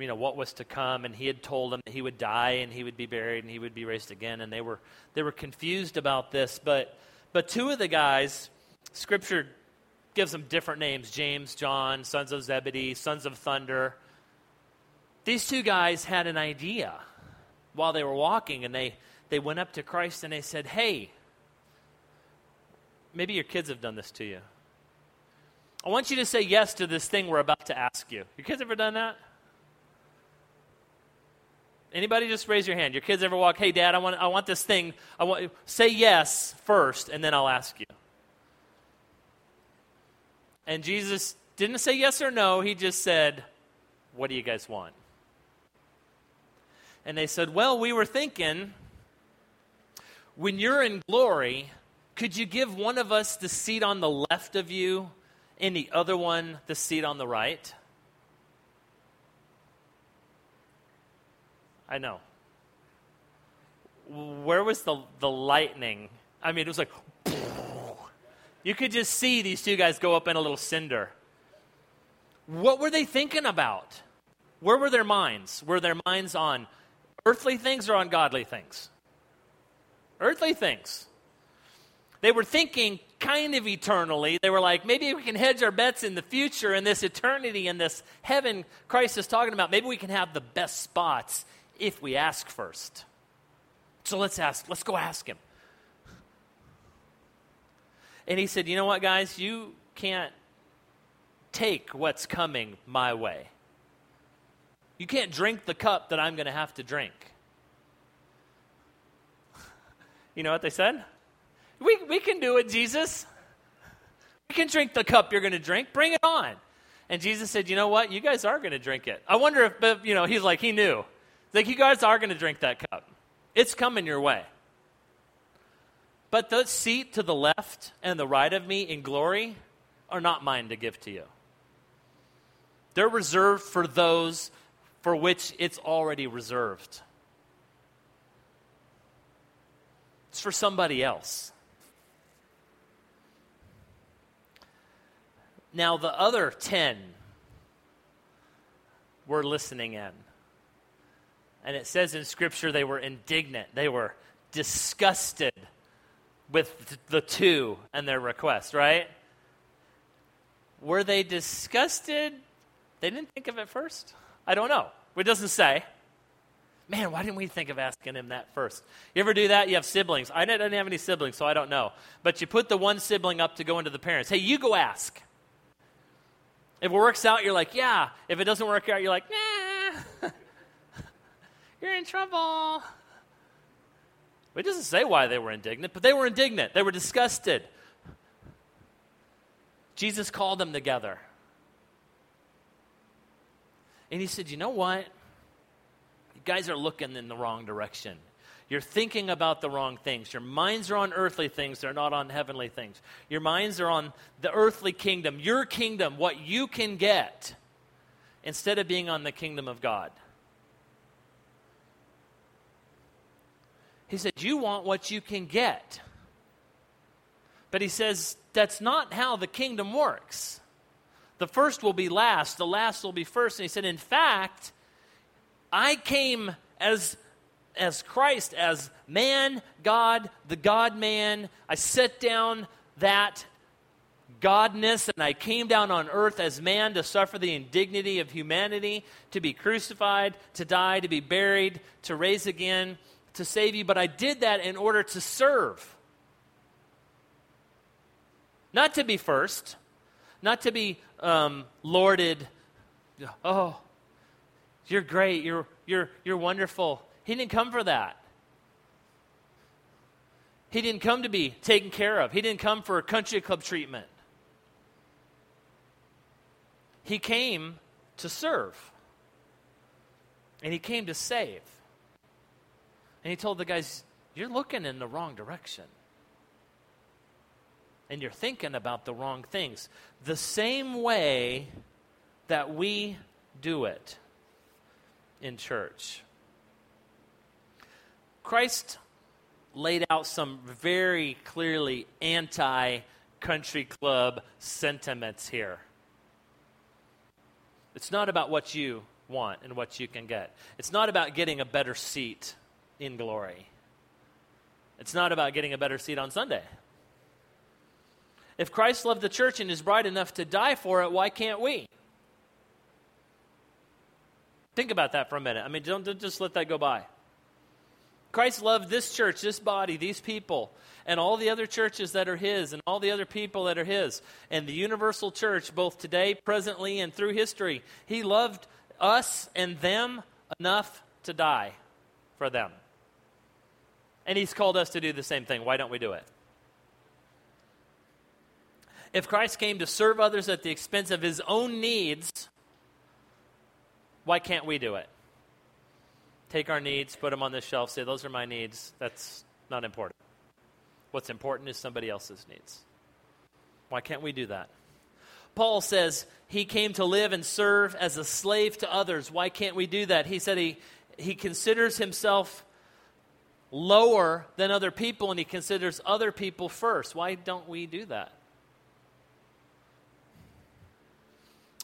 you 0.00 0.08
know 0.08 0.14
what 0.14 0.36
was 0.36 0.52
to 0.54 0.64
come 0.64 1.04
and 1.04 1.14
he 1.14 1.26
had 1.26 1.42
told 1.42 1.72
them 1.72 1.80
he 1.86 2.02
would 2.02 2.18
die 2.18 2.58
and 2.62 2.72
he 2.72 2.84
would 2.84 2.96
be 2.96 3.06
buried 3.06 3.44
and 3.44 3.50
he 3.50 3.58
would 3.58 3.74
be 3.74 3.84
raised 3.84 4.10
again 4.10 4.40
and 4.40 4.52
they 4.52 4.60
were 4.60 4.80
they 5.14 5.22
were 5.22 5.32
confused 5.32 5.96
about 5.96 6.30
this 6.30 6.60
but 6.62 6.98
but 7.32 7.48
two 7.48 7.70
of 7.70 7.78
the 7.78 7.88
guys 7.88 8.50
scripture 8.92 9.46
gives 10.14 10.32
them 10.32 10.44
different 10.48 10.80
names 10.80 11.10
James 11.10 11.54
John 11.54 12.04
sons 12.04 12.32
of 12.32 12.42
Zebedee 12.42 12.94
sons 12.94 13.26
of 13.26 13.36
thunder 13.38 13.94
these 15.24 15.46
two 15.46 15.62
guys 15.62 16.04
had 16.04 16.26
an 16.26 16.36
idea 16.36 16.94
while 17.74 17.92
they 17.92 18.02
were 18.02 18.14
walking 18.14 18.64
and 18.64 18.74
they 18.74 18.94
they 19.28 19.38
went 19.38 19.58
up 19.58 19.72
to 19.72 19.82
Christ 19.82 20.24
and 20.24 20.32
they 20.32 20.40
said 20.40 20.66
hey 20.66 21.10
maybe 23.14 23.34
your 23.34 23.44
kids 23.44 23.68
have 23.68 23.80
done 23.80 23.94
this 23.94 24.10
to 24.12 24.24
you 24.24 24.40
I 25.84 25.88
want 25.88 26.10
you 26.10 26.16
to 26.16 26.26
say 26.26 26.42
yes 26.42 26.74
to 26.74 26.86
this 26.86 27.08
thing 27.08 27.26
we're 27.26 27.38
about 27.38 27.66
to 27.66 27.78
ask 27.78 28.12
you. 28.12 28.24
Your 28.36 28.44
kids 28.44 28.60
ever 28.60 28.74
done 28.74 28.94
that? 28.94 29.16
Anybody 31.92 32.28
just 32.28 32.46
raise 32.46 32.68
your 32.68 32.76
hand. 32.76 32.94
Your 32.94 33.00
kids 33.00 33.22
ever 33.22 33.36
walk, 33.36 33.58
hey, 33.58 33.72
Dad, 33.72 33.94
I 33.94 33.98
want, 33.98 34.16
I 34.16 34.28
want 34.28 34.46
this 34.46 34.62
thing. 34.62 34.94
I 35.18 35.24
want, 35.24 35.50
say 35.66 35.88
yes 35.88 36.54
first, 36.64 37.08
and 37.08 37.22
then 37.22 37.34
I'll 37.34 37.48
ask 37.48 37.78
you. 37.80 37.86
And 40.66 40.84
Jesus 40.84 41.34
didn't 41.56 41.78
say 41.78 41.96
yes 41.98 42.22
or 42.22 42.30
no. 42.30 42.60
He 42.60 42.76
just 42.76 43.02
said, 43.02 43.42
what 44.14 44.30
do 44.30 44.36
you 44.36 44.42
guys 44.42 44.68
want? 44.68 44.94
And 47.04 47.18
they 47.18 47.26
said, 47.26 47.52
well, 47.52 47.78
we 47.78 47.92
were 47.92 48.04
thinking, 48.04 48.72
when 50.36 50.60
you're 50.60 50.82
in 50.82 51.02
glory, 51.08 51.70
could 52.14 52.36
you 52.36 52.46
give 52.46 52.76
one 52.76 52.98
of 52.98 53.10
us 53.10 53.36
the 53.36 53.48
seat 53.48 53.82
on 53.82 54.00
the 54.00 54.26
left 54.30 54.54
of 54.54 54.70
you 54.70 55.10
and 55.58 55.74
the 55.74 55.90
other 55.92 56.16
one 56.16 56.58
the 56.66 56.74
seat 56.74 57.04
on 57.04 57.18
the 57.18 57.26
right? 57.26 57.74
I 61.90 61.98
know. 61.98 62.20
Where 64.08 64.62
was 64.62 64.82
the, 64.82 65.02
the 65.18 65.28
lightning? 65.28 66.08
I 66.42 66.52
mean, 66.52 66.62
it 66.62 66.68
was 66.68 66.78
like, 66.78 66.90
you 68.62 68.74
could 68.74 68.92
just 68.92 69.14
see 69.14 69.42
these 69.42 69.62
two 69.62 69.76
guys 69.76 69.98
go 69.98 70.14
up 70.14 70.28
in 70.28 70.36
a 70.36 70.40
little 70.40 70.56
cinder. 70.56 71.10
What 72.46 72.78
were 72.80 72.90
they 72.90 73.04
thinking 73.04 73.44
about? 73.44 74.02
Where 74.60 74.76
were 74.76 74.90
their 74.90 75.04
minds? 75.04 75.62
Were 75.64 75.80
their 75.80 75.96
minds 76.06 76.34
on 76.34 76.66
earthly 77.26 77.56
things 77.56 77.88
or 77.88 77.94
on 77.94 78.08
godly 78.08 78.44
things? 78.44 78.90
Earthly 80.20 80.54
things. 80.54 81.06
They 82.20 82.32
were 82.32 82.44
thinking 82.44 83.00
kind 83.18 83.54
of 83.54 83.66
eternally. 83.66 84.38
They 84.42 84.50
were 84.50 84.60
like, 84.60 84.84
maybe 84.84 85.12
we 85.14 85.22
can 85.22 85.34
hedge 85.34 85.62
our 85.62 85.70
bets 85.70 86.02
in 86.02 86.14
the 86.14 86.22
future 86.22 86.74
in 86.74 86.84
this 86.84 87.02
eternity 87.02 87.68
in 87.68 87.78
this 87.78 88.02
heaven 88.22 88.64
Christ 88.88 89.16
is 89.16 89.26
talking 89.26 89.54
about. 89.54 89.70
Maybe 89.70 89.86
we 89.86 89.96
can 89.96 90.10
have 90.10 90.34
the 90.34 90.40
best 90.40 90.82
spots 90.82 91.44
if 91.80 92.00
we 92.00 92.16
ask 92.16 92.48
first. 92.48 93.04
So 94.04 94.18
let's 94.18 94.38
ask, 94.38 94.68
let's 94.68 94.82
go 94.82 94.96
ask 94.96 95.26
him. 95.26 95.38
And 98.28 98.38
he 98.38 98.46
said, 98.46 98.68
You 98.68 98.76
know 98.76 98.84
what, 98.84 99.02
guys? 99.02 99.38
You 99.38 99.72
can't 99.94 100.32
take 101.52 101.90
what's 101.94 102.26
coming 102.26 102.76
my 102.86 103.14
way. 103.14 103.48
You 104.98 105.06
can't 105.06 105.32
drink 105.32 105.64
the 105.64 105.74
cup 105.74 106.10
that 106.10 106.20
I'm 106.20 106.36
going 106.36 106.46
to 106.46 106.52
have 106.52 106.72
to 106.74 106.82
drink. 106.82 107.12
You 110.36 110.44
know 110.44 110.52
what 110.52 110.62
they 110.62 110.70
said? 110.70 111.04
We, 111.80 111.98
we 112.08 112.20
can 112.20 112.38
do 112.38 112.56
it, 112.58 112.68
Jesus. 112.68 113.26
We 114.48 114.54
can 114.54 114.68
drink 114.68 114.94
the 114.94 115.02
cup 115.02 115.32
you're 115.32 115.40
going 115.40 115.52
to 115.52 115.58
drink. 115.58 115.88
Bring 115.92 116.12
it 116.12 116.20
on. 116.22 116.54
And 117.08 117.20
Jesus 117.20 117.50
said, 117.50 117.68
You 117.68 117.74
know 117.74 117.88
what? 117.88 118.12
You 118.12 118.20
guys 118.20 118.44
are 118.44 118.58
going 118.58 118.70
to 118.70 118.78
drink 118.78 119.08
it. 119.08 119.22
I 119.26 119.36
wonder 119.36 119.74
if, 119.82 120.04
you 120.04 120.14
know, 120.14 120.24
he's 120.24 120.42
like, 120.42 120.60
he 120.60 120.70
knew. 120.70 121.04
Like, 121.52 121.66
you 121.66 121.74
guys 121.74 122.02
are 122.02 122.18
going 122.18 122.30
to 122.30 122.36
drink 122.36 122.60
that 122.60 122.78
cup. 122.90 123.08
It's 123.54 123.74
coming 123.74 124.06
your 124.06 124.20
way. 124.20 124.44
But 126.30 126.48
the 126.48 126.64
seat 126.64 127.14
to 127.14 127.22
the 127.22 127.34
left 127.34 127.92
and 128.02 128.18
the 128.18 128.26
right 128.26 128.52
of 128.52 128.66
me 128.66 128.82
in 128.82 129.02
glory 129.02 129.56
are 130.08 130.20
not 130.20 130.44
mine 130.44 130.68
to 130.68 130.76
give 130.76 131.00
to 131.00 131.10
you. 131.10 131.24
They're 132.94 133.08
reserved 133.08 133.62
for 133.62 133.86
those 133.86 134.50
for 135.02 135.16
which 135.16 135.54
it's 135.58 135.78
already 135.78 136.26
reserved. 136.26 137.00
It's 140.30 140.40
for 140.40 140.52
somebody 140.52 141.02
else. 141.02 141.52
Now, 145.72 145.96
the 145.96 146.18
other 146.18 146.50
10 146.50 146.96
were 149.26 149.42
listening 149.42 149.94
in. 149.94 150.10
And 151.64 151.76
it 151.76 151.86
says 151.86 152.14
in 152.14 152.24
Scripture 152.24 152.72
they 152.72 152.84
were 152.84 152.98
indignant, 152.98 153.68
they 153.74 153.88
were 153.88 154.14
disgusted 154.52 155.52
with 156.50 156.98
the 157.08 157.20
two 157.20 157.78
and 157.92 158.08
their 158.08 158.20
request, 158.20 158.74
right? 158.74 159.06
Were 160.80 161.04
they 161.04 161.22
disgusted? 161.22 162.32
They 163.00 163.10
didn't 163.10 163.28
think 163.34 163.48
of 163.48 163.58
it 163.58 163.68
first? 163.68 164.14
I 164.46 164.54
don't 164.54 164.68
know. 164.68 164.88
It 165.16 165.24
doesn't 165.24 165.48
say. 165.48 165.84
Man, 166.88 167.12
why 167.12 167.22
didn't 167.22 167.36
we 167.36 167.46
think 167.46 167.68
of 167.68 167.78
asking 167.78 168.16
him 168.16 168.30
that 168.30 168.52
first? 168.52 168.82
You 169.14 169.20
ever 169.20 169.32
do 169.32 169.48
that? 169.48 169.68
You 169.68 169.76
have 169.76 169.84
siblings. 169.84 170.30
I 170.34 170.44
didn't 170.44 170.72
have 170.72 170.86
any 170.88 170.98
siblings, 170.98 171.36
so 171.36 171.46
I 171.46 171.54
don't 171.54 171.70
know. 171.70 171.92
But 172.24 172.40
you 172.40 172.48
put 172.48 172.68
the 172.68 172.76
one 172.76 172.98
sibling 172.98 173.40
up 173.40 173.56
to 173.56 173.64
go 173.64 173.78
into 173.78 173.90
the 173.90 173.98
parents. 173.98 174.28
Hey, 174.28 174.38
you 174.38 174.58
go 174.58 174.74
ask. 174.74 175.20
If 176.80 176.90
it 176.90 176.94
works 176.94 177.24
out, 177.24 177.44
you're 177.44 177.52
like, 177.52 177.74
yeah. 177.74 178.08
If 178.28 178.40
it 178.40 178.44
doesn't 178.44 178.66
work 178.66 178.88
out, 178.88 179.02
you're 179.02 179.10
like, 179.10 179.30
nah. 179.30 179.59
You're 181.80 181.94
in 181.94 182.04
trouble. 182.04 182.82
It 184.56 184.64
doesn't 184.64 184.82
say 184.82 185.04
why 185.04 185.26
they 185.26 185.38
were 185.38 185.52
indignant, 185.52 185.92
but 185.92 186.02
they 186.02 186.12
were 186.12 186.26
indignant. 186.26 186.74
They 186.74 186.82
were 186.82 186.90
disgusted. 186.90 187.62
Jesus 189.94 190.30
called 190.30 190.58
them 190.58 190.72
together. 190.72 191.18
And 194.10 194.20
he 194.20 194.26
said, 194.26 194.50
You 194.50 194.56
know 194.56 194.70
what? 194.70 195.06
You 196.34 196.40
guys 196.44 196.68
are 196.68 196.76
looking 196.76 197.16
in 197.16 197.28
the 197.28 197.36
wrong 197.36 197.64
direction. 197.64 198.18
You're 198.68 198.80
thinking 198.80 199.30
about 199.30 199.60
the 199.60 199.68
wrong 199.68 199.98
things. 200.02 200.32
Your 200.32 200.42
minds 200.42 200.90
are 200.90 200.96
on 200.96 201.12
earthly 201.12 201.48
things, 201.48 201.80
they're 201.80 201.92
not 201.92 202.12
on 202.12 202.28
heavenly 202.28 202.68
things. 202.68 203.02
Your 203.28 203.40
minds 203.40 203.80
are 203.80 203.90
on 203.90 204.12
the 204.42 204.50
earthly 204.52 204.92
kingdom, 204.92 205.38
your 205.40 205.64
kingdom, 205.64 206.18
what 206.18 206.40
you 206.40 206.66
can 206.66 206.96
get, 206.96 207.54
instead 208.44 208.78
of 208.78 208.86
being 208.86 209.08
on 209.08 209.24
the 209.24 209.32
kingdom 209.32 209.68
of 209.68 209.80
God. 209.80 210.12
He 214.10 214.18
said, 214.18 214.32
You 214.36 214.58
want 214.58 214.84
what 214.84 215.10
you 215.10 215.20
can 215.20 215.46
get. 215.46 216.00
But 217.70 217.80
he 217.80 217.88
says, 217.88 218.36
That's 218.52 218.80
not 218.80 219.14
how 219.14 219.36
the 219.36 219.46
kingdom 219.46 219.94
works. 219.94 220.60
The 221.38 221.46
first 221.46 221.82
will 221.82 221.94
be 221.94 222.10
last, 222.10 222.58
the 222.58 222.66
last 222.66 223.02
will 223.02 223.12
be 223.12 223.24
first. 223.24 223.58
And 223.58 223.64
he 223.64 223.68
said, 223.68 223.84
In 223.84 223.96
fact, 223.96 224.72
I 225.72 225.96
came 225.96 226.54
as 226.78 227.16
as 227.76 228.02
Christ, 228.02 228.52
as 228.52 228.90
man, 229.06 229.62
God, 229.82 230.28
the 230.48 230.56
God 230.56 230.96
man. 230.96 231.48
I 231.68 231.76
set 231.76 232.20
down 232.20 232.66
that 232.98 233.46
Godness, 234.40 235.10
and 235.14 235.22
I 235.22 235.32
came 235.34 235.66
down 235.66 235.90
on 235.90 236.08
earth 236.08 236.40
as 236.40 236.60
man 236.60 236.94
to 236.94 237.02
suffer 237.02 237.38
the 237.38 237.54
indignity 237.54 238.20
of 238.20 238.30
humanity, 238.30 239.04
to 239.32 239.40
be 239.40 239.52
crucified, 239.52 240.34
to 240.54 240.64
die, 240.64 241.00
to 241.00 241.08
be 241.08 241.20
buried, 241.20 241.80
to 242.02 242.16
raise 242.16 242.46
again, 242.46 242.96
to 243.34 243.44
save 243.44 243.74
you. 243.74 243.84
But 243.84 243.98
I 243.98 244.06
did 244.06 244.40
that 244.40 244.60
in 244.60 244.76
order 244.76 245.02
to 245.02 245.20
serve. 245.20 245.96
Not 248.72 248.94
to 248.94 249.04
be 249.04 249.16
first, 249.16 249.76
not 250.42 250.62
to 250.62 250.70
be 250.70 250.98
um, 251.20 251.64
lorded. 251.82 252.46
Oh, 253.44 253.78
you're 254.86 255.02
great, 255.02 255.44
you're, 255.44 255.66
you're, 255.86 256.10
you're 256.24 256.36
wonderful. 256.36 257.02
He 257.24 257.34
didn't 257.34 257.50
come 257.50 257.70
for 257.70 257.82
that. 257.84 258.16
He 260.70 260.82
didn't 260.82 261.02
come 261.02 261.24
to 261.24 261.28
be 261.28 261.50
taken 261.62 261.90
care 261.90 262.20
of. 262.20 262.32
He 262.32 262.40
didn't 262.40 262.60
come 262.60 262.82
for 262.82 263.02
country 263.02 263.40
club 263.40 263.62
treatment. 263.62 264.06
He 267.02 267.18
came 267.18 267.78
to 268.18 268.28
serve. 268.28 268.76
And 270.62 270.72
he 270.72 270.78
came 270.78 271.06
to 271.06 271.14
save. 271.14 271.62
And 273.24 273.30
he 273.30 273.36
told 273.36 273.58
the 273.58 273.64
guys, 273.64 274.04
You're 274.34 274.48
looking 274.48 274.84
in 274.84 274.98
the 274.98 275.06
wrong 275.06 275.34
direction. 275.34 275.84
And 278.08 278.20
you're 278.20 278.30
thinking 278.30 278.74
about 278.74 279.04
the 279.04 279.14
wrong 279.14 279.44
things. 279.50 279.88
The 280.24 280.36
same 280.36 281.02
way 281.02 281.68
that 282.48 282.74
we 282.74 283.16
do 283.62 283.84
it 283.84 284.16
in 285.40 285.56
church. 285.56 286.22
Christ 288.42 288.98
laid 289.74 290.04
out 290.10 290.26
some 290.26 290.58
very 290.64 291.36
clearly 291.44 292.06
anti 292.20 293.00
country 293.38 293.84
club 293.84 294.42
sentiments 294.58 295.48
here. 295.48 295.78
It's 297.94 298.10
not 298.10 298.28
about 298.28 298.50
what 298.50 298.74
you 298.74 299.02
want 299.28 299.60
and 299.64 299.74
what 299.74 300.00
you 300.00 300.08
can 300.08 300.26
get. 300.26 300.54
It's 300.78 300.92
not 300.92 301.08
about 301.08 301.34
getting 301.34 301.60
a 301.60 301.64
better 301.64 301.94
seat 301.94 302.54
in 303.00 303.16
glory. 303.16 303.66
It's 305.00 305.14
not 305.14 305.32
about 305.32 305.54
getting 305.54 305.72
a 305.72 305.78
better 305.78 305.98
seat 305.98 306.18
on 306.18 306.30
Sunday. 306.30 306.62
If 308.58 308.70
Christ 308.70 309.06
loved 309.06 309.22
the 309.22 309.30
church 309.30 309.58
and 309.58 309.70
is 309.70 309.80
bright 309.80 310.04
enough 310.04 310.34
to 310.34 310.44
die 310.44 310.74
for 310.74 311.02
it, 311.02 311.10
why 311.10 311.30
can't 311.30 311.60
we? 311.60 311.86
Think 314.76 314.90
about 314.90 315.12
that 315.12 315.30
for 315.30 315.36
a 315.36 315.40
minute. 315.40 315.64
I 315.64 315.68
mean, 315.68 315.82
don't, 315.82 316.04
don't 316.04 316.20
just 316.20 316.40
let 316.40 316.54
that 316.54 316.68
go 316.68 316.76
by. 316.76 317.04
Christ 318.32 318.62
loved 318.62 318.90
this 318.90 319.14
church, 319.14 319.40
this 319.40 319.58
body, 319.58 319.96
these 319.96 320.20
people, 320.20 320.70
and 321.06 321.18
all 321.18 321.38
the 321.38 321.50
other 321.50 321.66
churches 321.66 322.12
that 322.12 322.28
are 322.28 322.36
His, 322.36 322.72
and 322.72 322.82
all 322.86 323.00
the 323.00 323.10
other 323.10 323.24
people 323.24 323.64
that 323.64 323.78
are 323.78 323.84
His, 323.84 324.22
and 324.50 324.66
the 324.66 324.72
universal 324.72 325.32
church, 325.32 325.74
both 325.74 325.98
today, 325.98 326.34
presently, 326.34 327.00
and 327.00 327.12
through 327.12 327.32
history. 327.32 327.82
He 328.06 328.22
loved 328.22 328.66
us 329.00 329.48
and 329.56 329.80
them 329.80 330.22
enough 330.60 331.02
to 331.24 331.32
die 331.32 331.72
for 332.38 332.50
them. 332.50 332.70
And 334.30 334.38
He's 334.38 334.54
called 334.54 334.78
us 334.78 334.90
to 334.90 335.00
do 335.02 335.12
the 335.12 335.22
same 335.22 335.44
thing. 335.44 335.66
Why 335.66 335.76
don't 335.76 335.90
we 335.90 335.98
do 335.98 336.12
it? 336.12 336.22
If 339.12 339.26
Christ 339.28 339.58
came 339.58 339.80
to 339.80 339.86
serve 339.86 340.20
others 340.20 340.48
at 340.48 340.62
the 340.62 340.70
expense 340.70 341.10
of 341.10 341.20
His 341.20 341.42
own 341.46 341.82
needs, 341.82 342.48
why 344.24 344.38
can't 344.38 344.64
we 344.64 344.78
do 344.78 344.94
it? 344.94 345.08
take 346.50 346.68
our 346.68 346.80
needs, 346.80 347.16
put 347.16 347.30
them 347.30 347.42
on 347.42 347.52
the 347.52 347.60
shelf, 347.60 347.90
say, 347.90 348.04
Those 348.04 348.24
are 348.24 348.28
my 348.28 348.44
needs. 348.44 348.92
That's 348.98 349.44
not 349.70 349.84
important. 349.84 350.16
What's 351.12 351.30
important 351.30 351.68
is 351.68 351.76
somebody 351.76 352.10
else's 352.10 352.44
needs. 352.50 352.80
Why 353.88 354.00
can't 354.00 354.22
we 354.22 354.32
do 354.32 354.46
that? 354.46 354.68
Paul 355.54 355.80
says 355.80 356.26
he 356.46 356.64
came 356.64 356.92
to 356.94 357.04
live 357.04 357.32
and 357.32 357.44
serve 357.44 357.94
as 357.96 358.16
a 358.16 358.24
slave 358.24 358.78
to 358.78 358.92
others. 358.92 359.32
Why 359.32 359.48
can't 359.48 359.74
we 359.74 359.86
do 359.86 360.06
that? 360.06 360.26
He 360.26 360.38
said 360.38 360.58
he, 360.58 360.78
he 361.18 361.34
considers 361.34 361.98
himself 361.98 362.64
lower 363.70 364.46
than 364.56 364.70
other 364.70 364.90
people 364.90 365.30
and 365.30 365.38
he 365.38 365.44
considers 365.44 366.00
other 366.04 366.32
people 366.32 366.68
first. 366.68 367.14
Why 367.14 367.34
don't 367.34 367.68
we 367.68 367.86
do 367.86 368.04
that? 368.06 368.32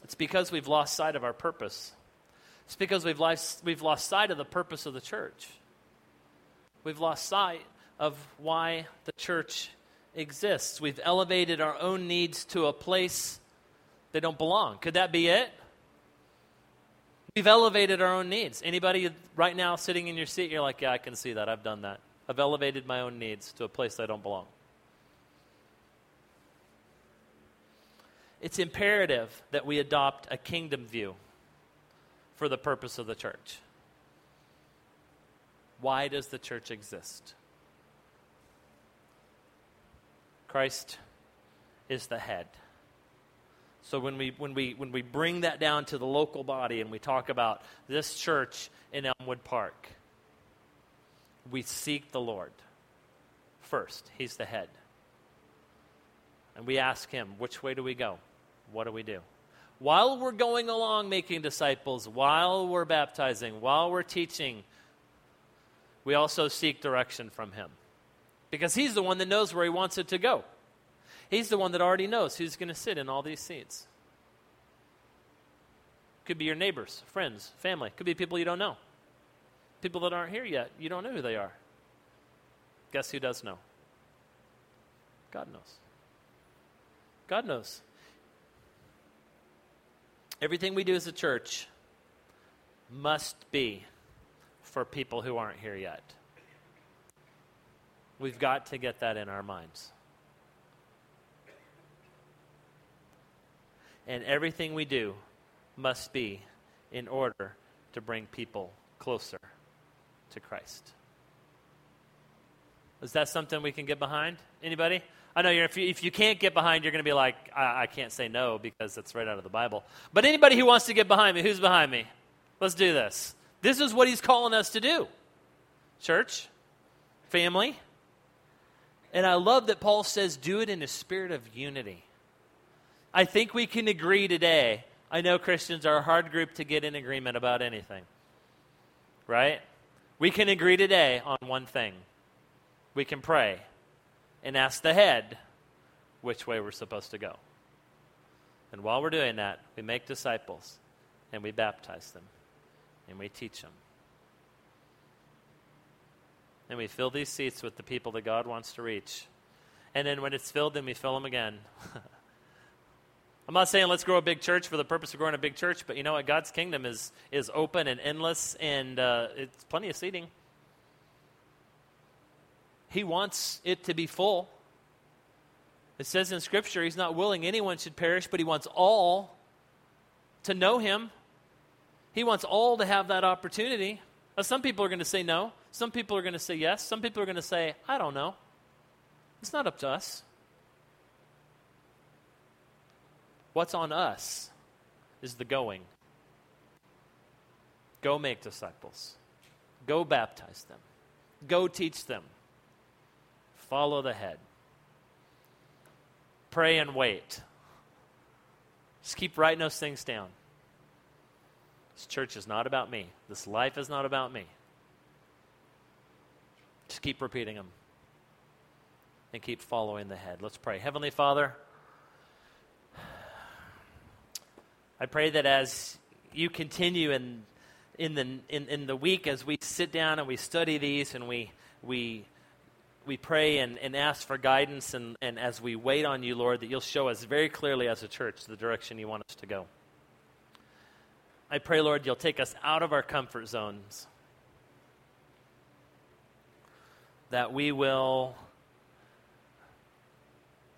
It's 0.05 0.15
because 0.15 0.53
we've 0.53 0.69
lost 0.69 0.95
sight 0.95 1.17
of 1.17 1.25
our 1.25 1.33
purpose. 1.33 1.93
It's 2.67 2.77
because 2.77 3.05
we've 3.05 3.21
lost, 3.21 3.63
we've 3.65 3.83
lost 3.83 4.09
sight 4.09 4.31
of 4.31 4.39
the 4.39 4.45
purpose 4.45 4.87
of 4.87 4.95
the 4.95 5.01
church. 5.01 5.49
We've 6.85 7.01
lost 7.01 7.27
sight 7.27 7.63
of 7.99 8.17
why 8.39 8.87
the 9.05 9.13
church 9.13 9.71
exists. 10.15 10.81
We've 10.81 11.01
elevated 11.03 11.61
our 11.61 11.79
own 11.79 12.09
needs 12.09 12.45
to 12.47 12.67
a 12.67 12.73
place 12.73 13.41
they 14.13 14.21
don't 14.21 14.39
belong. 14.39 14.79
Could 14.79 14.95
that 14.95 15.13
be 15.13 15.29
it? 15.29 15.49
We've 17.37 17.47
elevated 17.47 18.01
our 18.01 18.15
own 18.15 18.31
needs. 18.31 18.63
Anybody 18.65 19.11
right 19.37 19.55
now 19.55 19.77
sitting 19.77 20.09
in 20.09 20.17
your 20.17 20.25
seat, 20.25 20.51
you're 20.51 20.63
like, 20.63 20.81
yeah, 20.81 20.93
I 20.93 20.97
can 20.97 21.15
see 21.15 21.35
that. 21.35 21.51
I've 21.51 21.63
done 21.63 21.83
that. 21.83 22.01
I've 22.27 22.39
elevated 22.39 22.87
my 22.87 23.01
own 23.01 23.19
needs 23.19 23.53
to 23.53 23.65
a 23.65 23.69
place 23.69 23.97
they 23.97 24.07
don't 24.07 24.23
belong. 24.23 24.47
It's 28.41 28.59
imperative 28.59 29.43
that 29.51 29.67
we 29.67 29.79
adopt 29.79 30.29
a 30.31 30.39
kingdom 30.39 30.87
view 30.87 31.15
for 32.37 32.49
the 32.49 32.57
purpose 32.57 32.99
of 32.99 33.07
the 33.07 33.15
church. 33.15 33.59
Why 35.83 36.09
does 36.09 36.29
the 36.29 36.39
church 36.39 36.71
exist? 36.71 37.35
Christ 40.49 40.97
is 41.91 42.07
the 42.07 42.19
head. 42.19 42.47
So 43.87 43.99
when 43.99 44.19
we, 44.19 44.33
when, 44.37 44.55
we, 44.55 44.75
when 44.75 44.93
we 44.93 45.03
bring 45.03 45.43
that 45.43 45.61
down 45.61 45.85
to 45.87 45.99
the 45.99 46.07
local 46.07 46.45
body 46.45 46.81
and 46.81 46.91
we 46.91 46.99
talk 46.99 47.29
about 47.29 47.63
this 47.89 48.15
church 48.15 48.69
in 48.93 49.07
Elmwood 49.07 49.45
Park, 49.45 49.89
we 51.51 51.63
seek 51.63 52.13
the 52.13 52.21
Lord 52.21 52.53
first. 53.61 54.11
He's 54.19 54.37
the 54.37 54.45
head. 54.45 54.69
And 56.57 56.67
we 56.67 56.79
ask 56.79 57.11
Him, 57.11 57.35
which 57.39 57.63
way 57.63 57.75
do 57.75 57.83
we 57.83 57.95
go? 57.95 58.19
What 58.73 58.85
do 58.85 58.93
we 58.93 59.03
do? 59.03 59.21
while 59.79 60.19
we're 60.19 60.33
going 60.33 60.69
along 60.69 61.09
making 61.09 61.43
disciples, 61.43 62.09
while 62.09 62.67
we're 62.67 62.85
baptizing, 62.85 63.61
while 63.61 63.91
we're 63.91 64.03
teaching, 64.03 64.63
we 66.05 66.15
also 66.15 66.49
seek 66.49 66.81
direction 66.81 67.31
from 67.31 67.53
Him. 67.53 67.71
Because 68.51 68.75
He's 68.75 68.95
the 68.95 69.03
one 69.03 69.19
that 69.19 69.29
knows 69.29 69.55
where 69.55 69.65
He 69.65 69.71
wants 69.71 69.99
it 69.99 70.09
to 70.09 70.19
go. 70.19 70.45
He's 71.29 71.49
the 71.49 71.59
one 71.59 71.73
that 71.73 71.81
already 71.81 72.07
knows 72.07 72.37
who's 72.37 72.57
going 72.57 72.69
to 72.69 72.75
sit 72.75 72.99
in 72.99 73.09
all 73.09 73.23
these 73.23 73.41
seats. 73.41 73.87
Could 76.25 76.39
be 76.39 76.45
your 76.45 76.55
neighbors, 76.55 77.03
friends, 77.07 77.53
family. 77.59 77.91
Could 77.97 78.07
be 78.07 78.15
people 78.15 78.39
you 78.39 78.45
don't 78.45 78.59
know. 78.59 78.77
People 79.81 80.01
that 80.03 80.13
aren't 80.13 80.33
here 80.33 80.45
yet. 80.45 80.71
You 80.79 80.89
don't 80.89 81.05
know 81.05 81.13
who 81.13 81.23
they 81.23 81.37
are. 81.37 81.53
Guess 82.93 83.11
who 83.11 83.21
does 83.21 83.45
know? 83.45 83.59
God 85.31 85.49
knows. 85.53 85.75
God 87.29 87.47
knows. 87.47 87.81
Everything 90.41 90.75
we 90.75 90.85
do 90.85 90.95
as 90.95 91.07
a 91.07 91.13
church 91.13 91.67
must 92.91 93.51
be 93.51 93.85
for 94.63 94.85
people 94.85 95.23
who 95.23 95.37
aren't 95.37 95.59
here 95.59 95.77
yet. 95.77 96.03
We've 98.19 98.39
got 98.39 98.67
to 98.67 98.79
get 98.79 99.01
that 99.01 99.17
in 99.17 99.29
our 99.29 99.43
minds. 99.43 99.93
And 104.07 104.25
everything 104.25 104.75
we 104.75 104.85
do 104.85 105.15
must 105.77 106.13
be 106.13 106.41
in 106.93 107.09
order 107.09 107.55
to 107.93 108.01
bring 108.01 108.27
people 108.27 108.73
closer 108.99 109.41
to 110.31 110.41
Christ. 110.41 110.91
Is 113.03 113.13
that 113.13 113.29
something 113.29 113.63
we 113.63 113.73
can 113.73 113.85
get 113.85 113.99
behind? 113.99 114.37
Anybody? 114.63 115.03
I 115.35 115.43
know 115.43 115.51
if 115.51 115.77
you, 115.77 115.87
if 115.87 116.03
you 116.03 116.11
can't 116.11 116.39
get 116.39 116.55
behind, 116.55 116.83
you're 116.83 116.93
going 116.93 117.05
to 117.05 117.09
be 117.09 117.13
like, 117.13 117.37
I, 117.55 117.83
I 117.83 117.87
can't 117.87 118.11
say 118.11 118.27
no 118.27 118.59
because 118.59 118.97
it's 118.97 119.15
right 119.15 119.29
out 119.29 119.37
of 119.37 119.45
the 119.45 119.51
Bible. 119.51 119.85
But 120.15 120.25
anybody 120.25 120.57
who 120.57 120.65
wants 120.65 120.87
to 120.87 120.95
get 120.95 121.09
behind 121.09 121.37
me, 121.37 121.43
who's 121.43 121.61
behind 121.61 121.91
me? 121.91 122.07
Let's 122.59 122.75
do 122.75 122.95
this. 122.95 123.35
This 123.61 123.81
is 123.81 123.93
what 123.93 124.09
he's 124.09 124.23
calling 124.23 124.55
us 124.55 124.71
to 124.71 124.81
do. 124.81 125.09
Church, 126.01 126.49
family. 127.29 127.79
And 129.13 129.27
I 129.27 129.35
love 129.35 129.67
that 129.67 129.79
Paul 129.79 130.05
says, 130.05 130.37
do 130.39 130.61
it 130.61 130.71
in 130.71 130.83
a 130.83 130.87
spirit 130.87 131.33
of 131.33 131.43
unity. 131.55 132.03
I 133.17 133.25
think 133.25 133.55
we 133.55 133.67
can 133.67 133.89
agree 133.89 134.29
today. 134.29 134.85
I 135.11 135.23
know 135.23 135.39
Christians 135.39 135.87
are 135.87 135.97
a 135.97 136.03
hard 136.03 136.31
group 136.31 136.53
to 136.57 136.65
get 136.65 136.85
in 136.85 136.95
agreement 136.95 137.35
about 137.35 137.63
anything, 137.63 138.03
right? 139.27 139.63
We 140.19 140.31
can 140.31 140.51
agree 140.51 140.77
today 140.77 141.23
on 141.25 141.39
one 141.47 141.65
thing 141.65 141.95
we 142.93 143.07
can 143.07 143.23
pray 143.23 143.61
and 144.45 144.55
ask 144.55 144.83
the 144.83 144.93
head 144.93 145.39
which 146.21 146.47
way 146.47 146.61
we're 146.61 146.73
supposed 146.73 147.11
to 147.13 147.19
go. 147.19 147.37
And 148.71 148.83
while 148.83 149.01
we're 149.01 149.09
doing 149.09 149.37
that, 149.37 149.61
we 149.77 149.83
make 149.83 150.05
disciples 150.05 150.77
and 151.33 151.43
we 151.43 151.53
baptize 151.53 152.11
them 152.11 152.25
and 153.09 153.19
we 153.19 153.31
teach 153.31 153.63
them. 153.63 153.73
And 156.69 156.77
we 156.77 156.87
fill 156.87 157.09
these 157.09 157.31
seats 157.31 157.63
with 157.63 157.79
the 157.79 157.83
people 157.83 158.13
that 158.13 158.27
God 158.27 158.47
wants 158.47 158.75
to 158.75 158.83
reach. 158.83 159.25
And 159.95 160.07
then 160.07 160.21
when 160.21 160.35
it's 160.35 160.51
filled, 160.51 160.75
then 160.75 160.85
we 160.85 160.93
fill 160.93 161.15
them 161.15 161.25
again. 161.25 161.61
I'm 163.49 163.55
not 163.55 163.69
saying 163.69 163.87
let's 163.87 164.03
grow 164.03 164.17
a 164.17 164.23
big 164.23 164.41
church 164.41 164.67
for 164.67 164.77
the 164.77 164.85
purpose 164.85 165.15
of 165.15 165.19
growing 165.19 165.35
a 165.35 165.39
big 165.39 165.55
church, 165.55 165.87
but 165.87 165.97
you 165.97 166.03
know 166.03 166.15
what? 166.15 166.27
God's 166.27 166.51
kingdom 166.51 166.85
is, 166.85 167.13
is 167.31 167.49
open 167.55 167.87
and 167.87 168.01
endless, 168.01 168.57
and 168.59 168.99
uh, 168.99 169.29
it's 169.37 169.63
plenty 169.65 169.89
of 169.89 169.95
seating. 169.95 170.27
He 172.89 173.05
wants 173.05 173.61
it 173.63 173.85
to 173.85 173.95
be 173.95 174.09
full. 174.09 174.49
It 175.99 176.07
says 176.07 176.33
in 176.33 176.41
Scripture, 176.41 176.83
He's 176.83 176.97
not 176.97 177.15
willing 177.15 177.47
anyone 177.47 177.79
should 177.79 177.95
perish, 177.95 178.27
but 178.27 178.41
He 178.41 178.45
wants 178.45 178.67
all 178.75 179.37
to 180.43 180.53
know 180.53 180.79
Him. 180.79 181.11
He 182.13 182.25
wants 182.25 182.43
all 182.43 182.79
to 182.79 182.85
have 182.85 183.09
that 183.09 183.23
opportunity. 183.23 184.01
Now, 184.37 184.43
some 184.43 184.61
people 184.61 184.85
are 184.85 184.89
going 184.89 184.99
to 184.99 185.05
say 185.05 185.23
no. 185.23 185.53
Some 185.71 185.93
people 185.93 186.17
are 186.17 186.23
going 186.23 186.33
to 186.33 186.41
say 186.41 186.57
yes. 186.57 186.85
Some 186.85 187.01
people 187.01 187.23
are 187.23 187.27
going 187.27 187.37
to 187.37 187.43
say, 187.43 187.75
I 187.87 187.97
don't 187.97 188.15
know. 188.15 188.35
It's 189.41 189.53
not 189.53 189.69
up 189.69 189.79
to 189.79 189.89
us. 189.89 190.25
What's 193.57 193.73
on 193.73 193.91
us 193.91 194.51
is 195.23 195.37
the 195.37 195.45
going. 195.47 195.81
Go 198.03 198.19
make 198.19 198.43
disciples. 198.43 199.15
Go 199.87 200.05
baptize 200.05 200.67
them. 200.69 200.77
Go 201.49 201.67
teach 201.67 202.05
them. 202.05 202.23
Follow 203.55 204.03
the 204.03 204.13
head. 204.13 204.37
Pray 206.51 206.77
and 206.77 206.95
wait. 206.95 207.41
Just 209.03 209.17
keep 209.17 209.39
writing 209.39 209.61
those 209.61 209.79
things 209.79 210.05
down. 210.05 210.29
This 211.95 212.05
church 212.05 212.37
is 212.37 212.47
not 212.47 212.67
about 212.67 212.91
me. 212.91 213.07
This 213.27 213.47
life 213.47 213.79
is 213.79 213.89
not 213.89 214.05
about 214.05 214.35
me. 214.35 214.45
Just 216.89 217.01
keep 217.01 217.23
repeating 217.23 217.57
them 217.57 217.69
and 219.33 219.41
keep 219.41 219.63
following 219.63 220.09
the 220.09 220.17
head. 220.17 220.43
Let's 220.43 220.59
pray. 220.59 220.79
Heavenly 220.79 221.09
Father, 221.09 221.57
I 224.99 225.05
pray 225.05 225.29
that 225.31 225.45
as 225.45 225.99
you 226.33 226.49
continue 226.49 227.11
in, 227.11 227.43
in, 227.99 228.15
the, 228.15 228.39
in, 228.49 228.69
in 228.69 228.87
the 228.87 228.97
week, 228.97 229.27
as 229.27 229.45
we 229.45 229.59
sit 229.61 229.93
down 229.93 230.19
and 230.19 230.27
we 230.27 230.37
study 230.37 230.79
these 230.79 231.15
and 231.15 231.29
we, 231.29 231.53
we, 231.83 232.25
we 233.05 233.19
pray 233.19 233.59
and, 233.59 233.79
and 233.79 233.95
ask 233.95 234.27
for 234.27 234.39
guidance, 234.39 234.95
and, 234.95 235.17
and 235.21 235.39
as 235.39 235.61
we 235.61 235.77
wait 235.77 236.07
on 236.07 236.23
you, 236.23 236.35
Lord, 236.35 236.61
that 236.61 236.71
you'll 236.71 236.81
show 236.81 237.09
us 237.09 237.25
very 237.25 237.51
clearly 237.51 237.89
as 237.89 238.03
a 238.03 238.09
church 238.09 238.45
the 238.47 238.57
direction 238.57 238.99
you 238.99 239.07
want 239.07 239.23
us 239.29 239.35
to 239.37 239.47
go. 239.47 239.67
I 241.51 241.59
pray, 241.59 241.83
Lord, 241.83 242.07
you'll 242.07 242.17
take 242.17 242.41
us 242.41 242.55
out 242.65 242.83
of 242.83 242.95
our 242.95 243.03
comfort 243.03 243.49
zones, 243.49 244.07
that 247.29 247.53
we 247.53 247.71
will 247.71 248.35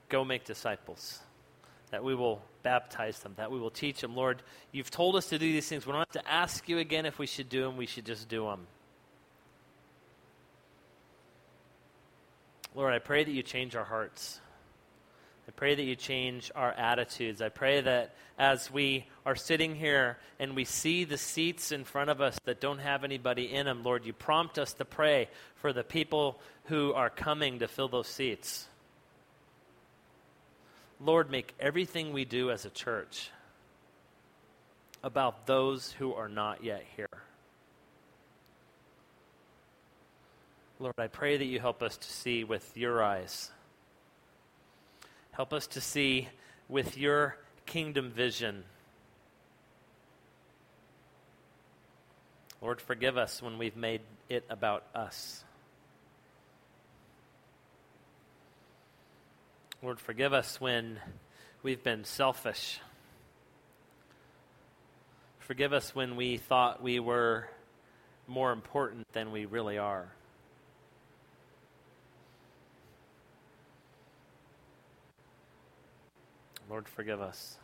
go 0.09 0.25
make 0.25 0.45
disciples, 0.45 1.21
that 1.91 2.03
we 2.03 2.17
will 2.17 2.43
baptize 2.63 3.19
them, 3.21 3.35
that 3.37 3.51
we 3.51 3.59
will 3.59 3.71
teach 3.71 4.01
them. 4.01 4.15
Lord, 4.15 4.43
you've 4.73 4.91
told 4.91 5.17
us 5.17 5.29
to 5.29 5.39
do 5.39 5.53
these 5.53 5.69
things. 5.69 5.87
We 5.87 5.93
don't 5.93 6.01
have 6.01 6.23
to 6.23 6.31
ask 6.31 6.69
you 6.69 6.79
again 6.79 7.07
if 7.07 7.19
we 7.19 7.27
should 7.27 7.49
do 7.49 7.63
them, 7.63 7.77
we 7.77 7.87
should 7.87 8.07
just 8.07 8.29
do 8.29 8.45
them. 8.45 8.67
Lord, 12.75 12.93
I 12.93 12.99
pray 12.99 13.25
that 13.25 13.33
you 13.33 13.43
change 13.43 13.75
our 13.75 13.85
hearts. 13.85 14.41
I 15.49 15.51
pray 15.51 15.75
that 15.75 15.83
you 15.83 15.97
change 15.97 16.53
our 16.55 16.73
attitudes. 16.73 17.41
I 17.41 17.49
pray 17.49 17.81
that 17.81 18.15
as 18.39 18.71
we 18.71 19.07
are 19.25 19.35
sitting 19.35 19.75
here 19.75 20.19
and 20.39 20.55
we 20.55 20.65
see 20.67 21.05
the 21.05 21.17
seats 21.17 21.73
in 21.73 21.85
front 21.85 22.11
of 22.11 22.21
us 22.21 22.39
that 22.45 22.61
don't 22.61 22.81
have 22.81 23.03
anybody 23.03 23.53
in 23.53 23.65
them, 23.65 23.83
Lord, 23.83 24.05
you 24.05 24.13
prompt 24.13 24.59
us 24.59 24.75
to 24.75 24.85
pray 24.85 25.29
for 25.57 25.73
the 25.73 25.83
people 25.83 26.39
who 26.65 26.93
are 26.93 27.09
coming 27.09 27.61
to 27.61 27.67
fill 27.67 27.89
those 27.89 28.09
seats. 28.09 28.69
Lord, 31.01 31.31
make 31.31 31.55
everything 31.61 32.13
we 32.13 32.25
do 32.25 32.51
as 32.51 32.65
a 32.65 32.71
church 32.71 33.31
about 35.03 35.47
those 35.47 35.93
who 35.93 36.13
are 36.15 36.29
not 36.29 36.65
yet 36.65 36.85
here. 36.97 37.07
Lord, 40.81 40.95
I 40.99 41.07
pray 41.07 41.37
that 41.37 41.45
you 41.45 41.61
help 41.61 41.83
us 41.83 41.97
to 41.97 42.09
see 42.09 42.45
with 42.45 42.77
your 42.77 43.03
eyes. 43.03 43.51
Help 45.33 45.53
us 45.53 45.67
to 45.69 45.81
see 45.81 46.29
with 46.69 46.99
your 46.99 47.37
kingdom 47.67 48.11
vision. 48.11 48.65
Lord, 52.61 52.81
forgive 52.81 53.17
us 53.17 53.41
when 53.41 53.57
we've 53.57 53.77
made 53.77 54.01
it 54.29 54.45
about 54.51 54.85
us. 54.95 55.45
Lord, 59.81 60.01
forgive 60.01 60.33
us 60.33 60.61
when 60.61 60.99
we've 61.63 61.85
been 61.85 62.03
selfish. 62.03 62.81
Forgive 65.39 65.73
us 65.73 65.95
when 65.95 66.17
we 66.17 66.37
thought 66.37 66.83
we 66.83 66.99
were 66.99 67.49
more 68.27 68.51
important 68.51 69.07
than 69.13 69.31
we 69.31 69.47
really 69.47 69.79
are. 69.79 70.09
Lord, 76.69 76.89
forgive 76.89 77.21
us. 77.21 77.57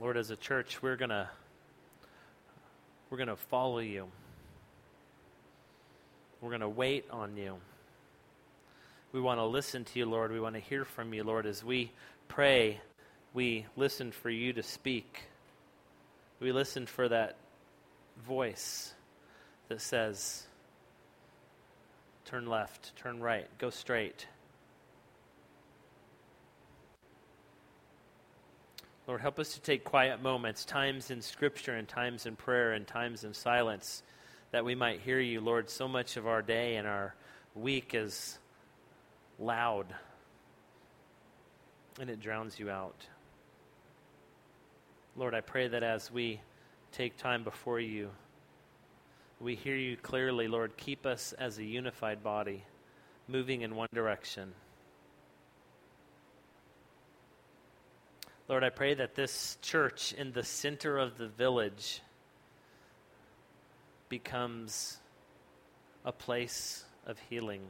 Lord, 0.00 0.16
as 0.16 0.30
a 0.30 0.36
church, 0.36 0.80
we're 0.80 0.96
going 0.96 1.10
to 1.10 1.28
we're 3.10 3.24
to 3.26 3.36
follow 3.36 3.80
you. 3.80 4.08
We're 6.40 6.50
going 6.50 6.60
to 6.60 6.68
wait 6.68 7.06
on 7.10 7.36
you. 7.36 7.56
We 9.14 9.20
want 9.20 9.38
to 9.38 9.44
listen 9.44 9.84
to 9.84 9.98
you, 10.00 10.06
Lord. 10.06 10.32
We 10.32 10.40
want 10.40 10.56
to 10.56 10.60
hear 10.60 10.84
from 10.84 11.14
you, 11.14 11.22
Lord. 11.22 11.46
As 11.46 11.62
we 11.62 11.92
pray, 12.26 12.80
we 13.32 13.64
listen 13.76 14.10
for 14.10 14.28
you 14.28 14.52
to 14.54 14.62
speak. 14.64 15.22
We 16.40 16.50
listen 16.50 16.84
for 16.86 17.08
that 17.08 17.36
voice 18.26 18.92
that 19.68 19.80
says, 19.80 20.48
turn 22.24 22.46
left, 22.46 22.96
turn 22.96 23.20
right, 23.20 23.46
go 23.58 23.70
straight. 23.70 24.26
Lord, 29.06 29.20
help 29.20 29.38
us 29.38 29.54
to 29.54 29.60
take 29.60 29.84
quiet 29.84 30.22
moments, 30.22 30.64
times 30.64 31.12
in 31.12 31.22
Scripture 31.22 31.76
and 31.76 31.86
times 31.86 32.26
in 32.26 32.34
prayer 32.34 32.72
and 32.72 32.84
times 32.84 33.22
in 33.22 33.32
silence, 33.32 34.02
that 34.50 34.64
we 34.64 34.74
might 34.74 35.02
hear 35.02 35.20
you, 35.20 35.40
Lord. 35.40 35.70
So 35.70 35.86
much 35.86 36.16
of 36.16 36.26
our 36.26 36.42
day 36.42 36.74
and 36.74 36.88
our 36.88 37.14
week 37.54 37.94
is 37.94 38.40
loud, 39.38 39.86
and 42.00 42.10
it 42.10 42.20
drowns 42.20 42.58
you 42.58 42.70
out. 42.70 43.06
Lord, 45.16 45.34
I 45.34 45.40
pray 45.40 45.68
that 45.68 45.82
as 45.82 46.10
we 46.10 46.40
take 46.92 47.16
time 47.16 47.44
before 47.44 47.80
you, 47.80 48.10
we 49.40 49.54
hear 49.54 49.76
you 49.76 49.96
clearly, 49.96 50.48
Lord. 50.48 50.76
Keep 50.76 51.06
us 51.06 51.32
as 51.38 51.58
a 51.58 51.64
unified 51.64 52.22
body, 52.22 52.64
moving 53.28 53.62
in 53.62 53.76
one 53.76 53.88
direction. 53.92 54.52
Lord, 58.48 58.62
I 58.62 58.70
pray 58.70 58.94
that 58.94 59.14
this 59.14 59.56
church 59.62 60.12
in 60.12 60.32
the 60.32 60.42
center 60.42 60.98
of 60.98 61.16
the 61.16 61.28
village 61.28 62.02
becomes 64.08 64.98
a 66.04 66.12
place 66.12 66.84
of 67.06 67.18
healing 67.30 67.62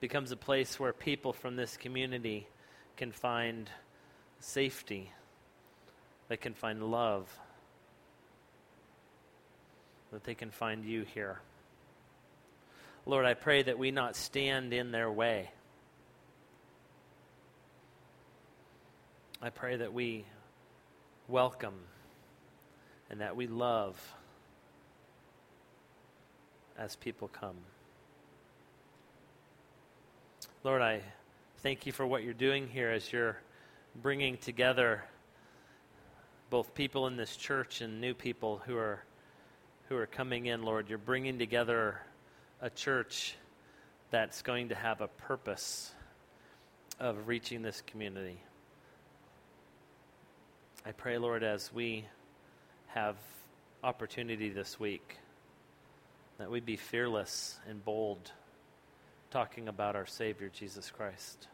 becomes 0.00 0.30
a 0.32 0.36
place 0.36 0.78
where 0.78 0.92
people 0.92 1.32
from 1.32 1.56
this 1.56 1.76
community 1.76 2.46
can 2.96 3.12
find 3.12 3.70
safety, 4.40 5.12
they 6.28 6.36
can 6.36 6.54
find 6.54 6.82
love, 6.82 7.28
that 10.12 10.24
they 10.24 10.34
can 10.34 10.50
find 10.50 10.84
you 10.84 11.04
here. 11.14 11.40
Lord, 13.06 13.24
I 13.24 13.34
pray 13.34 13.62
that 13.62 13.78
we 13.78 13.90
not 13.90 14.16
stand 14.16 14.72
in 14.72 14.90
their 14.90 15.10
way. 15.10 15.50
I 19.40 19.50
pray 19.50 19.76
that 19.76 19.92
we 19.92 20.24
welcome 21.28 21.78
and 23.08 23.20
that 23.20 23.36
we 23.36 23.46
love 23.46 23.96
as 26.76 26.96
people 26.96 27.28
come. 27.28 27.56
Lord, 30.68 30.82
I 30.82 31.00
thank 31.62 31.86
you 31.86 31.92
for 31.92 32.06
what 32.06 32.24
you're 32.24 32.34
doing 32.34 32.68
here 32.68 32.90
as 32.90 33.10
you're 33.10 33.38
bringing 34.02 34.36
together 34.36 35.02
both 36.50 36.74
people 36.74 37.06
in 37.06 37.16
this 37.16 37.36
church 37.36 37.80
and 37.80 38.02
new 38.02 38.12
people 38.12 38.60
who 38.66 38.76
are 38.76 39.02
who 39.88 39.96
are 39.96 40.04
coming 40.04 40.44
in, 40.44 40.62
Lord. 40.62 40.90
You're 40.90 40.98
bringing 40.98 41.38
together 41.38 41.98
a 42.60 42.68
church 42.68 43.34
that's 44.10 44.42
going 44.42 44.68
to 44.68 44.74
have 44.74 45.00
a 45.00 45.08
purpose 45.08 45.90
of 47.00 47.28
reaching 47.28 47.62
this 47.62 47.82
community. 47.86 48.38
I 50.84 50.92
pray, 50.92 51.16
Lord, 51.16 51.42
as 51.42 51.72
we 51.72 52.04
have 52.88 53.16
opportunity 53.82 54.50
this 54.50 54.78
week, 54.78 55.16
that 56.36 56.50
we 56.50 56.60
be 56.60 56.76
fearless 56.76 57.58
and 57.66 57.82
bold 57.82 58.32
talking 59.30 59.68
about 59.68 59.94
our 59.94 60.06
Savior, 60.06 60.50
Jesus 60.52 60.90
Christ. 60.90 61.48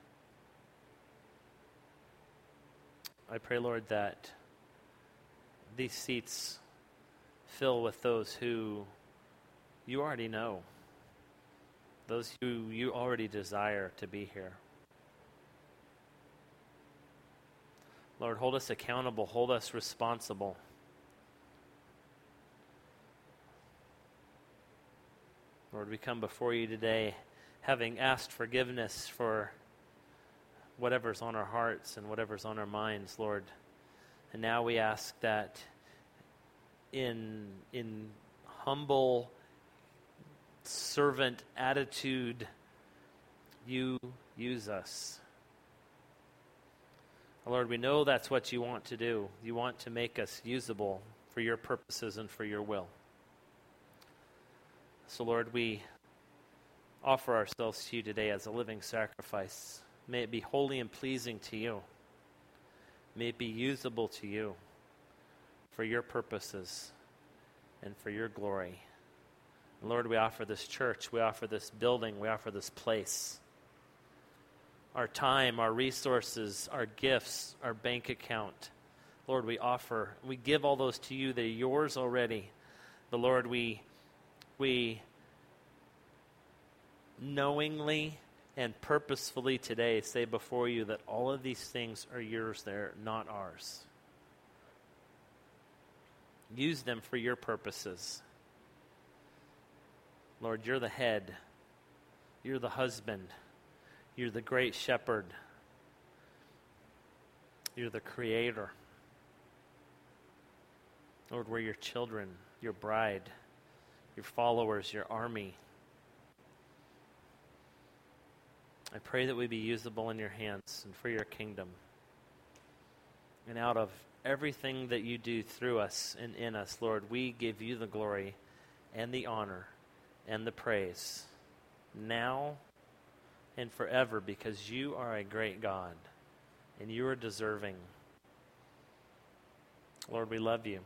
I 3.31 3.39
pray, 3.39 3.59
Lord, 3.59 3.89
that 3.89 4.31
these 5.77 5.93
seats 5.93 6.59
fill 7.47 7.83
with 7.83 8.01
those 8.03 8.33
who 8.35 8.85
you 9.87 10.03
already 10.03 10.29
know, 10.29 10.63
those 12.07 12.33
who 12.41 12.69
you 12.71 12.93
already 12.93 13.27
desire 13.27 13.91
to 13.97 14.07
be 14.07 14.31
here. 14.33 14.53
Lord, 18.21 18.37
hold 18.37 18.55
us 18.55 18.71
accountable, 18.71 19.27
hold 19.27 19.51
us 19.51 19.75
responsible. 19.75 20.57
Lord, 25.73 25.91
we 25.91 25.99
come 25.99 26.21
before 26.21 26.55
you 26.55 26.69
today 26.69 27.17
having 27.65 27.99
asked 27.99 28.31
forgiveness 28.31 29.09
for 29.09 29.51
whatever's 30.77 31.23
on 31.23 31.35
our 31.35 31.47
hearts 31.47 31.97
and 31.97 32.09
whatever's 32.11 32.45
on 32.45 32.59
our 32.59 32.67
minds, 32.67 33.19
Lord. 33.19 33.45
And 34.35 34.43
now 34.43 34.63
we 34.63 34.79
ask 34.79 35.19
that 35.21 35.59
in, 36.93 37.47
in 37.73 38.11
humble 38.45 39.31
servant 40.63 41.43
attitude, 41.57 42.47
you 43.67 43.99
use 44.37 44.69
us. 44.69 45.19
Lord, 47.47 47.71
we 47.71 47.79
know 47.79 48.05
that's 48.05 48.31
what 48.31 48.53
you 48.53 48.61
want 48.61 48.85
to 48.87 48.99
do. 48.99 49.29
You 49.43 49.55
want 49.55 49.79
to 49.81 49.91
make 49.91 50.19
us 50.19 50.43
usable 50.45 51.01
for 51.31 51.41
your 51.41 51.57
purposes 51.57 52.19
and 52.19 52.31
for 52.31 52.45
your 52.45 52.63
will. 52.63 52.89
So, 55.07 55.25
Lord, 55.25 55.53
we 55.53 55.83
offer 57.05 57.37
ourselves 57.37 57.85
to 57.87 57.97
you 57.97 58.03
today 58.03 58.31
as 58.31 58.47
a 58.47 58.51
living 58.51 58.81
sacrifice. 58.81 59.83
May 60.09 60.23
it 60.23 60.31
be 60.31 60.41
holy 60.41 60.81
and 60.81 60.91
pleasing 60.91 61.39
to 61.51 61.57
you. 61.57 61.83
May 63.15 63.29
it 63.29 63.39
be 63.39 63.47
usable 63.47 64.09
to 64.09 64.27
you 64.27 64.55
for 65.73 65.85
your 65.85 66.03
purposes 66.03 66.91
and 67.83 67.97
for 67.99 68.11
your 68.11 68.29
glory. 68.29 68.81
Lord, 69.83 70.07
we 70.07 70.17
offer 70.17 70.47
this 70.47 70.67
church, 70.67 71.13
we 71.13 71.21
offer 71.21 71.47
this 71.47 71.69
building, 71.69 72.19
we 72.19 72.29
offer 72.29 72.51
this 72.51 72.71
place. 72.71 73.39
Our 74.95 75.09
time, 75.09 75.61
our 75.61 75.73
resources, 75.73 76.71
our 76.73 76.87
gifts, 76.87 77.55
our 77.63 77.75
bank 77.75 78.09
account. 78.09 78.71
Lord, 79.29 79.45
we 79.45 79.59
offer, 79.59 80.11
we 80.25 80.37
give 80.37 80.65
all 80.65 80.77
those 80.77 80.99
to 81.01 81.15
you. 81.15 81.33
They're 81.33 81.45
yours 81.45 81.97
already. 81.97 82.49
The 83.11 83.19
Lord, 83.19 83.47
we, 83.47 83.83
we 84.57 85.03
knowingly 87.21 88.19
and 88.57 88.79
purposefully 88.81 89.59
today 89.59 90.01
say 90.01 90.25
before 90.25 90.69
you 90.69 90.85
that 90.87 91.01
all 91.07 91.31
of 91.31 91.43
these 91.43 91.63
things 91.63 92.07
are 92.15 92.21
yours, 92.21 92.63
they're 92.63 92.93
not 93.05 93.29
ours. 93.29 93.85
Use 96.55 96.83
them 96.83 97.01
for 97.01 97.17
your 97.17 97.37
purposes. 97.37 98.23
Lord, 100.41 100.67
you're 100.67 100.79
the 100.79 100.89
head, 100.89 101.35
you're 102.43 102.59
the 102.59 102.69
husband, 102.69 103.29
you're 104.15 104.31
the 104.31 104.43
great 104.43 104.75
shepherd, 104.75 105.27
you're 107.75 107.91
the 107.91 108.01
creator. 108.01 108.71
Lord, 111.31 111.49
we're 111.49 111.61
your 111.61 111.75
children, 111.75 112.29
your 112.61 112.75
bride, 112.75 113.29
your 114.17 114.25
followers, 114.25 114.93
your 114.93 115.07
army. 115.11 115.55
I 118.95 118.99
pray 118.99 119.27
that 119.27 119.35
we 119.35 119.49
be 119.49 119.57
usable 119.57 120.11
in 120.11 120.19
your 120.19 120.29
hands 120.29 120.83
and 120.85 120.95
for 120.95 121.09
your 121.09 121.25
kingdom. 121.25 121.69
And 123.49 123.59
out 123.59 123.77
of 123.77 123.91
everything 124.25 124.89
that 124.89 125.03
you 125.03 125.19
do 125.19 125.43
through 125.43 125.81
us 125.81 126.17
and 126.21 126.35
in 126.37 126.55
us, 126.55 126.79
Lord, 126.81 127.11
we 127.11 127.33
give 127.33 127.61
you 127.61 127.77
the 127.77 127.87
glory 127.87 128.37
and 128.95 129.13
the 129.13 129.27
honor 129.27 129.67
and 130.29 130.47
the 130.47 130.53
praise 130.53 131.25
now 131.95 132.57
and 133.57 133.73
forever 133.73 134.21
because 134.21 134.71
you 134.71 134.95
are 134.95 135.17
a 135.17 135.25
great 135.25 135.61
God 135.61 135.95
and 136.81 136.91
you 136.91 137.07
are 137.07 137.17
deserving. 137.17 137.77
Lord, 140.11 140.31
we 140.31 140.39
love 140.39 140.67
you. 140.67 140.81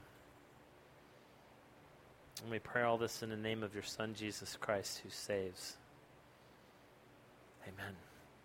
And 2.43 2.51
we 2.51 2.59
pray 2.59 2.83
all 2.83 2.99
this 2.99 3.23
in 3.23 3.31
the 3.31 3.37
name 3.37 3.63
of 3.63 3.75
your 3.75 3.83
Son, 3.83 4.15
Jesus 4.15 4.57
Christ, 4.61 5.01
who 5.03 5.11
saves. 5.11 5.78
Amen. 7.69 8.08